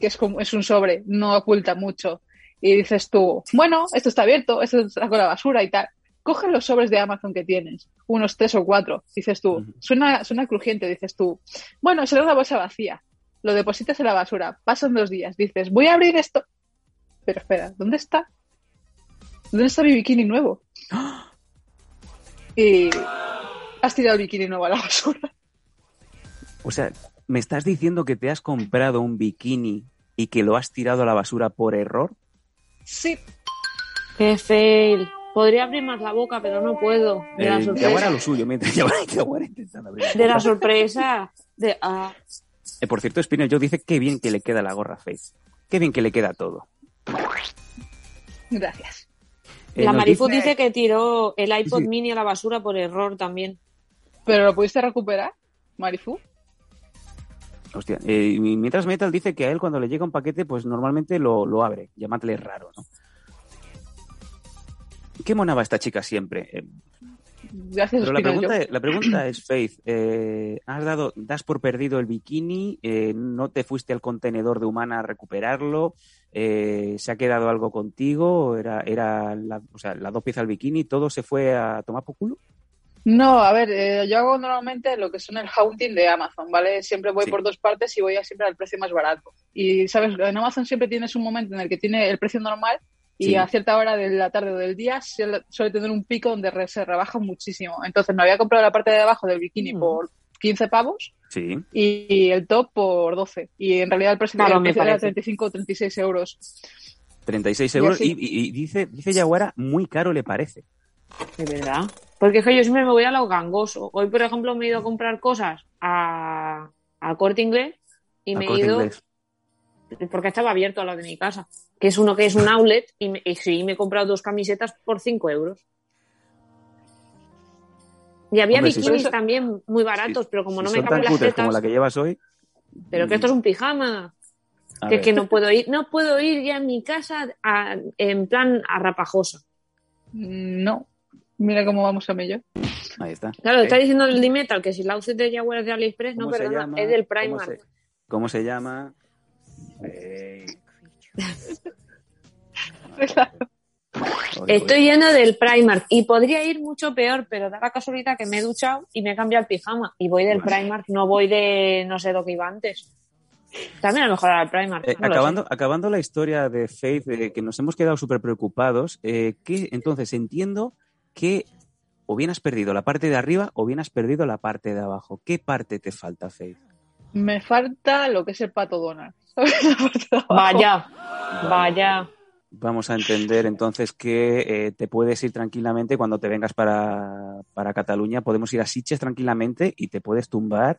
que 0.01 0.07
es, 0.07 0.17
como, 0.17 0.41
es 0.41 0.53
un 0.53 0.63
sobre, 0.63 1.03
no 1.07 1.37
oculta 1.37 1.75
mucho, 1.75 2.23
y 2.61 2.77
dices 2.77 3.11
tú, 3.11 3.43
bueno, 3.53 3.85
esto 3.93 4.09
está 4.09 4.23
abierto, 4.23 4.63
esto 4.63 4.81
está 4.81 5.09
con 5.09 5.19
la 5.19 5.27
basura 5.27 5.63
y 5.63 5.71
tal. 5.71 5.89
Coge 6.23 6.49
los 6.49 6.65
sobres 6.65 6.89
de 6.89 6.99
Amazon 6.99 7.35
que 7.35 7.45
tienes, 7.45 7.91
unos 8.07 8.39
tres 8.39 8.55
o 8.55 8.65
cuatro, 8.65 9.05
dices 9.15 9.43
tú, 9.43 9.67
suena, 9.81 10.25
suena 10.25 10.47
crujiente, 10.47 10.89
dices 10.89 11.15
tú, 11.15 11.41
bueno, 11.83 12.07
será 12.07 12.23
una 12.23 12.33
bolsa 12.33 12.57
vacía, 12.57 13.03
lo 13.43 13.53
depositas 13.53 14.01
en 14.01 14.07
la 14.07 14.15
basura, 14.15 14.59
pasan 14.65 14.95
dos 14.95 15.11
días, 15.11 15.37
dices, 15.37 15.71
voy 15.71 15.89
a 15.89 15.95
abrir 15.95 16.17
esto. 16.17 16.45
Pero 17.27 17.41
espera, 17.41 17.75
¿dónde 17.77 17.99
está? 17.99 18.27
¿Dónde 19.53 19.67
está 19.67 19.83
mi 19.83 19.93
bikini 19.95 20.25
nuevo? 20.25 20.63
Y 22.57 22.89
has 23.83 23.97
tirado 23.97 24.15
el 24.15 24.23
bikini 24.23 24.47
nuevo 24.47 24.65
a 24.65 24.69
la 24.69 24.77
basura. 24.77 25.35
O 26.63 26.71
sea, 26.71 26.93
¿me 27.27 27.39
estás 27.39 27.65
diciendo 27.65 28.05
que 28.05 28.17
te 28.17 28.31
has 28.31 28.41
comprado 28.41 29.01
un 29.01 29.19
bikini 29.19 29.85
y 30.17 30.27
que 30.29 30.43
lo 30.43 30.57
has 30.57 30.71
tirado 30.73 31.03
a 31.03 31.07
la 31.07 31.15
basura 31.15 31.51
por 31.51 31.75
error? 31.75 32.13
Sí, 32.85 33.19
Qué 34.19 34.39
fail. 34.39 35.09
Podría 35.35 35.65
abrir 35.65 35.83
más 35.83 36.01
la 36.01 36.13
boca, 36.13 36.41
pero 36.41 36.61
no 36.61 36.79
puedo. 36.79 37.25
De 37.37 37.47
la 37.47 37.59
Eh, 37.59 37.65
sorpresa. 37.65 38.11
lo 38.11 38.21
suyo, 38.21 38.47
mientras 38.47 38.73
intentando 38.77 39.89
abrir. 39.91 40.07
De 40.15 40.27
la 40.29 40.39
sorpresa. 40.39 41.33
De, 41.57 41.77
ah, 41.83 42.13
Eh, 42.81 42.87
por 42.87 43.01
cierto, 43.01 43.21
Spinel 43.21 43.49
Joe 43.51 43.59
dice 43.59 43.83
qué 43.83 43.99
bien 43.99 44.21
que 44.21 44.31
le 44.31 44.41
queda 44.41 44.63
la 44.63 44.73
gorra 44.73 44.97
Face. 44.97 45.33
Qué 45.69 45.81
bien 45.81 45.93
que 45.93 46.01
le 46.03 46.13
queda 46.13 46.33
todo. 46.33 46.69
gracias. 48.51 49.09
Eh, 49.75 49.85
la 49.85 49.93
Marifu 49.93 50.27
dice- 50.29 50.37
dice 50.37 50.57
que 50.57 50.71
tiró 50.71 51.35
el 51.37 51.51
iPod 51.59 51.81
Sí. 51.81 51.89
mini 51.89 52.13
a 52.13 52.15
la 52.15 52.23
basura 52.23 52.61
por 52.63 52.77
error 52.77 53.17
también. 53.17 53.59
¿Pero 54.25 54.45
lo 54.45 54.55
pudiste 54.55 54.81
recuperar, 54.81 55.33
Marifu? 55.77 56.19
Hostia, 57.75 57.99
eh, 58.07 58.39
mientras 58.41 58.87
Metal 58.87 59.11
dice 59.11 59.35
que 59.35 59.47
a 59.47 59.51
él 59.51 59.59
cuando 59.59 59.81
le 59.81 59.89
llega 59.89 60.05
un 60.05 60.11
paquete, 60.13 60.45
pues 60.45 60.65
normalmente 60.65 61.19
lo, 61.19 61.45
lo 61.45 61.65
abre. 61.65 61.91
Llamadle 61.97 62.37
raro, 62.37 62.71
¿no? 62.77 62.85
¿Qué 65.25 65.35
monaba 65.35 65.63
esta 65.63 65.79
chica 65.79 66.03
siempre? 66.03 66.49
Eh, 66.53 66.65
Gracias, 67.53 68.03
Pero 68.03 68.13
la 68.13 68.21
pregunta, 68.21 68.59
la 68.69 68.81
pregunta 68.81 69.29
es, 69.29 69.45
Faith, 69.45 69.79
eh, 69.85 70.61
¿has 70.67 70.85
dado, 70.85 71.13
das 71.15 71.43
por 71.43 71.61
perdido 71.61 71.99
el 71.99 72.07
bikini? 72.07 72.79
Eh, 72.83 73.13
¿No 73.15 73.49
te 73.49 73.65
fuiste 73.65 73.93
al 73.93 74.01
contenedor 74.01 74.61
de 74.61 74.67
humana 74.67 74.99
a 74.99 75.03
recuperarlo? 75.03 75.95
Eh, 76.33 76.97
¿Se 76.99 77.13
ha 77.13 77.17
quedado 77.17 77.49
algo 77.49 77.71
contigo? 77.71 78.57
¿Era, 78.57 78.81
era 78.81 79.37
la, 79.37 79.63
o 79.73 79.79
sea, 79.79 79.95
las 79.95 80.13
dos 80.13 80.23
piezas 80.23 80.43
del 80.43 80.49
bikini? 80.49 80.85
¿Todo 80.85 81.11
se 81.11 81.23
fue 81.23 81.55
a 81.55 81.83
tomar 81.83 82.03
por 82.03 82.17
culo? 82.17 82.39
No, 83.05 83.41
a 83.41 83.53
ver, 83.53 83.71
eh, 83.71 84.09
yo 84.09 84.17
hago 84.19 84.39
normalmente 84.39 84.97
lo 84.97 85.11
que 85.11 85.19
son 85.19 85.37
el 85.37 85.47
haunting 85.47 85.95
de 85.95 86.09
Amazon, 86.09 86.51
¿vale? 86.51 86.83
Siempre 86.83 87.13
voy 87.13 87.25
Sí. 87.27 87.31
por 87.31 87.43
dos 87.43 87.59
partes 87.59 87.97
y 87.99 88.01
voy 88.01 88.17
a 88.17 88.25
siempre 88.25 88.47
al 88.47 88.57
precio 88.57 88.79
más 88.79 88.91
barato. 88.93 89.31
Y, 89.53 89.87
¿sabes? 89.89 90.15
En 90.19 90.37
Amazon 90.39 90.65
siempre 90.65 90.89
tienes 90.89 91.15
un 91.15 91.23
momento 91.23 91.55
en 91.55 91.61
el 91.61 91.69
que 91.69 91.77
tiene 91.77 92.09
el 92.09 92.19
precio 92.19 92.41
normal 92.41 92.79
y 93.19 93.27
Sí. 93.27 93.37
a 93.37 93.47
cierta 93.47 93.77
hora 93.77 93.97
de 93.97 94.09
la 94.11 94.31
tarde 94.31 94.53
o 94.53 94.57
del 94.57 94.75
día 94.75 95.01
suele, 95.03 95.43
suele 95.51 95.71
tener 95.71 95.91
un 95.91 96.03
pico 96.05 96.31
donde 96.31 96.51
re- 96.51 96.67
se 96.67 96.85
rebaja 96.85 97.19
muchísimo. 97.19 97.77
Entonces 97.85 98.15
me 98.17 98.23
había 98.23 98.39
comprado 98.39 98.63
la 98.65 98.73
parte 98.73 98.91
de 98.93 99.01
abajo 99.01 99.27
del 99.27 99.39
bikini 99.39 99.75
Mm. 99.75 99.81
por 99.81 100.11
15 100.41 100.69
pavos 100.69 101.13
Sí. 101.29 101.59
y, 101.75 102.07
y 102.09 102.31
el 102.31 102.47
top 102.47 102.71
por 102.73 103.17
12. 103.17 103.51
Y 103.59 103.81
en 103.81 103.91
realidad 103.91 104.13
el 104.13 104.19
precio, 104.19 104.39
Claro, 104.39 104.57
el 104.57 104.63
precio 104.63 104.81
era 104.83 104.93
parece. 104.93 105.07
35 105.07 105.45
o 105.45 105.51
36 105.51 105.99
euros. 105.99 106.39
36 107.27 107.75
Y 107.75 107.79
euros. 107.79 107.95
así. 108.01 108.17
Y, 108.19 108.27
y- 108.27 108.49
y 108.49 108.51
dice, 108.51 108.87
dice 108.87 109.13
Yaguara, 109.13 109.53
muy 109.57 109.87
caro 109.87 110.13
le 110.15 110.23
parece. 110.25 110.65
De 111.37 111.45
verdad. 111.45 111.83
Porque 112.19 112.39
es 112.39 112.45
que 112.45 112.57
yo 112.57 112.63
siempre 112.63 112.85
me 112.85 112.91
voy 112.91 113.05
a 113.05 113.11
lo 113.11 113.27
gangoso. 113.29 113.91
Hoy, 113.93 114.09
por 114.09 114.23
ejemplo, 114.23 114.55
me 114.55 114.67
he 114.67 114.69
ido 114.69 114.79
a 114.79 114.83
comprar 114.83 115.21
cosas 115.21 115.63
a, 115.81 116.71
al 117.01 117.17
corte 117.17 117.43
inglés 117.43 117.75
y 118.25 118.35
A 118.35 118.39
me 118.39 118.47
he 118.47 118.59
ido 118.59 118.83
Inglés. 118.83 119.03
porque 120.11 120.29
estaba 120.29 120.51
abierto 120.53 120.81
a 120.81 120.85
lo 120.85 120.97
de 120.97 121.03
mi 121.03 121.17
casa. 121.19 121.49
Que 121.79 121.89
es 121.89 121.99
uno 121.99 122.15
que 122.17 122.27
es 122.27 122.35
un 122.35 122.49
outlet 122.49 122.87
y, 122.99 123.09
me, 123.11 123.23
y 123.25 123.35
sí, 123.35 123.65
me 123.65 123.73
he 123.73 123.77
comprado 123.77 124.07
dos 124.07 124.23
camisetas 124.23 124.75
por 124.85 125.01
5 125.01 125.29
euros. 125.31 125.67
Y 128.31 128.41
había 128.41 128.59
Hombre, 128.59 128.73
si 128.73 128.81
bikinis 128.81 129.03
son- 129.03 129.13
también 129.13 129.63
muy 129.67 129.85
baratos, 129.85 130.27
pero 130.27 130.45
como 130.45 130.61
Si 130.61 130.65
no 130.65 130.71
me 130.73 130.83
caben 130.89 131.05
las 131.05 131.13
cutres 131.13 131.35
como 131.35 131.49
tetas, 131.49 131.55
la 131.55 131.63
que 131.63 131.69
llevas 131.73 131.97
hoy. 131.97 132.19
pero 132.91 133.07
que 133.07 133.15
esto 133.15 133.27
es 133.27 133.33
un 133.33 133.43
pijama. 133.43 134.15
a 134.81 134.89
Que, 134.89 135.01
que 135.01 135.13
no 135.13 135.29
puedo 135.29 135.51
ir, 135.53 135.69
no 135.69 135.89
puedo 135.89 136.19
ir 136.19 136.43
ya 136.43 136.57
a 136.57 136.61
mi 136.61 136.83
casa 136.83 137.29
a- 137.43 137.77
en 137.99 138.27
plan 138.27 138.63
arrapajosa. 138.69 139.41
No. 140.13 140.87
Mira 141.45 141.65
cómo 141.67 141.83
vamos 141.83 142.09
a 142.09 142.15
mello. 142.15 142.41
Ahí 142.99 143.13
está. 143.13 143.31
Claro, 143.43 143.61
Eh, 143.61 143.65
está 143.65 143.77
diciendo 143.77 144.07
el 144.07 144.21
D-Metal 144.21 144.63
que 144.63 144.73
si 144.73 144.83
la 144.83 144.99
de 144.99 145.31
Jaguar 145.33 145.59
es 145.59 145.67
de 145.67 145.73
AliExpress, 145.73 146.17
no, 146.17 146.25
¿cómo 146.25 146.37
se 146.37 146.43
perdona, 146.43 146.61
llama? 146.63 146.81
es 146.81 146.89
del 146.89 147.07
¿Cómo 147.07 147.21
Primark. 147.21 147.45
se- 147.45 147.61
¿Cómo 148.09 148.29
se 148.29 148.45
llama? 148.45 148.95
Eh, 149.83 150.47
Estoy 154.49 154.85
yendo 154.85 155.07
del 155.13 155.37
Primark 155.37 155.87
y 155.89 156.03
podría 156.05 156.43
ir 156.45 156.61
mucho 156.61 156.95
peor, 156.95 157.27
pero 157.31 157.49
da 157.51 157.61
la 157.61 157.71
casualidad 157.71 158.17
que 158.19 158.27
me 158.27 158.39
he 158.39 158.43
duchado 158.43 158.89
y 158.93 159.03
me 159.03 159.13
he 159.13 159.17
cambiado 159.17 159.43
el 159.43 159.47
pijama 159.47 159.95
y 159.99 160.09
voy 160.09 160.25
del 160.25 160.41
Bueno. 160.41 160.57
Primark, 160.57 160.85
no 160.89 161.07
voy 161.07 161.29
de 161.29 161.85
no 161.87 161.99
sé 161.99 162.13
lo 162.13 162.25
que 162.25 162.33
iba 162.33 162.49
antes. 162.49 162.91
También 163.81 164.05
a 164.05 164.09
lo 164.09 164.15
mejor 164.15 164.31
era 164.31 164.43
el 164.43 164.51
Primark. 164.51 164.89
Eh, 164.89 164.97
no 164.99 165.07
acabando, 165.07 165.47
acabando 165.49 165.91
la 165.91 166.01
historia 166.01 166.49
de 166.49 166.67
Faith, 166.67 167.05
que 167.33 167.43
nos 167.43 167.57
hemos 167.61 167.77
quedado 167.77 167.97
súper 167.97 168.21
preocupados, 168.21 168.99
eh, 169.05 169.35
que 169.45 169.69
entonces 169.71 170.13
entiendo 170.13 170.75
que 171.15 171.47
o 172.07 172.17
bien 172.17 172.29
has 172.31 172.41
perdido 172.41 172.75
la 172.75 172.83
parte 172.83 173.09
de 173.09 173.17
arriba 173.17 173.51
o 173.55 173.65
bien 173.65 173.81
has 173.81 173.89
perdido 173.91 174.27
la 174.27 174.37
parte 174.39 174.75
de 174.75 174.81
abajo. 174.81 175.21
¿Qué 175.25 175.39
parte 175.39 175.79
te 175.79 175.91
falta, 175.93 176.29
Faith? 176.29 176.59
Me 177.15 177.41
falta 177.41 178.09
lo 178.09 178.25
que 178.25 178.33
es 178.33 178.41
el 178.41 178.51
pato 178.53 178.79
Donald. 178.79 179.15
Vaya, 180.29 180.87
vaya. 181.49 182.09
Vamos 182.51 182.89
a 182.91 182.95
entender 182.95 183.47
entonces 183.47 183.93
que 183.93 184.67
eh, 184.67 184.73
te 184.73 184.87
puedes 184.87 185.23
ir 185.25 185.33
tranquilamente 185.33 185.97
cuando 185.97 186.19
te 186.21 186.29
vengas 186.29 186.53
para, 186.55 187.41
para 187.53 187.73
Cataluña. 187.75 188.21
Podemos 188.21 188.53
ir 188.55 188.61
a 188.61 188.67
Sitges 188.67 189.01
tranquilamente 189.01 189.75
y 189.77 189.89
te 189.89 190.01
puedes 190.01 190.29
tumbar. 190.29 190.79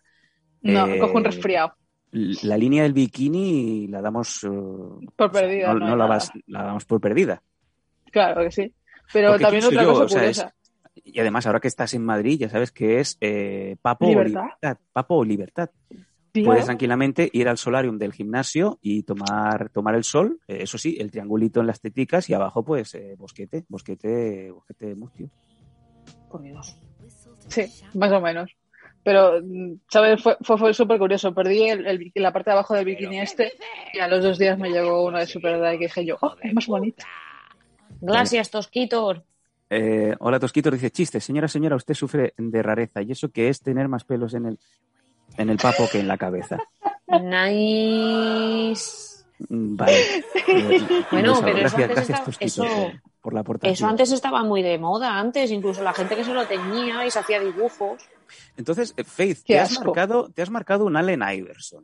No, 0.62 0.88
eh, 0.88 1.00
cojo 1.00 1.18
un 1.18 1.26
resfriado. 1.26 1.74
La 2.12 2.56
línea 2.58 2.84
del 2.84 2.94
bikini 2.94 3.88
la 3.88 4.02
damos. 4.02 4.44
eh, 4.46 4.48
Por 5.18 5.32
perdida. 5.32 5.74
no, 5.74 5.80
no 5.80 5.96
la, 5.98 6.06
vas- 6.06 6.32
la 6.48 6.64
damos 6.64 6.86
por 6.86 7.02
perdida. 7.02 7.42
Claro 8.12 8.42
que 8.44 8.52
sí. 8.52 8.74
Pero 9.14 9.30
Porque 9.30 9.44
también 9.44 9.62
¿quién 9.62 9.72
soy 9.74 9.78
otra 9.78 9.84
yo? 9.84 9.90
cosa 9.94 10.04
O 10.06 10.10
sea, 10.10 10.20
curiosa. 10.20 10.56
Y 11.04 11.20
además, 11.20 11.46
ahora 11.46 11.60
que 11.60 11.68
estás 11.68 11.94
en 11.94 12.04
Madrid, 12.06 12.40
ya 12.40 12.50
sabes 12.50 12.72
que 12.72 13.00
es 13.00 13.18
eh, 13.22 13.76
Papo 13.82 14.06
o 14.06 14.10
Libertad. 14.10 14.42
Libertad. 14.42 14.78
Papo 14.94 15.16
o 15.18 15.24
Libertad. 15.26 15.70
Tío, 16.32 16.46
Puedes 16.46 16.66
tranquilamente 16.66 17.30
ir 17.32 17.48
al 17.48 17.58
solarium 17.58 17.98
del 17.98 18.12
gimnasio 18.12 18.78
y 18.82 19.04
tomar, 19.04 19.70
tomar 19.70 19.96
el 19.96 20.04
sol. 20.04 20.40
eh, 20.48 20.60
eso 20.62 20.78
sí, 20.78 20.98
el 21.00 21.12
triangulito 21.12 21.62
en 21.62 21.68
las 21.68 21.80
teticas 21.80 22.30
y 22.30 22.34
abajo, 22.34 22.64
pues, 22.64 22.94
eh, 22.96 23.16
bosquete, 23.18 23.66
bosquete, 23.70 24.52
bosquete 24.52 24.96
mustio. 24.96 25.30
Por 26.30 26.42
Dios. 26.42 26.76
Sí, 27.48 27.66
más 27.94 28.12
o 28.12 28.20
menos. 28.20 28.52
Pero, 29.04 29.40
mm, 29.42 29.76
¿sabes? 29.90 30.22
Fue, 30.22 30.36
fue, 30.42 30.58
fue 30.58 30.74
súper 30.74 30.98
curioso. 30.98 31.34
Perdí 31.34 31.70
el, 31.70 31.86
el- 31.86 32.12
la 32.16 32.34
parte 32.34 32.50
de 32.50 32.54
abajo 32.54 32.74
del 32.74 32.86
bikini 32.86 33.20
este 33.20 33.54
y 33.94 34.00
a 34.00 34.08
los 34.08 34.24
dos 34.24 34.38
días 34.40 34.58
me 34.58 34.70
llegó 34.72 35.06
una 35.06 35.20
de 35.20 35.28
Superdry 35.28 35.78
que 35.78 35.86
dije 35.86 36.06
yo, 36.06 36.18
oh, 36.22 36.36
es 36.42 36.54
más 36.54 36.66
bonita. 36.68 37.06
Gracias, 38.02 38.50
Tosquitos. 38.52 39.22
Eh, 39.70 40.16
hola, 40.20 40.40
Tosquito, 40.40 40.70
dice 40.72 40.92
chiste. 40.92 41.20
Señora, 41.20 41.48
señora, 41.48 41.76
usted 41.76 41.94
sufre 41.94 42.34
de 42.38 42.64
rareza. 42.64 43.02
¿Y 43.02 43.12
eso 43.12 43.30
qué 43.30 43.50
es 43.50 43.62
tener 43.62 43.88
más 43.88 44.04
pelos 44.04 44.34
en 44.36 44.46
el, 44.46 44.60
en 45.38 45.50
el 45.50 45.58
papo 45.58 45.88
que 45.92 46.00
en 46.00 46.08
la 46.08 46.18
cabeza? 46.18 46.58
Nice. 47.08 49.24
Vale. 49.50 49.94
Eh, 50.48 50.80
Bueno, 51.12 51.34
eso, 51.34 51.42
pero 51.44 51.58
eso 51.58 51.76
gracias, 51.76 51.78
antes 51.90 51.96
gracias, 51.96 52.10
estaba- 52.10 52.26
Tosquito, 52.26 52.64
eso- 52.64 52.92
por, 52.92 53.02
por 53.22 53.34
la 53.34 53.40
aportación. 53.40 53.74
Eso 53.74 53.88
antes 53.88 54.12
estaba 54.12 54.44
muy 54.44 54.62
de 54.62 54.78
moda, 54.78 55.18
antes 55.18 55.50
incluso 55.50 55.82
la 55.82 55.92
gente 55.94 56.16
que 56.16 56.24
se 56.24 56.34
lo 56.36 56.46
teñía 56.46 57.04
y 57.04 57.10
se 57.10 57.18
hacía 57.18 57.40
dibujos. 57.40 58.04
Entonces, 58.58 58.94
eh, 58.96 59.04
Faith, 59.04 59.40
te 59.44 59.58
has, 59.60 59.80
marcado, 59.80 60.30
te 60.30 60.44
has 60.44 60.52
marcado 60.52 60.86
un 60.86 60.96
Allen 60.96 61.24
Iverson. 61.28 61.84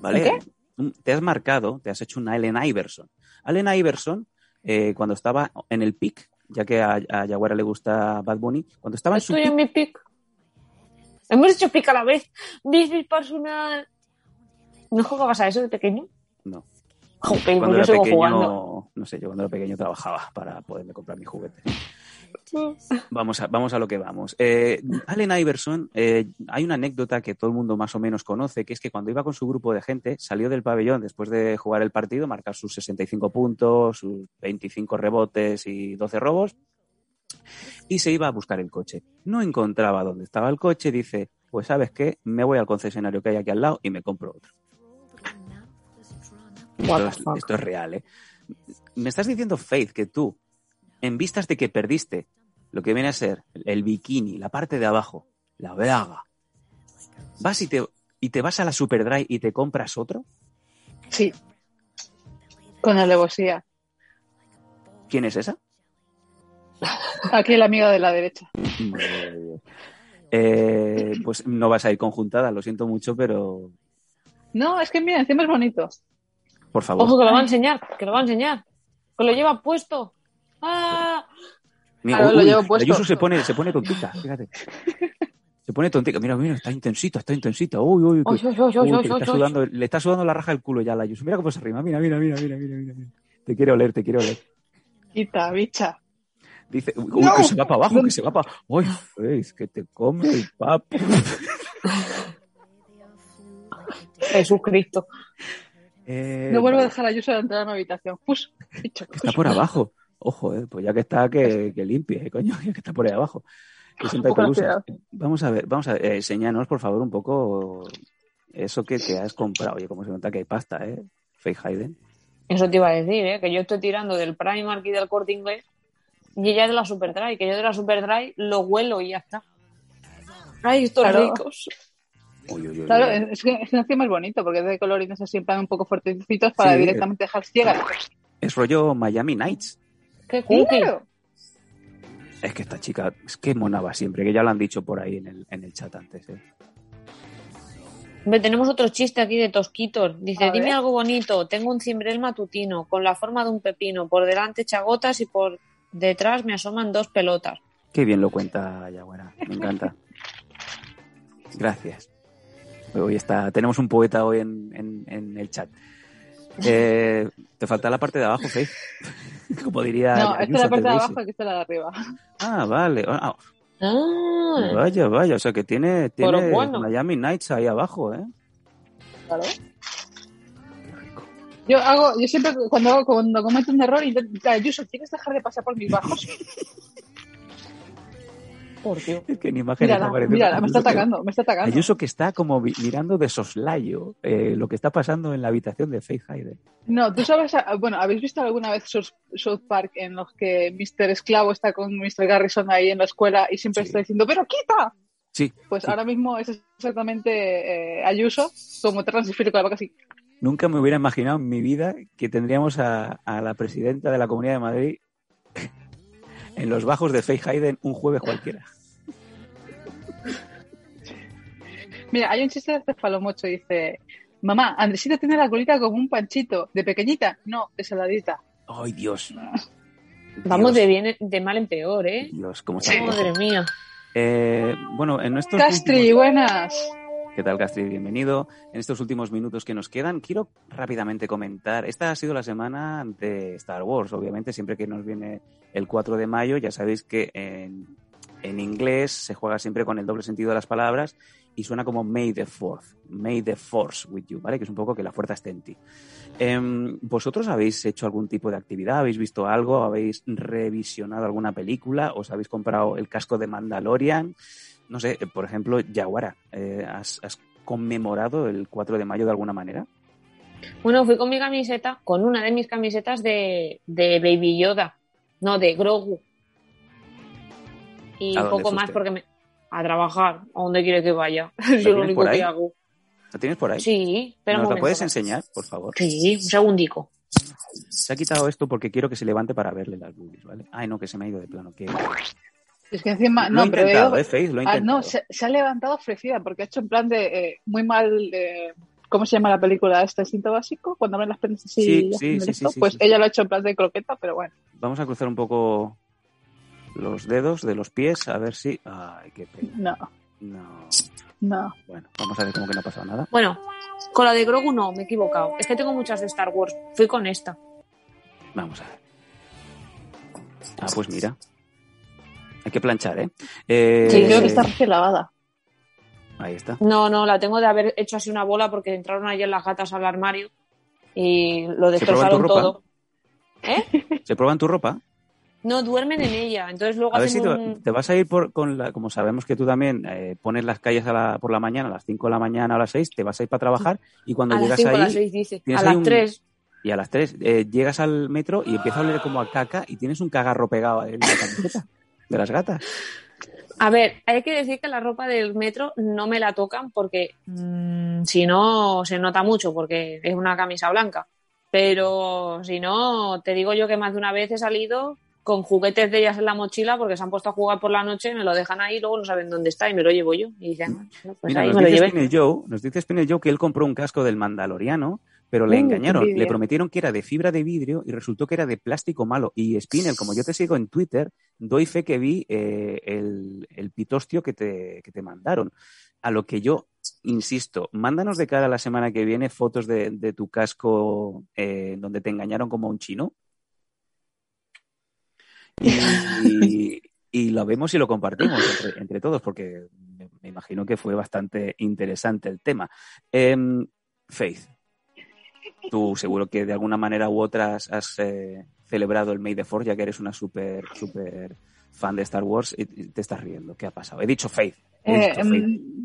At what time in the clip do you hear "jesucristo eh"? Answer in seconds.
104.20-106.50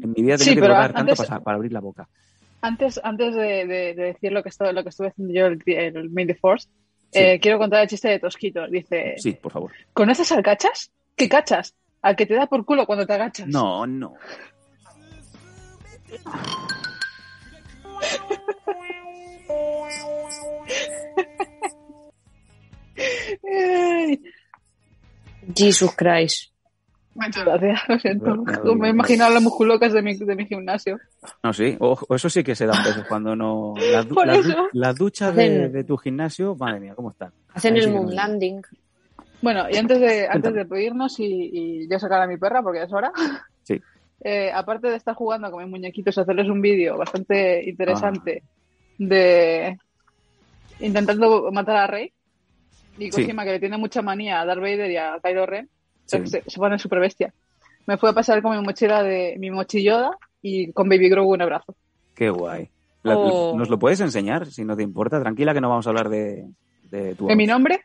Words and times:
En 0.03 0.13
mi 0.15 0.21
vida 0.23 0.35
he 0.35 0.37
sí, 0.37 0.45
tenido 0.45 0.63
que 0.63 0.67
dudar 0.69 0.93
tanto 0.93 1.15
para, 1.15 1.39
para 1.41 1.55
abrir 1.57 1.71
la 1.73 1.79
boca. 1.79 2.07
Antes, 2.61 2.99
antes 3.03 3.35
de, 3.35 3.65
de- 3.65 3.93
de 3.95 4.03
decir 4.03 4.31
lo 4.31 4.43
que, 4.43 4.49
estoy, 4.49 4.73
lo 4.73 4.83
que 4.83 4.89
estuve 4.89 5.07
haciendo 5.09 5.33
yo 5.33 5.47
el, 5.47 5.59
el 5.65 6.09
May 6.11 6.27
the 6.27 6.35
Force, 6.35 6.67
Sí. 7.13 7.19
eh, 7.19 7.39
quiero 7.41 7.57
contar 7.57 7.81
el 7.81 7.89
chiste 7.89 8.07
de 8.07 8.19
Tosquito. 8.19 8.67
Dice, 8.67 9.15
Sí, 9.17 9.33
por 9.33 9.51
favor. 9.51 9.71
¿conoces 9.93 10.31
al 10.31 10.41
cachas? 10.43 10.91
¿Qué 11.17 11.27
cachas? 11.27 11.75
Al 12.01 12.15
que 12.15 12.25
te 12.25 12.35
da 12.35 12.47
por 12.47 12.63
culo 12.65 12.85
cuando 12.85 13.05
te 13.05 13.13
agachas. 13.13 13.47
No, 13.47 13.85
no. 13.85 14.13
Jesus 25.55 25.95
Christ. 25.95 26.51
muchas 27.15 27.43
gracias, 27.45 27.81
lo 27.87 27.99
siento. 27.99 28.35
Me 28.75 28.87
he 28.87 28.91
imaginado 28.91 29.33
las 29.33 29.43
musculocas 29.43 29.91
de 29.93 30.01
mi, 30.01 30.15
de 30.15 30.35
mi 30.35 30.45
gimnasio. 30.45 30.99
No, 31.43 31.51
sí. 31.53 31.75
O, 31.79 31.97
o 32.07 32.15
eso 32.15 32.29
sí 32.29 32.43
que 32.43 32.55
se 32.55 32.65
dan 32.65 32.83
besos 32.83 33.05
cuando 33.07 33.35
no. 33.35 33.73
La, 33.91 34.03
du- 34.03 34.15
Por 34.15 34.27
la 34.27 34.33
du- 34.35 34.39
eso. 34.41 34.67
la 34.73 34.93
ducha 34.93 35.31
de, 35.31 35.83
tu 35.83 35.97
gimnasio, 35.97 36.55
madre 36.55 36.79
mía, 36.79 36.95
¿cómo 36.95 37.11
están? 37.11 37.31
Hacen 37.53 37.73
Ahí 37.73 37.79
el 37.79 37.85
sí 37.85 37.91
moon 37.91 38.15
landing. 38.15 38.61
Bueno, 39.41 39.65
y 39.69 39.75
antes 39.77 39.99
de, 39.99 40.27
antes 40.27 40.53
de 40.53 40.65
pedirnos 40.65 41.19
y, 41.19 41.25
y 41.25 41.89
yo 41.89 41.97
sacar 41.99 42.21
a 42.21 42.27
mi 42.27 42.37
perra, 42.37 42.61
porque 42.61 42.79
ya 42.79 42.85
es 42.85 42.93
hora, 42.93 43.11
Sí. 43.63 43.81
eh, 44.23 44.51
aparte 44.53 44.87
de 44.89 44.95
estar 44.97 45.15
jugando 45.15 45.49
con 45.51 45.63
mis 45.63 45.69
muñequitos, 45.71 46.17
hacerles 46.17 46.47
un 46.47 46.61
vídeo 46.61 46.97
bastante 46.97 47.67
interesante 47.67 48.43
Ah. 48.45 48.47
De 49.07 49.77
intentando 50.79 51.51
matar 51.51 51.75
a 51.77 51.87
Rey 51.87 52.11
y 52.97 53.05
Sí. 53.11 53.21
Kojima, 53.23 53.43
que 53.43 53.51
le 53.51 53.59
tiene 53.59 53.77
mucha 53.77 54.01
manía 54.01 54.41
a 54.41 54.45
Darth 54.45 54.61
Vader 54.61 54.91
y 54.91 54.97
a 54.97 55.19
Kylo 55.23 55.45
Ren, 55.45 55.69
Sí. 56.05 56.17
se, 56.27 56.43
se 56.45 56.57
pone 56.59 56.77
súper 56.77 56.99
bestia. 56.99 57.33
Me 57.87 57.97
fui 57.97 58.09
a 58.09 58.13
pasar 58.13 58.41
con 58.41 58.55
mi 58.57 58.63
mochila 58.63 59.01
de 59.03 59.35
mi 59.39 59.49
mochilloda 59.49 60.11
y 60.41 60.71
con 60.71 60.87
Baby 60.89 61.09
Grogu 61.09 61.35
en 61.35 61.41
el 61.41 61.47
brazo. 61.47 61.75
Qué 62.15 62.29
guay. 62.29 62.69
La- 63.03 63.17
Oh. 63.17 63.55
¿Nos 63.57 63.69
lo 63.69 63.79
puedes 63.79 63.99
enseñar 64.01 64.45
si 64.47 64.63
no 64.63 64.75
te 64.75 64.83
importa? 64.83 65.19
Tranquila 65.19 65.53
que 65.53 65.61
no 65.61 65.69
vamos 65.69 65.87
a 65.87 65.89
hablar 65.89 66.09
de, 66.09 66.45
de 66.91 67.15
tu 67.15 67.29
¿En 67.29 67.37
mi 67.37 67.47
nombre? 67.47 67.81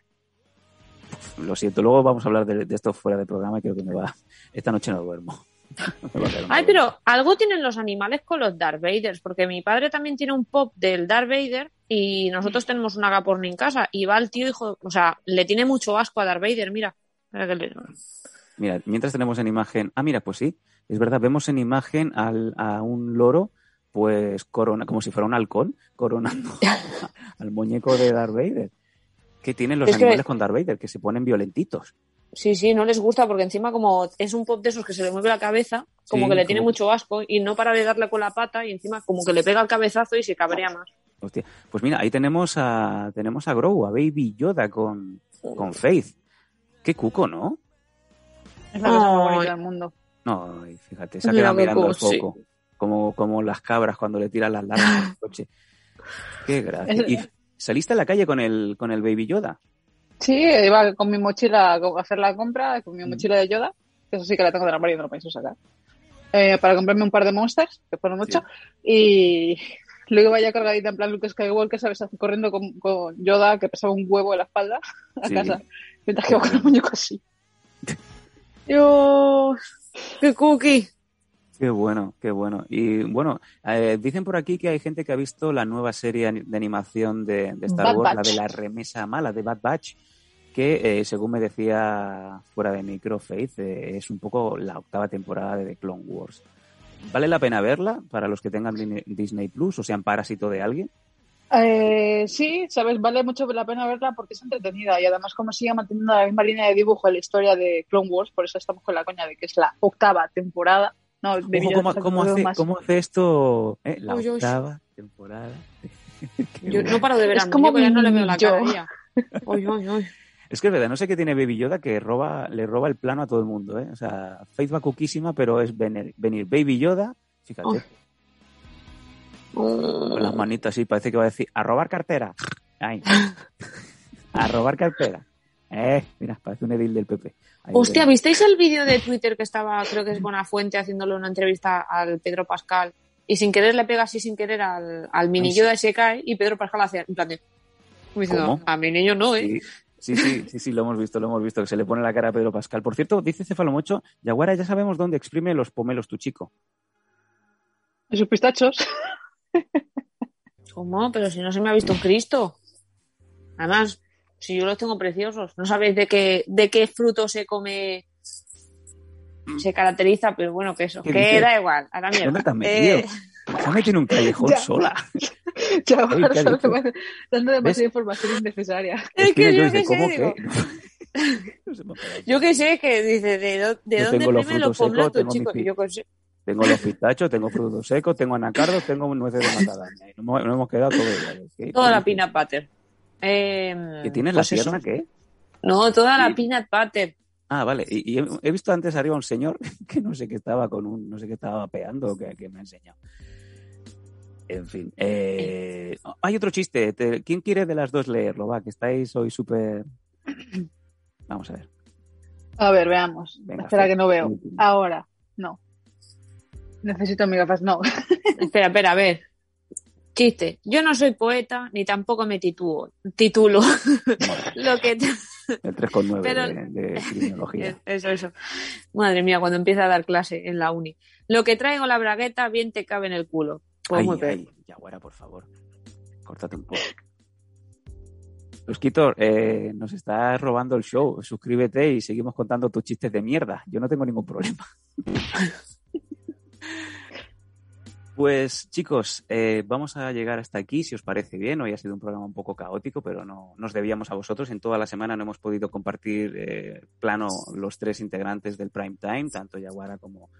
Lo 1.39 1.55
siento, 1.57 1.83
luego 1.83 2.03
vamos 2.03 2.25
a 2.25 2.29
hablar 2.29 2.45
de, 2.47 2.65
de 2.67 2.75
esto 2.75 2.93
fuera 2.93 3.17
de 3.17 3.25
programa 3.27 3.59
y 3.59 3.63
creo 3.63 3.75
que 3.77 3.85
me 3.85 3.95
va. 3.95 4.15
Esta 4.53 4.73
noche 4.73 4.91
no 4.91 5.03
duermo. 5.03 5.45
Ay, 6.49 6.65
pero 6.67 6.99
algo 7.05 7.37
tienen 7.37 7.63
los 7.63 7.77
animales 7.79 8.23
con 8.25 8.41
los 8.41 8.57
Darth 8.57 8.81
Vaders, 8.81 9.21
porque 9.21 9.47
mi 9.47 9.63
padre 9.63 9.91
también 9.91 10.17
tiene 10.17 10.33
un 10.33 10.45
pop 10.45 10.73
del 10.77 11.07
Darth 11.07 11.29
Vader 11.29 11.71
y 11.89 12.31
nosotros 12.31 12.65
tenemos 12.67 12.97
una 12.97 13.09
Agaporni 13.09 13.49
en 13.49 13.57
casa 13.57 13.89
y 13.93 14.05
va 14.07 14.19
el 14.19 14.31
tío 14.31 14.49
hijo, 14.49 14.79
o 14.81 14.91
sea, 14.91 15.19
le 15.25 15.45
tiene 15.45 15.65
mucho 15.65 15.99
asco 15.99 16.21
a 16.21 16.25
Darth 16.25 16.41
Vader, 16.43 16.71
mira. 16.71 16.95
Mira 17.33 17.47
que 17.47 17.55
le- 17.57 17.75
Mira, 18.59 18.81
mientras 18.87 19.13
tenemos 19.13 19.39
en 19.39 19.49
imagen. 19.49 19.93
Ah, 19.95 20.03
mira, 20.03 20.21
pues 20.21 20.39
sí, 20.39 20.57
es 20.89 20.99
verdad, 20.99 21.21
vemos 21.21 21.49
en 21.49 21.59
imagen 21.59 22.13
al, 22.17 22.55
a 22.57 22.81
un 22.83 23.19
loro, 23.19 23.51
pues 23.93 24.45
corona, 24.45 24.87
como 24.87 25.01
si 25.03 25.11
fuera 25.11 25.27
un 25.27 25.35
halcón, 25.35 25.77
coronando 25.95 26.51
al 27.39 27.51
muñeco 27.51 27.97
de 27.97 28.13
Darth 28.13 28.33
Vader. 28.33 28.71
¿Qué 29.43 29.53
tienen 29.55 29.79
los 29.79 29.89
Es 29.91 29.97
que- 29.97 30.05
animales 30.05 30.25
con 30.27 30.39
Darth 30.39 30.53
Vader? 30.55 30.79
Que 30.79 30.89
se 30.89 30.99
ponen 30.99 31.25
violentitos. 31.25 31.95
Sí, 32.33 32.55
sí, 32.55 32.75
no 32.75 32.85
les 32.85 32.99
gusta 32.99 33.27
porque 33.27 33.43
encima 33.43 33.73
como 33.73 34.11
es 34.19 34.35
un 34.35 34.45
pop 34.45 34.63
de 34.63 34.69
esos 34.69 34.85
que 34.85 34.93
se 34.93 35.03
le 35.03 35.11
mueve 35.11 35.29
la 35.29 35.39
cabeza, 35.39 35.87
como 36.09 36.27
Sí, 36.27 36.31
que 36.31 36.35
le 36.37 36.45
tiene 36.45 36.61
mucho 36.61 36.91
asco 36.93 37.23
y 37.27 37.41
no 37.41 37.57
para 37.57 37.73
de 37.73 37.83
darle 37.85 38.11
con 38.11 38.21
la 38.21 38.31
pata 38.31 38.65
y 38.65 38.73
encima 38.73 39.01
como 39.01 39.25
que 39.25 39.33
le 39.33 39.43
pega 39.43 39.61
el 39.61 39.69
cabezazo 39.69 40.17
y 40.17 40.23
se 40.23 40.37
cabrea 40.37 40.69
más. 40.71 40.89
Hostia. 41.21 41.45
Pues 41.71 41.83
mira, 41.83 41.99
ahí 41.99 42.11
tenemos 42.11 42.55
a 42.57 43.11
tenemos 43.15 43.49
a 43.49 43.55
Grogu, 43.55 43.87
a 43.87 43.91
Baby 43.91 44.35
Yoda 44.37 44.69
con, 44.69 45.21
con 45.41 45.73
Faith. 45.73 46.15
Qué 46.83 46.95
cuco, 46.95 47.27
¿no? 47.27 47.59
Es 48.75 48.83
la 48.83 48.89
cosa 48.89 49.01
más 49.01 49.35
bonita 49.35 49.51
del 49.53 49.61
mundo. 49.61 49.93
No, 50.25 50.65
fíjate, 50.89 51.21
se 51.21 51.31
ha 51.31 51.33
quedado 51.33 51.55
mirando 51.55 51.87
el 51.87 51.97
cosi. 51.97 52.19
foco. 52.19 52.39
Como, 52.77 53.15
como 53.15 53.43
las 53.43 53.63
cabras 53.63 53.97
cuando 53.97 54.19
le 54.19 54.29
tiran 54.29 54.53
las 54.53 54.65
largas 54.65 55.07
al 55.07 55.17
coche. 55.19 55.49
Qué 56.47 56.61
gracia. 56.61 57.05
¿Y 57.09 57.19
saliste 57.57 57.95
a 57.95 57.97
la 57.97 58.05
calle 58.05 58.27
con 58.27 58.39
el, 58.41 58.77
con 58.79 58.91
el 58.91 59.01
Baby 59.01 59.27
Yoda? 59.27 59.59
Sí, 60.21 60.35
iba 60.43 60.95
con 60.95 61.11
mi 61.11 61.19
mochila 61.19 61.75
a 61.75 61.81
hacer 62.01 62.19
la 62.19 62.35
compra, 62.35 62.81
con 62.83 62.97
mi 62.97 63.05
Mm. 63.05 63.11
mochila 63.11 63.37
de 63.37 63.49
Yoda, 63.49 63.73
que 64.11 64.17
eso 64.17 64.25
sí 64.25 64.37
que 64.37 64.43
la 64.43 64.51
tengo 64.53 64.65
del 64.65 64.75
armario 64.75 64.95
y 64.95 64.97
no 64.97 65.03
lo 65.05 65.11
pienso 65.11 65.31
sacar, 65.31 65.55
eh, 66.33 66.59
para 66.59 66.75
comprarme 66.75 67.03
un 67.05 67.11
par 67.11 67.25
de 67.25 67.33
monsters, 67.33 67.83
que 67.91 67.99
fueron 67.99 68.19
mucho, 68.19 68.43
y 68.83 69.57
luego 70.09 70.31
iba 70.31 70.41
ya 70.41 70.53
cargadita 70.53 70.89
en 70.89 70.97
plan 70.97 71.13
Luke 71.13 71.29
Skywalker, 71.29 71.79
¿sabes? 71.81 72.01
Así 72.03 72.17
corriendo 72.17 72.51
con, 72.51 72.79
con 72.79 73.15
Yoda, 73.23 73.59
que 73.59 73.69
pesaba 73.69 73.93
un 73.93 74.07
huevo 74.09 74.33
en 74.33 74.39
la 74.39 74.45
espalda, 74.45 74.81
a 75.23 75.29
Sí. 75.29 75.35
casa, 75.35 75.61
mientras 76.07 76.27
que 76.27 76.35
iba 76.35 76.41
con 76.41 76.53
el 76.57 76.63
muñeco 76.63 76.91
así. 76.93 77.21
Dios, 78.67 79.61
qué 80.21 80.35
cookie. 80.35 80.89
Qué 81.59 81.71
bueno, 81.71 82.15
qué 82.21 82.31
bueno. 82.31 82.67
Y 82.69 83.03
bueno, 83.03 83.41
eh, 83.65 83.99
dicen 84.01 84.25
por 84.25 84.37
aquí 84.37 84.59
que 84.59 84.69
hay 84.69 84.79
gente 84.79 85.05
que 85.05 85.13
ha 85.13 85.17
visto 85.17 85.53
la 85.53 85.65
nueva 85.65 85.93
serie 85.93 86.31
de 86.33 86.57
animación 86.57 87.25
de, 87.25 87.55
de 87.55 87.67
Star 87.67 87.87
Bad 87.87 87.97
Wars, 87.97 88.17
Batch. 88.17 88.27
la 88.27 88.33
de 88.33 88.37
la 88.37 88.49
remesa 88.49 89.07
mala, 89.07 89.33
de 89.33 89.43
Bad 89.43 89.59
Batch, 89.63 89.95
que 90.55 91.01
eh, 91.01 91.05
según 91.05 91.33
me 91.33 91.41
decía 91.41 92.41
fuera 92.55 92.73
de 92.73 92.83
micro 92.83 93.19
Faith, 93.19 93.59
eh, 93.59 93.97
es 93.97 94.11
un 94.11 94.19
poco 94.19 94.57
la 94.57 94.79
octava 94.79 95.09
temporada 95.09 95.57
de 95.57 95.67
The 95.67 95.77
Clone 95.77 96.05
Wars. 96.07 96.43
¿Vale 97.13 97.29
la 97.29 97.39
pena 97.39 97.61
verla 97.61 98.03
para 98.11 98.29
los 98.29 98.41
que 98.41 98.51
tengan 98.51 98.75
Disney 99.07 99.49
Plus 99.49 99.79
o 99.79 99.83
sean 99.83 100.03
parásito 100.03 100.51
de 100.51 100.63
alguien? 100.63 100.91
Eh, 101.53 102.25
sí, 102.27 102.67
sabes, 102.69 103.01
vale 103.01 103.23
mucho 103.23 103.47
la 103.47 103.65
pena 103.65 103.87
verla 103.87 104.13
porque 104.17 104.35
es 104.35 104.43
entretenida 104.43 105.01
y 105.01 105.07
además 105.07 105.33
como 105.33 105.53
sigue 105.53 105.75
manteniendo 105.75 106.13
la 106.13 106.27
misma 106.27 106.43
línea 106.43 106.69
de 106.69 106.75
dibujo 106.75 107.07
en 107.07 107.15
la 107.15 107.21
historia 107.21 107.55
de 107.55 107.87
Clone 107.89 108.09
Wars, 108.11 108.33
por 108.33 108.45
eso 108.45 108.59
estamos 108.59 108.83
con 108.83 108.95
la 108.95 109.05
coña 109.05 109.27
de 109.27 109.37
que 109.37 109.47
es 109.47 109.57
la 109.57 109.75
octava 109.81 110.29
temporada. 110.35 110.95
No, 111.27 111.33
Ojo, 111.35 112.01
¿cómo, 112.01 112.23
hace, 112.23 112.43
más. 112.43 112.57
cómo 112.57 112.79
hace 112.79 112.99
esto 112.99 113.79
eh, 113.85 113.97
la 114.01 114.15
Uy, 114.15 114.29
uy. 114.29 114.35
octava 114.37 114.81
temporada? 114.95 115.51
Yo 116.63 116.83
no 116.83 117.01
paro 117.01 117.19
de 117.19 117.27
ver 117.27 117.37
Es 117.39 117.45
a 117.45 117.51
como 117.51 117.69
como 117.69 117.79
ya 117.79 117.91
no 117.91 118.01
le 118.03 118.11
veo 118.11 118.25
la 118.25 118.37
yo. 118.37 118.51
cara 118.51 118.73
ya. 118.73 118.89
Uy, 119.45 119.67
uy, 119.67 119.89
uy. 119.89 120.07
Es 120.49 120.61
que 120.61 120.69
es 120.69 120.73
verdad, 120.73 120.89
no 120.89 120.97
sé 120.97 121.09
qué 121.09 121.17
tiene 121.17 121.35
Baby 121.35 121.57
Yoda 121.57 121.81
que 121.81 121.99
roba, 121.99 122.49
le 122.49 122.67
roba 122.67 122.87
el 122.89 122.95
plano 122.97 123.23
a 123.23 123.27
todo 123.27 123.41
el 123.41 123.47
mundo, 123.47 123.79
¿eh? 123.81 123.89
O 123.91 123.97
sea, 123.97 124.39
Faith 124.53 124.73
va 124.73 124.81
cuquísima, 124.81 125.33
pero 125.33 125.61
es 125.61 125.77
venir, 125.77 126.15
venir 126.17 126.47
Baby 126.47 126.79
Yoda, 126.79 127.15
fíjate, 127.45 127.83
con 129.53 130.23
las 130.23 130.35
manitas 130.35 130.75
así, 130.75 130.85
parece 130.85 131.11
que 131.11 131.17
va 131.17 131.25
a 131.25 131.27
decir, 131.27 131.49
a 131.55 131.63
robar 131.63 131.89
cartera. 131.89 132.35
Ay. 132.79 133.03
a 134.33 134.49
robar 134.49 134.77
cartera. 134.77 135.27
Eh, 135.71 136.05
mira, 136.21 136.39
parece 136.43 136.65
un 136.65 136.73
edil 136.73 136.95
del 136.95 137.07
PP. 137.07 137.35
Hostia. 137.73 138.07
¿visteis 138.07 138.41
el 138.41 138.57
vídeo 138.57 138.85
de 138.85 138.99
Twitter 138.99 139.37
que 139.37 139.43
estaba, 139.43 139.83
creo 139.85 140.05
que 140.05 140.13
es 140.13 140.21
Buenafuente, 140.21 140.79
haciéndole 140.79 141.15
una 141.15 141.29
entrevista 141.29 141.81
al 141.81 142.21
Pedro 142.21 142.45
Pascal? 142.45 142.93
Y 143.27 143.37
sin 143.37 143.51
querer 143.51 143.75
le 143.75 143.85
pega 143.85 144.03
así 144.03 144.21
sin 144.21 144.37
querer 144.37 144.63
al, 144.63 145.09
al 145.13 145.29
mini. 145.29 145.53
Yoda 145.53 145.75
y 145.75 145.77
se 145.77 145.93
cae 145.93 146.23
y 146.25 146.37
Pedro 146.37 146.57
Pascal 146.57 146.81
hace 146.83 147.05
en 147.07 147.15
plan 147.15 147.29
de... 147.29 147.41
diciendo, 148.15 148.47
¿Cómo? 148.47 148.61
a 148.65 148.77
mi 148.77 148.91
niño 148.91 149.15
no, 149.15 149.35
¿eh? 149.35 149.61
Sí, 149.99 150.15
sí, 150.15 150.17
sí, 150.17 150.49
sí, 150.49 150.59
sí, 150.59 150.73
lo 150.73 150.83
hemos 150.83 150.99
visto, 150.99 151.19
lo 151.19 151.27
hemos 151.27 151.43
visto, 151.43 151.61
que 151.61 151.67
se 151.67 151.77
le 151.77 151.85
pone 151.85 152.03
la 152.03 152.15
cara 152.15 152.29
a 152.29 152.33
Pedro 152.33 152.53
Pascal. 152.53 152.83
Por 152.83 152.95
cierto, 152.95 153.21
dice 153.21 153.45
Cefalomocho, 153.45 154.05
Yaguara, 154.23 154.55
ya 154.55 154.65
sabemos 154.65 154.97
dónde 154.97 155.17
exprime 155.17 155.55
los 155.55 155.71
pomelos 155.71 156.07
tu 156.07 156.17
chico. 156.17 156.53
Y 158.11 158.17
sus 158.17 158.29
pistachos. 158.29 158.77
¿Cómo? 160.73 161.11
Pero 161.11 161.31
si 161.31 161.41
no 161.41 161.51
se 161.51 161.61
me 161.61 161.71
ha 161.71 161.73
visto 161.73 161.93
un 161.93 161.99
Cristo. 161.99 162.55
Además, 163.59 164.01
si 164.39 164.59
yo 164.59 164.67
los 164.67 164.79
tengo 164.79 164.99
preciosos. 164.99 165.53
No 165.57 165.65
sabéis 165.67 165.95
de 165.97 166.07
qué, 166.07 166.45
de 166.47 166.71
qué 166.71 166.87
fruto 166.87 167.29
se 167.29 167.47
come, 167.47 168.07
se 169.59 169.73
caracteriza, 169.73 170.35
pero 170.37 170.53
bueno, 170.53 170.75
que 170.75 170.85
eso. 170.85 171.03
¿Qué 171.03 171.13
Que 171.13 171.41
da 171.41 171.59
igual, 171.59 171.89
a 171.91 172.01
la 172.01 172.11
mierda. 172.11 172.55
Eh, 172.63 173.05
Se 173.47 173.65
ha 173.65 173.71
metido 173.71 173.91
en 173.93 173.97
un 173.99 174.07
callejón 174.07 174.51
Ya. 174.51 174.57
sola. 174.59 174.95
¿qué 175.87 175.95
dando 175.97 177.53
demasiada 177.53 177.61
¿Ves? 177.61 177.79
información 177.79 178.39
innecesaria. 178.39 179.03
Es 179.15 179.33
que 179.35 179.55
yo 179.55 179.65
qué 179.65 179.71
sé, 179.71 179.85
¿cómo 179.85 180.09
digo. 180.09 180.35
Yo 182.27 182.41
que 182.41 182.53
sé, 182.55 182.79
que 182.79 183.03
dice, 183.03 183.39
¿de, 183.39 183.59
dó- 183.59 183.81
de 183.87 183.99
Yo 183.99 184.05
dónde 184.05 184.19
tengo 184.19 184.33
los 184.33 184.45
frutos 184.47 184.77
secos, 184.77 184.79
poblados, 184.89 185.13
tengo 185.13 185.27
mi 185.33 185.39
chicos? 185.39 185.53
pi- 185.55 185.65
Yo 185.65 185.75
qué 185.75 185.89
sé. 185.89 186.07
Tengo 186.45 186.67
los 186.67 186.79
pistachos, 186.79 187.31
tengo 187.31 187.49
frutos 187.49 187.87
secos, 187.87 188.15
tengo 188.17 188.35
anacardos, 188.35 188.85
tengo 188.85 189.15
nueces 189.15 189.41
de 189.41 189.65
macadamia. 189.65 190.13
No, 190.19 190.39
hemos- 190.39 190.69
quedado 190.69 190.91
todo. 190.91 191.01
¿Qué- 191.57 191.73
Toda 191.73 191.87
qué 191.89 191.91
la 191.93 192.05
peanut 192.05 192.33
butter. 192.33 192.69
Eh, 193.23 194.01
¿Que 194.05 194.11
tienes 194.11 194.35
pues 194.35 194.53
la 194.53 194.57
eso. 194.57 194.71
pierna 194.71 194.81
qué? 194.81 195.05
No, 195.63 195.93
toda 195.93 196.17
la 196.19 196.35
peanut 196.35 196.67
butter. 196.71 197.17
Ah, 197.49 197.65
vale. 197.65 197.85
Y, 197.89 198.13
y 198.15 198.19
he, 198.19 198.27
he 198.43 198.51
visto 198.51 198.73
antes 198.73 198.95
arriba 198.97 199.15
un 199.17 199.23
señor 199.23 199.59
que 199.89 200.01
no 200.01 200.15
sé 200.15 200.29
qué 200.29 200.35
estaba 200.37 200.69
con 200.69 200.87
un, 200.87 201.09
no 201.09 201.19
sé 201.19 201.27
qué 201.27 201.35
estaba 201.35 201.67
peando 201.69 202.09
o 202.13 202.17
que, 202.19 202.35
que 202.37 202.49
me 202.49 202.59
ha 202.59 202.63
enseñado. 202.63 202.99
En 204.49 204.67
fin. 204.67 204.93
eh, 204.97 205.99
hay 206.23 206.37
otro 206.37 206.51
chiste. 206.51 206.93
Te- 206.93 207.23
¿Quién 207.25 207.41
quiere 207.41 207.67
de 207.67 207.75
las 207.75 207.91
dos 207.91 208.07
leerlo? 208.07 208.47
Va, 208.47 208.61
que 208.61 208.71
estáis 208.71 209.15
hoy 209.17 209.31
súper. 209.31 209.85
Vamos 211.29 211.51
a 211.51 211.55
ver. 211.55 211.69
A 212.59 212.71
ver, 212.71 212.89
veamos. 212.89 213.41
Venga, 213.45 213.65
Espera 213.65 213.87
que 213.89 213.97
no 213.97 214.07
veo. 214.07 214.33
Ahora, 214.57 215.07
no. 215.37 215.59
Necesito 216.83 217.27
mi 217.27 217.37
gafas, 217.37 217.61
no. 217.61 217.81
Espera, 218.41 218.69
espera, 218.69 218.93
a 218.93 218.95
ver. 218.95 219.23
Chiste. 220.17 220.61
Yo 220.65 220.83
no 220.83 220.95
soy 220.95 221.13
poeta 221.13 221.69
ni 221.75 221.85
tampoco 221.85 222.25
me 222.27 222.39
titulo. 222.39 222.91
titulo. 223.15 223.61
Lo 224.57 224.79
que, 224.79 224.93
El 224.93 225.77
3,9 225.77 226.21
Pero- 226.23 226.49
de, 226.49 226.67
de 226.71 227.03
criminología. 227.11 227.77
Eso, 227.87 228.09
eso. 228.09 228.33
Madre 228.95 229.23
mía, 229.23 229.39
cuando 229.39 229.57
empieza 229.59 229.85
a 229.85 229.89
dar 229.89 230.07
clase 230.07 230.49
en 230.49 230.59
la 230.59 230.73
uni. 230.73 230.97
Lo 231.29 231.45
que 231.45 231.57
traigo 231.57 231.87
la 231.87 231.99
bragueta 231.99 232.49
bien 232.49 232.73
te 232.73 232.87
cabe 232.87 233.09
en 233.09 233.13
el 233.13 233.27
culo. 233.29 233.61
Pues 233.87 234.01
Ay, 234.01 234.07
muy 234.07 234.19
ay, 234.23 234.49
Yaguara, 234.67 234.99
por 234.99 235.13
favor. 235.13 235.45
Córtate 236.25 236.57
un 236.57 236.65
poco. 236.65 236.81
Tusquitor, 238.67 239.15
eh, 239.19 239.71
nos 239.75 239.93
estás 239.93 240.41
robando 240.41 240.77
el 240.77 240.83
show. 240.83 241.23
Suscríbete 241.23 241.93
y 241.93 242.01
seguimos 242.01 242.35
contando 242.35 242.71
tus 242.71 242.83
chistes 242.83 243.13
de 243.13 243.21
mierda. 243.23 243.63
Yo 243.67 243.79
no 243.81 243.89
tengo 243.89 244.05
ningún 244.07 244.25
problema. 244.25 244.67
Pues 248.17 248.71
chicos, 248.71 249.27
eh, 249.29 249.63
vamos 249.67 249.99
a 249.99 250.11
llegar 250.11 250.39
hasta 250.39 250.57
aquí, 250.59 250.83
si 250.83 250.95
os 250.95 251.03
parece 251.03 251.37
bien. 251.37 251.61
Hoy 251.61 251.75
ha 251.75 251.77
sido 251.77 251.93
un 251.93 252.01
programa 252.01 252.25
un 252.25 252.33
poco 252.33 252.57
caótico, 252.57 253.03
pero 253.03 253.27
no 253.27 253.53
nos 253.59 253.75
debíamos 253.75 254.11
a 254.11 254.15
vosotros. 254.15 254.49
En 254.49 254.59
toda 254.59 254.79
la 254.79 254.87
semana 254.87 255.17
no 255.17 255.25
hemos 255.25 255.37
podido 255.37 255.71
compartir 255.71 256.35
eh, 256.35 256.81
plano 256.99 257.29
los 257.55 257.77
tres 257.77 258.01
integrantes 258.01 258.57
del 258.57 258.71
Prime 258.71 258.97
Time, 258.99 259.29
tanto 259.29 259.59
Yaguara 259.59 259.99
como 259.99 260.31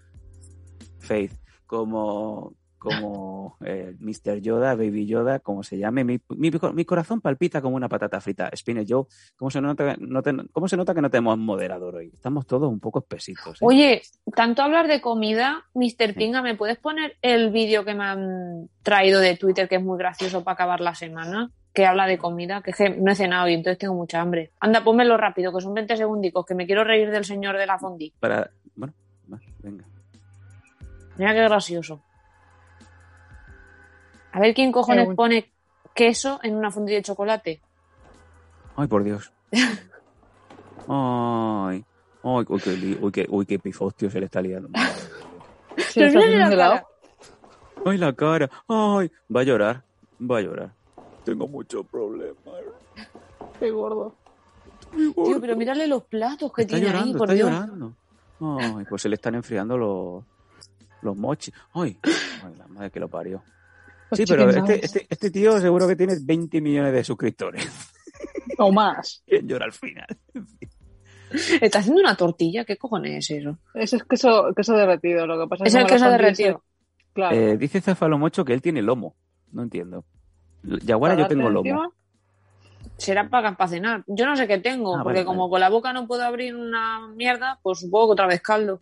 Faith, 0.97 1.33
como, 1.67 2.55
como 2.89 3.57
eh, 3.65 3.95
Mr. 3.99 4.39
Yoda, 4.41 4.75
Baby 4.75 5.05
Yoda, 5.05 5.39
como 5.39 5.63
se 5.63 5.77
llame. 5.77 6.03
Mi, 6.03 6.19
mi, 6.29 6.51
mi 6.73 6.85
corazón 6.85 7.21
palpita 7.21 7.61
como 7.61 7.75
una 7.75 7.89
patata 7.89 8.19
frita. 8.21 8.49
Spinner 8.55 8.85
Joe, 8.87 9.05
¿cómo 9.35 9.49
se, 9.51 9.61
nota, 9.61 9.95
no 9.99 10.21
te- 10.21 10.35
¿cómo 10.51 10.67
se 10.67 10.77
nota 10.77 10.93
que 10.93 11.01
no 11.01 11.09
tenemos 11.09 11.37
moderador 11.37 11.95
hoy? 11.95 12.11
Estamos 12.13 12.45
todos 12.45 12.69
un 12.71 12.79
poco 12.79 12.99
espesitos. 12.99 13.61
¿eh? 13.61 13.65
Oye, 13.65 14.01
tanto 14.35 14.61
hablar 14.61 14.87
de 14.87 15.01
comida, 15.01 15.65
Mr. 15.73 16.13
Pinga, 16.15 16.41
¿me 16.41 16.55
puedes 16.55 16.77
poner 16.77 17.17
el 17.21 17.51
vídeo 17.51 17.85
que 17.85 17.93
me 17.95 18.03
han 18.05 18.69
traído 18.83 19.19
de 19.19 19.35
Twitter, 19.37 19.67
que 19.67 19.75
es 19.75 19.83
muy 19.83 19.97
gracioso 19.97 20.43
para 20.43 20.53
acabar 20.53 20.81
la 20.81 20.95
semana? 20.95 21.51
Que 21.73 21.85
habla 21.85 22.07
de 22.07 22.17
comida, 22.17 22.63
que 22.63 22.71
no 22.99 23.11
he 23.11 23.15
cenado 23.15 23.47
y 23.47 23.53
entonces 23.53 23.77
tengo 23.77 23.93
mucha 23.93 24.19
hambre. 24.19 24.51
Anda, 24.59 24.83
pónmelo 24.83 25.15
rápido, 25.15 25.53
que 25.53 25.61
son 25.61 25.75
20 25.75 25.95
segundicos, 25.95 26.43
que 26.45 26.55
me 26.55 26.65
quiero 26.65 26.83
reír 26.83 27.11
del 27.11 27.23
señor 27.23 27.55
de 27.55 27.67
la 27.67 27.77
fondí. 27.77 28.11
Para, 28.19 28.49
bueno, 28.75 28.93
venga. 29.61 29.85
Mira 31.17 31.33
qué 31.33 31.43
gracioso. 31.43 32.01
A 34.37 34.39
ver 34.39 34.53
quién 34.53 34.71
cojones 34.71 35.09
Eh, 35.09 35.15
pone 35.15 35.51
queso 35.95 36.39
en 36.43 36.55
una 36.55 36.69
fondí 36.69 36.93
de 36.93 37.01
chocolate. 37.01 37.59
Ay, 38.75 38.87
por 38.87 39.03
Dios. 39.03 39.31
Ay. 40.87 41.83
Ay, 42.23 42.45
uy, 42.47 42.59
qué, 42.63 42.71
li- 42.77 42.97
uy, 43.01 43.11
qué, 43.11 43.25
uy, 43.29 43.45
qué 43.47 43.57
pifostio 43.57 44.11
se 44.11 44.19
le 44.19 44.25
está 44.27 44.41
liando. 44.41 44.69
Se 45.77 46.01
Pero 46.11 46.49
la. 46.55 46.85
Ay, 47.85 47.97
la 47.97 48.13
cara. 48.13 48.47
Ay, 48.67 49.11
va 49.35 49.41
a 49.41 49.43
llorar. 49.43 49.83
Va 50.19 50.37
a 50.37 50.41
llorar. 50.41 50.71
Tengo 51.23 51.47
muchos 51.47 51.85
problemas. 51.87 52.37
Qué 53.59 53.71
gordo. 53.71 54.13
Tío, 54.91 55.41
pero 55.41 55.55
mírale 55.55 55.87
los 55.87 56.03
platos 56.03 56.51
que 56.53 56.61
está 56.63 56.75
tiene 56.75 56.87
llorando, 56.91 57.13
ahí, 57.13 57.17
por 57.17 57.31
está 57.31 57.33
Dios. 57.35 57.49
llorando. 57.51 57.93
Ay, 58.77 58.85
pues 58.87 59.01
se 59.01 59.09
le 59.09 59.15
están 59.15 59.33
enfriando 59.35 59.77
los, 59.77 60.23
los 61.01 61.15
mochis. 61.17 61.53
Ay, 61.73 61.99
ay, 62.43 62.55
la 62.55 62.67
madre 62.67 62.91
que 62.91 62.99
lo 62.99 63.07
parió. 63.07 63.41
Los 64.11 64.17
Sí, 64.17 64.25
pero 64.27 64.49
este, 64.49 64.85
este, 64.85 65.07
este 65.09 65.31
tío 65.31 65.59
seguro 65.59 65.87
que 65.87 65.95
tiene 65.95 66.15
20 66.21 66.61
millones 66.61 66.93
de 66.93 67.03
suscriptores. 67.03 67.67
O 68.57 68.71
más. 68.71 69.23
¿Quién 69.27 69.47
llora 69.47 69.65
al 69.65 69.73
final? 69.73 70.07
Está 71.61 71.79
haciendo 71.79 71.99
una 72.01 72.15
tortilla, 72.15 72.63
¿qué 72.63 72.77
cojones 72.77 73.29
es 73.29 73.39
eso? 73.39 73.57
Ese 73.73 73.97
es 73.97 74.03
queso, 74.05 74.53
queso 74.55 74.73
derretido. 74.73 75.27
Lo 75.27 75.39
que 75.39 75.47
pasa 75.49 75.65
es 75.65 75.75
Es 75.75 75.81
el 75.81 75.87
queso 75.87 76.09
derretido. 76.09 76.59
se- 76.63 76.77
Claro. 77.13 77.35
Eh, 77.35 77.57
dice 77.57 77.81
Zafalomocho 77.81 78.45
que 78.45 78.53
él 78.53 78.61
tiene 78.61 78.81
lomo. 78.83 79.15
No 79.51 79.63
entiendo. 79.63 80.05
Yaguara 80.63 81.15
yo 81.15 81.27
tengo 81.27 81.49
lomo. 81.49 81.67
encima, 81.67 81.89
Será 82.97 83.27
para, 83.29 83.57
para 83.57 83.69
cenar. 83.69 84.03
Yo 84.07 84.25
no 84.25 84.35
sé 84.37 84.47
qué 84.47 84.59
tengo, 84.59 84.95
Ah, 84.95 85.03
porque 85.03 85.19
vale, 85.19 85.25
como 85.25 85.41
vale. 85.49 85.51
con 85.51 85.59
la 85.61 85.69
boca 85.69 85.93
no 85.93 86.07
puedo 86.07 86.23
abrir 86.23 86.55
una 86.55 87.07
mierda, 87.09 87.59
pues 87.63 87.79
supongo 87.79 88.07
que 88.07 88.11
otra 88.13 88.27
vez 88.27 88.41
caldo. 88.41 88.81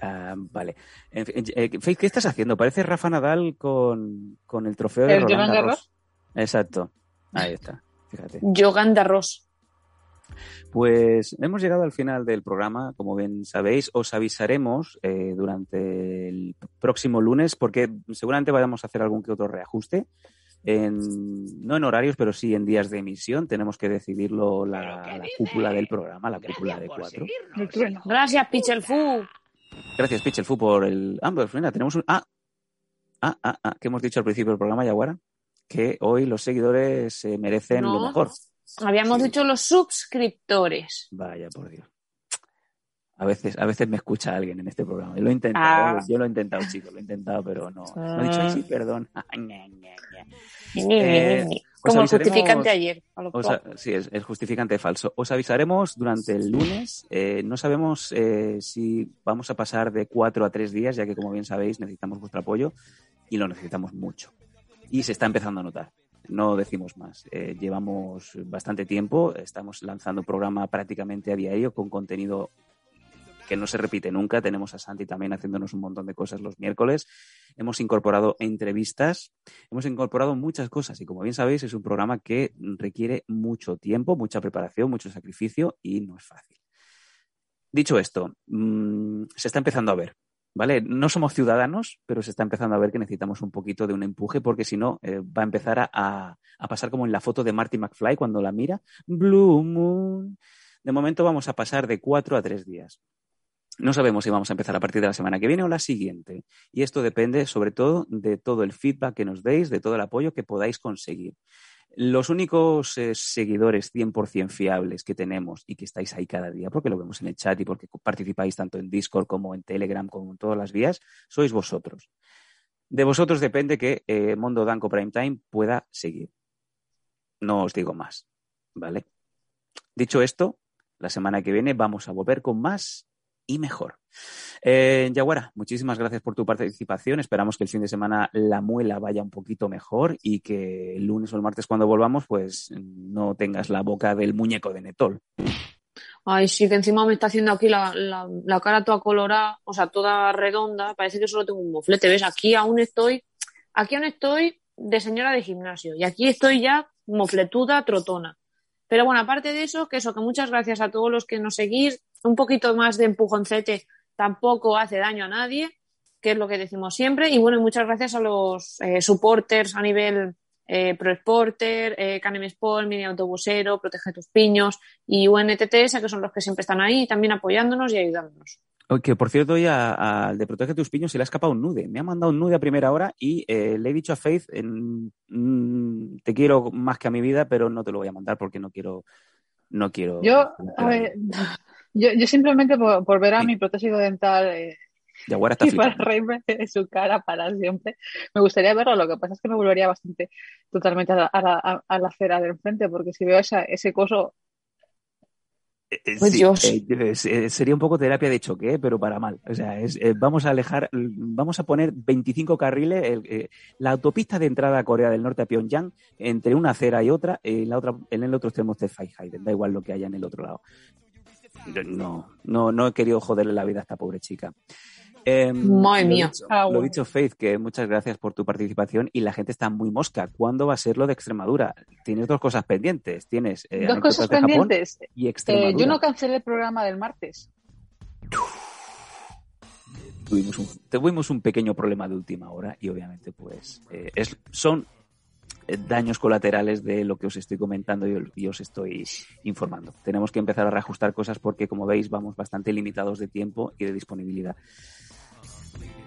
Ah, 0.00 0.34
vale. 0.36 0.76
En 1.10 1.26
fin, 1.26 1.44
eh, 1.54 1.70
Faith, 1.80 1.98
¿qué 1.98 2.06
estás 2.06 2.26
haciendo? 2.26 2.56
Parece 2.56 2.82
Rafa 2.82 3.08
Nadal 3.10 3.56
con, 3.56 4.38
con 4.46 4.66
el 4.66 4.76
trofeo 4.76 5.06
de 5.06 5.16
¿El 5.16 5.22
Roland 5.22 5.52
Garros. 5.52 5.54
Garros? 5.54 5.90
Exacto. 6.34 6.90
Ahí 7.32 7.54
está. 7.54 7.82
Fíjate. 8.08 8.40
Yogan 8.42 8.94
de 8.94 9.00
arroz. 9.00 9.48
Pues 10.70 11.36
hemos 11.40 11.60
llegado 11.60 11.82
al 11.82 11.92
final 11.92 12.24
del 12.24 12.42
programa. 12.42 12.94
Como 12.96 13.14
bien 13.14 13.44
sabéis, 13.44 13.90
os 13.92 14.14
avisaremos 14.14 14.98
eh, 15.02 15.34
durante 15.36 16.28
el 16.28 16.56
próximo 16.78 17.20
lunes 17.20 17.56
porque 17.56 17.90
seguramente 18.12 18.50
vayamos 18.50 18.82
a 18.82 18.86
hacer 18.86 19.02
algún 19.02 19.22
que 19.22 19.32
otro 19.32 19.48
reajuste. 19.48 20.06
En, 20.64 21.00
no 21.66 21.76
en 21.76 21.84
horarios, 21.84 22.16
pero 22.16 22.32
sí 22.32 22.54
en 22.54 22.64
días 22.64 22.88
de 22.88 22.98
emisión. 22.98 23.48
Tenemos 23.48 23.76
que 23.76 23.88
decidirlo 23.88 24.64
la, 24.64 25.18
la 25.18 25.24
cúpula 25.36 25.72
del 25.72 25.88
programa, 25.88 26.30
la 26.30 26.40
cúpula 26.40 26.78
de 26.78 26.86
cuatro. 26.86 27.26
Gracias, 28.04 28.48
Pichelfu. 28.48 29.24
Gracias, 29.96 30.22
Pichelfu, 30.22 30.56
por 30.56 30.84
el. 30.84 31.18
Ah, 31.22 31.30
pues 31.32 31.52
mira, 31.54 31.70
tenemos 31.72 31.94
un. 31.94 32.04
Ah, 32.06 32.22
ah, 33.20 33.36
ah, 33.42 33.58
ah, 33.62 33.74
que 33.80 33.88
hemos 33.88 34.02
dicho 34.02 34.20
al 34.20 34.24
principio 34.24 34.52
del 34.52 34.58
programa, 34.58 34.84
Yaguara, 34.84 35.18
que 35.68 35.96
hoy 36.00 36.26
los 36.26 36.42
seguidores 36.42 37.14
se 37.14 37.38
merecen 37.38 37.84
lo 37.84 38.00
mejor. 38.00 38.30
Habíamos 38.84 39.18
Sí. 39.18 39.24
dicho 39.24 39.44
los 39.44 39.60
suscriptores. 39.60 41.08
Vaya, 41.10 41.48
por 41.50 41.68
Dios. 41.68 41.86
A 43.18 43.24
veces, 43.26 43.56
a 43.58 43.66
veces 43.66 43.86
me 43.86 43.96
escucha 43.96 44.34
alguien 44.34 44.58
en 44.58 44.66
este 44.68 44.84
programa. 44.84 45.14
Yo 45.16 45.22
lo 45.22 45.28
he 45.30 45.32
intentado, 45.32 45.98
Ah. 45.98 46.04
yo 46.08 46.18
lo 46.18 46.24
he 46.24 46.28
intentado, 46.28 46.62
chicos, 46.68 46.90
lo 46.92 46.98
he 46.98 47.02
intentado, 47.02 47.44
pero 47.44 47.70
no. 47.70 47.84
No 47.94 48.20
he 48.20 48.24
dicho, 48.24 48.50
sí, 48.50 48.62
perdón. 48.62 49.08
Eh, 50.74 51.46
Como 51.82 52.02
el 52.02 52.08
justificante 52.08 52.70
ayer. 52.70 53.02
Os 53.14 53.46
sí, 53.74 53.92
es, 53.92 54.08
es 54.12 54.24
justificante 54.24 54.78
falso. 54.78 55.12
Os 55.16 55.32
avisaremos 55.32 55.96
durante 55.96 56.32
el 56.32 56.50
lunes. 56.50 57.06
Eh, 57.10 57.42
no 57.44 57.56
sabemos 57.56 58.12
eh, 58.12 58.58
si 58.60 59.10
vamos 59.24 59.50
a 59.50 59.54
pasar 59.54 59.92
de 59.92 60.06
cuatro 60.06 60.44
a 60.44 60.50
tres 60.50 60.70
días, 60.70 60.94
ya 60.94 61.06
que, 61.06 61.16
como 61.16 61.32
bien 61.32 61.44
sabéis, 61.44 61.80
necesitamos 61.80 62.20
vuestro 62.20 62.40
apoyo 62.40 62.72
y 63.28 63.36
lo 63.36 63.48
necesitamos 63.48 63.92
mucho. 63.92 64.32
Y 64.90 65.02
se 65.02 65.12
está 65.12 65.26
empezando 65.26 65.60
a 65.60 65.64
notar. 65.64 65.90
No 66.28 66.54
decimos 66.54 66.96
más. 66.96 67.24
Eh, 67.32 67.56
llevamos 67.58 68.30
bastante 68.44 68.86
tiempo. 68.86 69.34
Estamos 69.34 69.82
lanzando 69.82 70.20
un 70.20 70.26
programa 70.26 70.68
prácticamente 70.68 71.32
a 71.32 71.36
diario 71.36 71.74
con 71.74 71.90
contenido 71.90 72.50
que 73.52 73.56
no 73.58 73.66
se 73.66 73.76
repite 73.76 74.10
nunca. 74.10 74.40
Tenemos 74.40 74.72
a 74.72 74.78
Santi 74.78 75.04
también 75.04 75.34
haciéndonos 75.34 75.74
un 75.74 75.80
montón 75.80 76.06
de 76.06 76.14
cosas 76.14 76.40
los 76.40 76.58
miércoles. 76.58 77.06
Hemos 77.54 77.80
incorporado 77.80 78.34
entrevistas, 78.38 79.34
hemos 79.70 79.84
incorporado 79.84 80.34
muchas 80.34 80.70
cosas 80.70 80.98
y 81.02 81.04
como 81.04 81.20
bien 81.20 81.34
sabéis 81.34 81.62
es 81.62 81.74
un 81.74 81.82
programa 81.82 82.18
que 82.18 82.54
requiere 82.78 83.24
mucho 83.28 83.76
tiempo, 83.76 84.16
mucha 84.16 84.40
preparación, 84.40 84.88
mucho 84.88 85.10
sacrificio 85.10 85.76
y 85.82 86.00
no 86.00 86.16
es 86.16 86.24
fácil. 86.24 86.56
Dicho 87.70 87.98
esto, 87.98 88.34
mm, 88.46 89.24
se 89.36 89.48
está 89.48 89.58
empezando 89.58 89.92
a 89.92 89.96
ver, 89.96 90.16
¿vale? 90.54 90.80
No 90.80 91.10
somos 91.10 91.34
ciudadanos, 91.34 92.00
pero 92.06 92.22
se 92.22 92.30
está 92.30 92.42
empezando 92.42 92.74
a 92.74 92.78
ver 92.78 92.90
que 92.90 93.00
necesitamos 93.00 93.42
un 93.42 93.50
poquito 93.50 93.86
de 93.86 93.92
un 93.92 94.02
empuje 94.02 94.40
porque 94.40 94.64
si 94.64 94.78
no 94.78 94.98
eh, 95.02 95.20
va 95.20 95.42
a 95.42 95.44
empezar 95.44 95.78
a, 95.78 95.90
a- 95.92 96.38
a 96.58 96.68
pasar 96.68 96.88
como 96.90 97.04
en 97.04 97.12
la 97.12 97.20
foto 97.20 97.44
de 97.44 97.52
Marty 97.52 97.76
McFly 97.76 98.16
cuando 98.16 98.40
la 98.40 98.50
mira. 98.50 98.80
Blue 99.06 99.62
Moon. 99.62 100.38
De 100.84 100.92
momento 100.92 101.22
vamos 101.22 101.48
a 101.48 101.52
pasar 101.52 101.86
de 101.86 102.00
cuatro 102.00 102.34
a 102.34 102.40
tres 102.42 102.64
días. 102.64 102.98
No 103.78 103.92
sabemos 103.92 104.24
si 104.24 104.30
vamos 104.30 104.50
a 104.50 104.52
empezar 104.52 104.76
a 104.76 104.80
partir 104.80 105.00
de 105.00 105.06
la 105.06 105.12
semana 105.12 105.40
que 105.40 105.46
viene 105.46 105.62
o 105.62 105.68
la 105.68 105.78
siguiente. 105.78 106.44
Y 106.72 106.82
esto 106.82 107.02
depende 107.02 107.46
sobre 107.46 107.70
todo 107.70 108.06
de 108.08 108.36
todo 108.36 108.64
el 108.64 108.72
feedback 108.72 109.14
que 109.14 109.24
nos 109.24 109.42
deis, 109.42 109.70
de 109.70 109.80
todo 109.80 109.94
el 109.94 110.00
apoyo 110.00 110.34
que 110.34 110.42
podáis 110.42 110.78
conseguir. 110.78 111.34
Los 111.94 112.30
únicos 112.30 112.96
eh, 112.96 113.14
seguidores 113.14 113.92
100% 113.94 114.48
fiables 114.48 115.04
que 115.04 115.14
tenemos 115.14 115.62
y 115.66 115.76
que 115.76 115.84
estáis 115.84 116.14
ahí 116.14 116.26
cada 116.26 116.50
día, 116.50 116.70
porque 116.70 116.88
lo 116.88 116.96
vemos 116.96 117.20
en 117.20 117.28
el 117.28 117.36
chat 117.36 117.60
y 117.60 117.64
porque 117.64 117.86
participáis 118.02 118.56
tanto 118.56 118.78
en 118.78 118.88
Discord 118.88 119.26
como 119.26 119.54
en 119.54 119.62
Telegram, 119.62 120.08
como 120.08 120.32
en 120.32 120.38
todas 120.38 120.56
las 120.56 120.72
vías, 120.72 121.00
sois 121.28 121.52
vosotros. 121.52 122.10
De 122.88 123.04
vosotros 123.04 123.40
depende 123.40 123.76
que 123.76 124.04
eh, 124.06 124.36
Mondo 124.36 124.64
Danco 124.64 124.88
Prime 124.88 125.10
Time 125.10 125.38
pueda 125.50 125.86
seguir. 125.90 126.30
No 127.40 127.64
os 127.64 127.74
digo 127.74 127.92
más, 127.92 128.26
¿vale? 128.74 129.06
Dicho 129.94 130.22
esto, 130.22 130.58
la 130.98 131.10
semana 131.10 131.42
que 131.42 131.52
viene 131.52 131.74
vamos 131.74 132.08
a 132.08 132.12
volver 132.12 132.40
con 132.40 132.60
más 132.60 133.06
y 133.46 133.58
mejor. 133.58 133.96
Eh, 134.62 135.10
muchísimas 135.54 135.98
gracias 135.98 136.22
por 136.22 136.34
tu 136.34 136.46
participación. 136.46 137.20
Esperamos 137.20 137.56
que 137.56 137.64
el 137.64 137.68
fin 137.68 137.80
de 137.80 137.88
semana 137.88 138.30
la 138.32 138.60
muela 138.60 138.98
vaya 138.98 139.22
un 139.22 139.30
poquito 139.30 139.68
mejor 139.68 140.16
y 140.22 140.40
que 140.40 140.96
el 140.96 141.06
lunes 141.06 141.32
o 141.32 141.36
el 141.36 141.42
martes 141.42 141.66
cuando 141.66 141.86
volvamos, 141.86 142.26
pues 142.26 142.70
no 142.76 143.34
tengas 143.34 143.70
la 143.70 143.82
boca 143.82 144.14
del 144.14 144.34
muñeco 144.34 144.72
de 144.72 144.80
Netol. 144.82 145.20
Ay, 146.24 146.46
sí, 146.46 146.68
que 146.68 146.76
encima 146.76 147.04
me 147.04 147.14
está 147.14 147.26
haciendo 147.26 147.52
aquí 147.52 147.68
la 147.68 148.60
cara 148.62 148.84
toda 148.84 149.00
colorada, 149.00 149.58
o 149.64 149.72
sea, 149.72 149.88
toda 149.88 150.32
redonda. 150.32 150.94
Parece 150.94 151.18
que 151.18 151.26
solo 151.26 151.44
tengo 151.44 151.58
un 151.58 151.72
moflete, 151.72 152.08
¿ves? 152.08 152.22
Aquí 152.22 152.54
aún 152.54 152.78
estoy, 152.78 153.24
aquí 153.74 153.96
aún 153.96 154.04
estoy 154.04 154.60
de 154.76 155.00
señora 155.00 155.32
de 155.32 155.42
gimnasio 155.42 155.94
y 155.94 156.04
aquí 156.04 156.28
estoy 156.28 156.60
ya 156.60 156.88
mofletuda, 157.06 157.84
trotona. 157.84 158.38
Pero 158.88 159.04
bueno, 159.04 159.20
aparte 159.20 159.52
de 159.52 159.62
eso, 159.62 159.88
que 159.88 159.96
eso, 159.96 160.14
que 160.14 160.20
muchas 160.20 160.50
gracias 160.50 160.80
a 160.80 160.90
todos 160.90 161.10
los 161.10 161.24
que 161.24 161.38
nos 161.40 161.54
seguís. 161.54 162.02
Un 162.24 162.36
poquito 162.36 162.74
más 162.76 162.96
de 162.98 163.04
empujoncete 163.06 163.86
tampoco 164.16 164.76
hace 164.76 164.98
daño 164.98 165.24
a 165.24 165.28
nadie, 165.28 165.70
que 166.20 166.32
es 166.32 166.36
lo 166.38 166.46
que 166.48 166.58
decimos 166.58 166.94
siempre. 166.94 167.30
Y 167.30 167.38
bueno, 167.38 167.60
muchas 167.60 167.86
gracias 167.86 168.14
a 168.14 168.20
los 168.20 168.80
eh, 168.80 169.00
supporters 169.00 169.74
a 169.74 169.82
nivel 169.82 170.34
eh, 170.68 170.94
ProSporter, 170.94 171.94
eh, 171.98 172.20
Canem 172.20 172.44
Sport, 172.44 172.86
Mini 172.86 173.04
Autobusero, 173.04 173.80
Protege 173.80 174.12
tus 174.12 174.28
Piños 174.28 174.78
y 175.06 175.26
UNTTS, 175.26 176.00
que 176.00 176.08
son 176.08 176.20
los 176.22 176.32
que 176.32 176.40
siempre 176.40 176.60
están 176.60 176.80
ahí 176.80 177.06
también 177.06 177.32
apoyándonos 177.32 177.92
y 177.92 177.98
ayudándonos. 177.98 178.60
Que 179.02 179.16
por 179.16 179.30
cierto, 179.30 179.54
hoy 179.54 179.64
al 179.66 180.36
de 180.36 180.46
Protege 180.46 180.74
tus 180.74 180.90
piños 180.90 181.10
se 181.10 181.16
le 181.18 181.22
ha 181.22 181.24
escapado 181.24 181.52
un 181.52 181.62
nude. 181.62 181.88
Me 181.88 181.98
ha 182.00 182.02
mandado 182.02 182.30
un 182.30 182.38
nude 182.38 182.54
a 182.54 182.58
primera 182.60 182.92
hora 182.92 183.14
y 183.18 183.42
eh, 183.48 183.78
le 183.78 183.88
he 183.90 183.92
dicho 183.94 184.12
a 184.12 184.16
Faith, 184.16 184.44
en- 184.52 185.10
mm, 185.28 186.18
te 186.22 186.34
quiero 186.34 186.70
más 186.70 186.98
que 186.98 187.08
a 187.08 187.10
mi 187.10 187.22
vida, 187.22 187.48
pero 187.48 187.70
no 187.70 187.82
te 187.84 187.90
lo 187.90 187.98
voy 187.98 188.08
a 188.08 188.12
mandar 188.12 188.36
porque 188.38 188.58
no 188.60 188.70
quiero... 188.70 189.04
No 189.70 189.90
quiero... 189.90 190.20
Yo, 190.22 190.50
a 190.76 190.84
ver, 190.86 191.14
yo, 191.94 192.10
yo 192.12 192.26
simplemente 192.26 192.76
por, 192.76 193.04
por 193.04 193.20
ver 193.20 193.34
a 193.34 193.40
Sí. 193.40 193.46
mi 193.46 193.56
protésico 193.56 193.96
dental 193.98 194.46
eh, 194.48 194.78
está 195.52 195.66
y 195.66 195.70
para 195.72 195.94
reírme 195.94 196.42
de 196.46 196.66
su 196.66 196.88
cara 196.88 197.20
para 197.20 197.54
siempre, 197.56 197.96
me 198.34 198.40
gustaría 198.40 198.74
verlo. 198.74 198.96
Lo 198.96 199.08
que 199.08 199.16
pasa 199.18 199.34
es 199.34 199.40
que 199.40 199.48
me 199.48 199.54
volvería 199.56 199.88
bastante 199.88 200.30
totalmente 200.70 201.12
a 201.12 201.16
la, 201.16 201.26
a 201.26 201.40
la, 201.42 201.82
a- 201.88 201.98
la 201.98 202.08
acera 202.08 202.40
de 202.40 202.48
enfrente, 202.48 202.88
porque 202.88 203.12
si 203.12 203.24
veo 203.24 203.38
esa, 203.38 203.62
ese 203.62 203.92
coso, 203.92 204.34
Eh, 205.90 206.00
eh, 206.06 206.16
Pues 206.18 206.32
sí, 206.32 206.38
Dios. 206.86 207.26
eh, 207.26 207.50
sería 207.50 207.74
un 207.74 207.80
poco 207.80 207.98
terapia 207.98 208.30
de 208.30 208.40
choque, 208.40 208.74
¿eh? 208.74 208.78
pero 208.78 208.98
para 208.98 209.20
mal. 209.20 209.38
O 209.46 209.54
sea, 209.54 209.78
es, 209.78 209.96
eh, 209.96 210.14
vamos 210.16 210.46
a 210.46 210.50
alejar, 210.50 210.88
vamos 210.92 211.60
a 211.60 211.64
poner 211.64 211.92
25 211.92 212.56
carriles, 212.56 213.04
el- 213.04 213.50
la 213.78 213.90
autopista 213.90 214.38
de 214.38 214.46
entrada 214.46 214.78
a 214.78 214.84
Corea 214.84 215.10
del 215.10 215.22
Norte 215.22 215.42
a 215.42 215.46
Pyongyang, 215.46 215.92
entre 216.18 216.54
una 216.54 216.70
acera 216.70 217.02
y 217.02 217.10
otra, 217.10 217.40
en, 217.42 217.68
la 217.68 217.76
otra, 217.76 217.94
en 218.10 218.22
el 218.22 218.32
otro 218.32 218.48
extremo 218.48 218.72
está 218.72 218.86
Hayden, 219.18 219.44
da 219.44 219.50
igual 219.50 219.72
lo 219.72 219.82
que 219.82 219.92
haya 219.92 220.06
en 220.06 220.14
el 220.14 220.24
otro 220.24 220.44
lado. 220.44 220.62
No, 221.86 222.28
no, 222.44 222.72
no 222.72 222.86
he 222.88 222.92
querido 222.92 223.20
joderle 223.20 223.52
la 223.52 223.64
vida 223.64 223.80
a 223.80 223.82
esta 223.82 223.96
pobre 223.96 224.20
chica. 224.20 224.52
Em, 225.24 225.54
Madre 225.80 226.02
lo 226.02 226.08
mía. 226.08 226.26
dicho- 226.32 226.46
Ah, 226.50 226.62
Lo 226.64 226.70
bueno. 226.70 226.82
dicho, 226.82 227.04
Faith, 227.04 227.34
que 227.34 227.56
muchas 227.56 227.88
gracias 227.88 228.18
por 228.18 228.34
tu 228.34 228.44
participación 228.44 229.08
y 229.12 229.20
la 229.20 229.32
gente 229.32 229.52
está 229.52 229.70
muy 229.70 229.90
mosca. 229.92 230.26
¿Cuándo 230.26 230.66
va 230.66 230.74
a 230.74 230.76
ser 230.76 230.98
lo 230.98 231.06
de 231.06 231.12
Extremadura? 231.12 231.74
Tienes 232.04 232.26
dos 232.26 232.40
cosas 232.40 232.64
pendientes. 232.64 233.28
Tienes 233.28 233.64
eh, 233.70 233.86
dos 233.86 234.00
cosas 234.00 234.28
de 234.28 234.36
Japón 234.40 234.50
pendientes. 234.68 234.98
y 235.14 235.26
Eh, 235.26 235.30
Extremadura. 235.30 235.78
yo 235.78 235.86
no 235.86 236.00
cancelé 236.00 236.36
el 236.36 236.42
programa 236.42 236.84
del 236.84 236.96
martes. 236.96 237.48
tuvimos 240.28 240.58
un, 240.58 240.66
tuvimos 240.88 241.30
un 241.30 241.40
pequeño 241.40 241.74
problema 241.74 242.08
de 242.08 242.14
última 242.14 242.50
hora 242.50 242.76
y 242.80 242.88
obviamente 242.88 243.32
pues 243.32 243.82
eh, 243.90 244.10
es, 244.14 244.36
son 244.50 244.80
eh, 244.80 245.01
daños 245.88 246.18
colaterales 246.18 246.82
de 246.82 247.04
lo 247.04 247.16
que 247.16 247.26
os 247.26 247.36
estoy 247.36 247.58
comentando 247.58 248.06
y, 248.06 248.32
y 248.34 248.46
os 248.48 248.60
estoy 248.60 249.04
informando. 249.44 249.94
Tenemos 250.04 250.32
que 250.32 250.38
empezar 250.38 250.66
a 250.66 250.70
reajustar 250.70 251.14
cosas 251.14 251.38
porque 251.38 251.68
como 251.68 251.86
veis 251.86 252.10
vamos 252.10 252.36
bastante 252.36 252.72
limitados 252.72 253.18
de 253.18 253.28
tiempo 253.28 253.72
y 253.78 253.84
de 253.84 253.92
disponibilidad. 253.92 254.56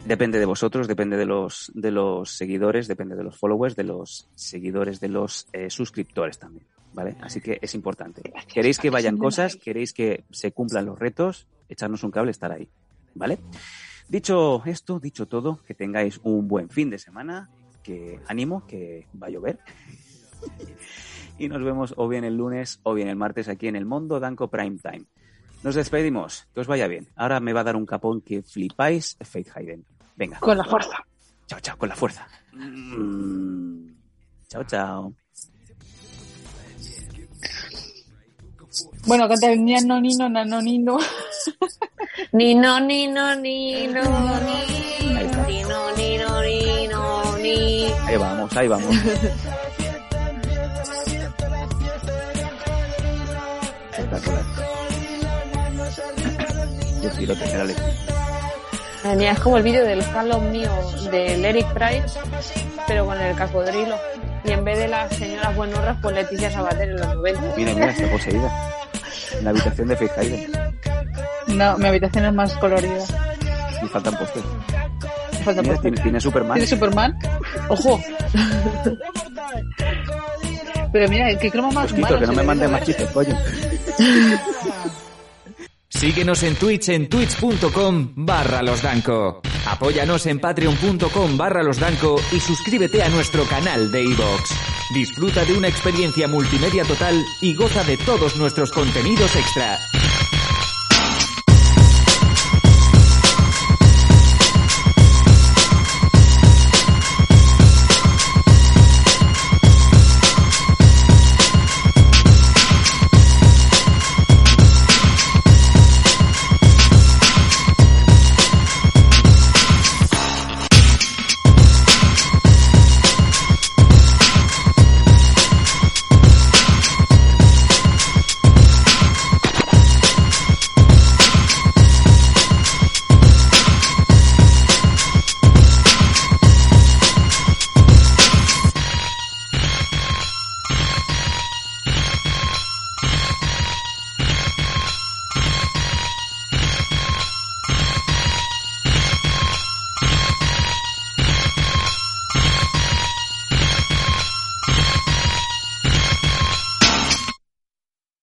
Depende 0.05 0.37
de 0.37 0.45
vosotros, 0.45 0.87
depende 0.87 1.17
de 1.17 1.25
los, 1.25 1.71
de 1.73 1.89
los 1.89 2.29
seguidores, 2.29 2.87
depende 2.87 3.15
de 3.15 3.23
los 3.23 3.37
followers, 3.37 3.75
de 3.75 3.85
los 3.85 4.29
seguidores, 4.35 4.99
de 4.99 5.09
los 5.09 5.47
eh, 5.51 5.71
suscriptores 5.71 6.37
también, 6.37 6.67
¿vale? 6.93 7.15
Así 7.21 7.41
que 7.41 7.57
es 7.59 7.73
importante. 7.73 8.21
¿Queréis 8.53 8.77
que 8.77 8.91
vayan 8.91 9.17
cosas? 9.17 9.55
¿Queréis 9.55 9.93
que 9.93 10.23
se 10.29 10.51
cumplan 10.51 10.85
los 10.85 10.99
retos? 10.99 11.47
Echarnos 11.69 12.03
un 12.03 12.11
cable, 12.11 12.29
estar 12.29 12.51
ahí, 12.51 12.69
¿vale? 13.15 13.39
Dicho 14.07 14.63
esto, 14.65 14.99
dicho 14.99 15.25
todo, 15.25 15.59
que 15.65 15.73
tengáis 15.73 16.19
un 16.21 16.47
buen 16.47 16.69
fin 16.69 16.91
de 16.91 16.99
semana, 16.99 17.49
que 17.85 18.19
ánimo, 18.27 18.65
que 18.65 19.07
va 19.21 19.27
a 19.27 19.29
llover. 19.29 19.59
y 21.37 21.47
nos 21.47 21.63
vemos 21.63 21.93
o 21.95 22.07
bien 22.07 22.23
el 22.23 22.35
lunes 22.35 22.79
o 22.83 22.93
bien 22.93 23.07
el 23.07 23.15
martes 23.15 23.47
aquí 23.47 23.67
en 23.67 23.75
el 23.75 23.85
Mundo 23.85 24.19
Danco 24.19 24.49
Prime 24.49 24.77
Time. 24.81 25.05
Nos 25.63 25.75
despedimos, 25.75 26.47
que 26.53 26.61
os 26.61 26.67
vaya 26.67 26.87
bien. 26.87 27.07
Ahora 27.15 27.39
me 27.39 27.53
va 27.53 27.61
a 27.61 27.63
dar 27.63 27.75
un 27.75 27.85
capón 27.85 28.21
que 28.21 28.41
flipáis, 28.41 29.17
Faith 29.21 29.49
Hayden. 29.55 29.85
Venga. 30.15 30.39
Con 30.39 30.57
la 30.57 30.63
fuerza. 30.63 31.05
Chao, 31.47 31.59
chao, 31.59 31.77
con 31.77 31.89
la 31.89 31.95
fuerza. 31.95 32.27
Mm. 32.53 33.87
Chao, 34.47 34.63
chao. 34.63 35.13
Bueno, 39.05 39.27
canta 39.27 39.51
el 39.51 39.63
niano, 39.63 40.01
nino, 40.01 40.27
nano, 40.29 40.61
nino. 40.61 40.97
Ni 42.31 42.55
no, 42.55 42.79
ni 42.79 43.07
no, 43.07 43.35
Ahí 48.15 48.21
vamos, 48.21 48.55
ahí 48.55 48.67
vamos. 48.69 48.95
Espectacular. 53.91 54.43
Yo 57.03 57.09
quiero 57.17 57.35
tener 57.35 57.57
a 57.57 57.61
Alex. 57.63 57.81
Madre 59.03 59.17
mía, 59.17 59.33
es 59.33 59.39
como 59.41 59.57
el 59.57 59.63
vídeo 59.63 59.83
del 59.83 60.01
Halo 60.01 60.39
mío 60.39 60.71
del 61.11 61.43
Eric 61.43 61.67
Price, 61.73 62.17
pero 62.87 63.05
con 63.05 63.19
el 63.19 63.37
cocodrilo. 63.37 63.97
Y 64.45 64.51
en 64.51 64.63
vez 64.63 64.77
de 64.77 64.87
las 64.87 65.13
señoras 65.13 65.53
buenorras, 65.53 65.97
pues 66.01 66.15
Leticia 66.15 66.49
Sabater 66.49 66.91
en 66.91 66.95
los 66.95 67.15
90. 67.15 67.41
Mira, 67.57 67.73
mira, 67.73 67.89
está 67.89 68.09
poseída. 68.09 68.49
En 69.39 69.43
la 69.43 69.49
habitación 69.49 69.89
de 69.89 69.97
Faith 69.97 70.17
Hayden. 70.17 70.51
No, 71.47 71.77
mi 71.77 71.87
habitación 71.87 72.23
es 72.27 72.33
más 72.33 72.53
colorida. 72.53 73.03
Y 73.83 73.87
faltan 73.87 74.17
postes. 74.17 74.41
Me 75.33 75.39
falta 75.39 75.61
Mira, 75.61 75.73
por 75.73 75.81
tiene, 75.81 76.01
tiene 76.01 76.21
Superman. 76.21 76.53
¿Tiene 76.53 76.67
Superman? 76.67 77.19
¡Ojo! 77.69 78.01
Pero 80.91 81.09
mira, 81.09 81.37
qué 81.37 81.51
croma 81.51 81.71
más 81.71 81.97
malo 81.97 82.19
que 82.19 82.27
no 82.27 82.33
me 82.33 82.43
mande 82.43 82.67
más 82.67 82.83
chistes, 82.83 83.09
coño. 83.11 83.37
Síguenos 85.89 86.43
en 86.43 86.55
Twitch 86.55 86.89
en 86.89 87.07
twitch.com 87.07 88.11
barra 88.15 88.61
losdanco. 88.61 89.41
Apóyanos 89.65 90.25
en 90.25 90.39
patreon.com 90.39 91.37
barra 91.37 91.63
losdanco 91.63 92.17
y 92.33 92.39
suscríbete 92.39 93.01
a 93.01 93.09
nuestro 93.09 93.45
canal 93.45 93.91
de 93.91 94.03
iVoox. 94.03 94.51
Disfruta 94.93 95.45
de 95.45 95.57
una 95.57 95.69
experiencia 95.69 96.27
multimedia 96.27 96.83
total 96.83 97.15
y 97.41 97.55
goza 97.55 97.83
de 97.85 97.97
todos 97.97 98.35
nuestros 98.35 98.71
contenidos 98.71 99.35
extra. 99.35 99.79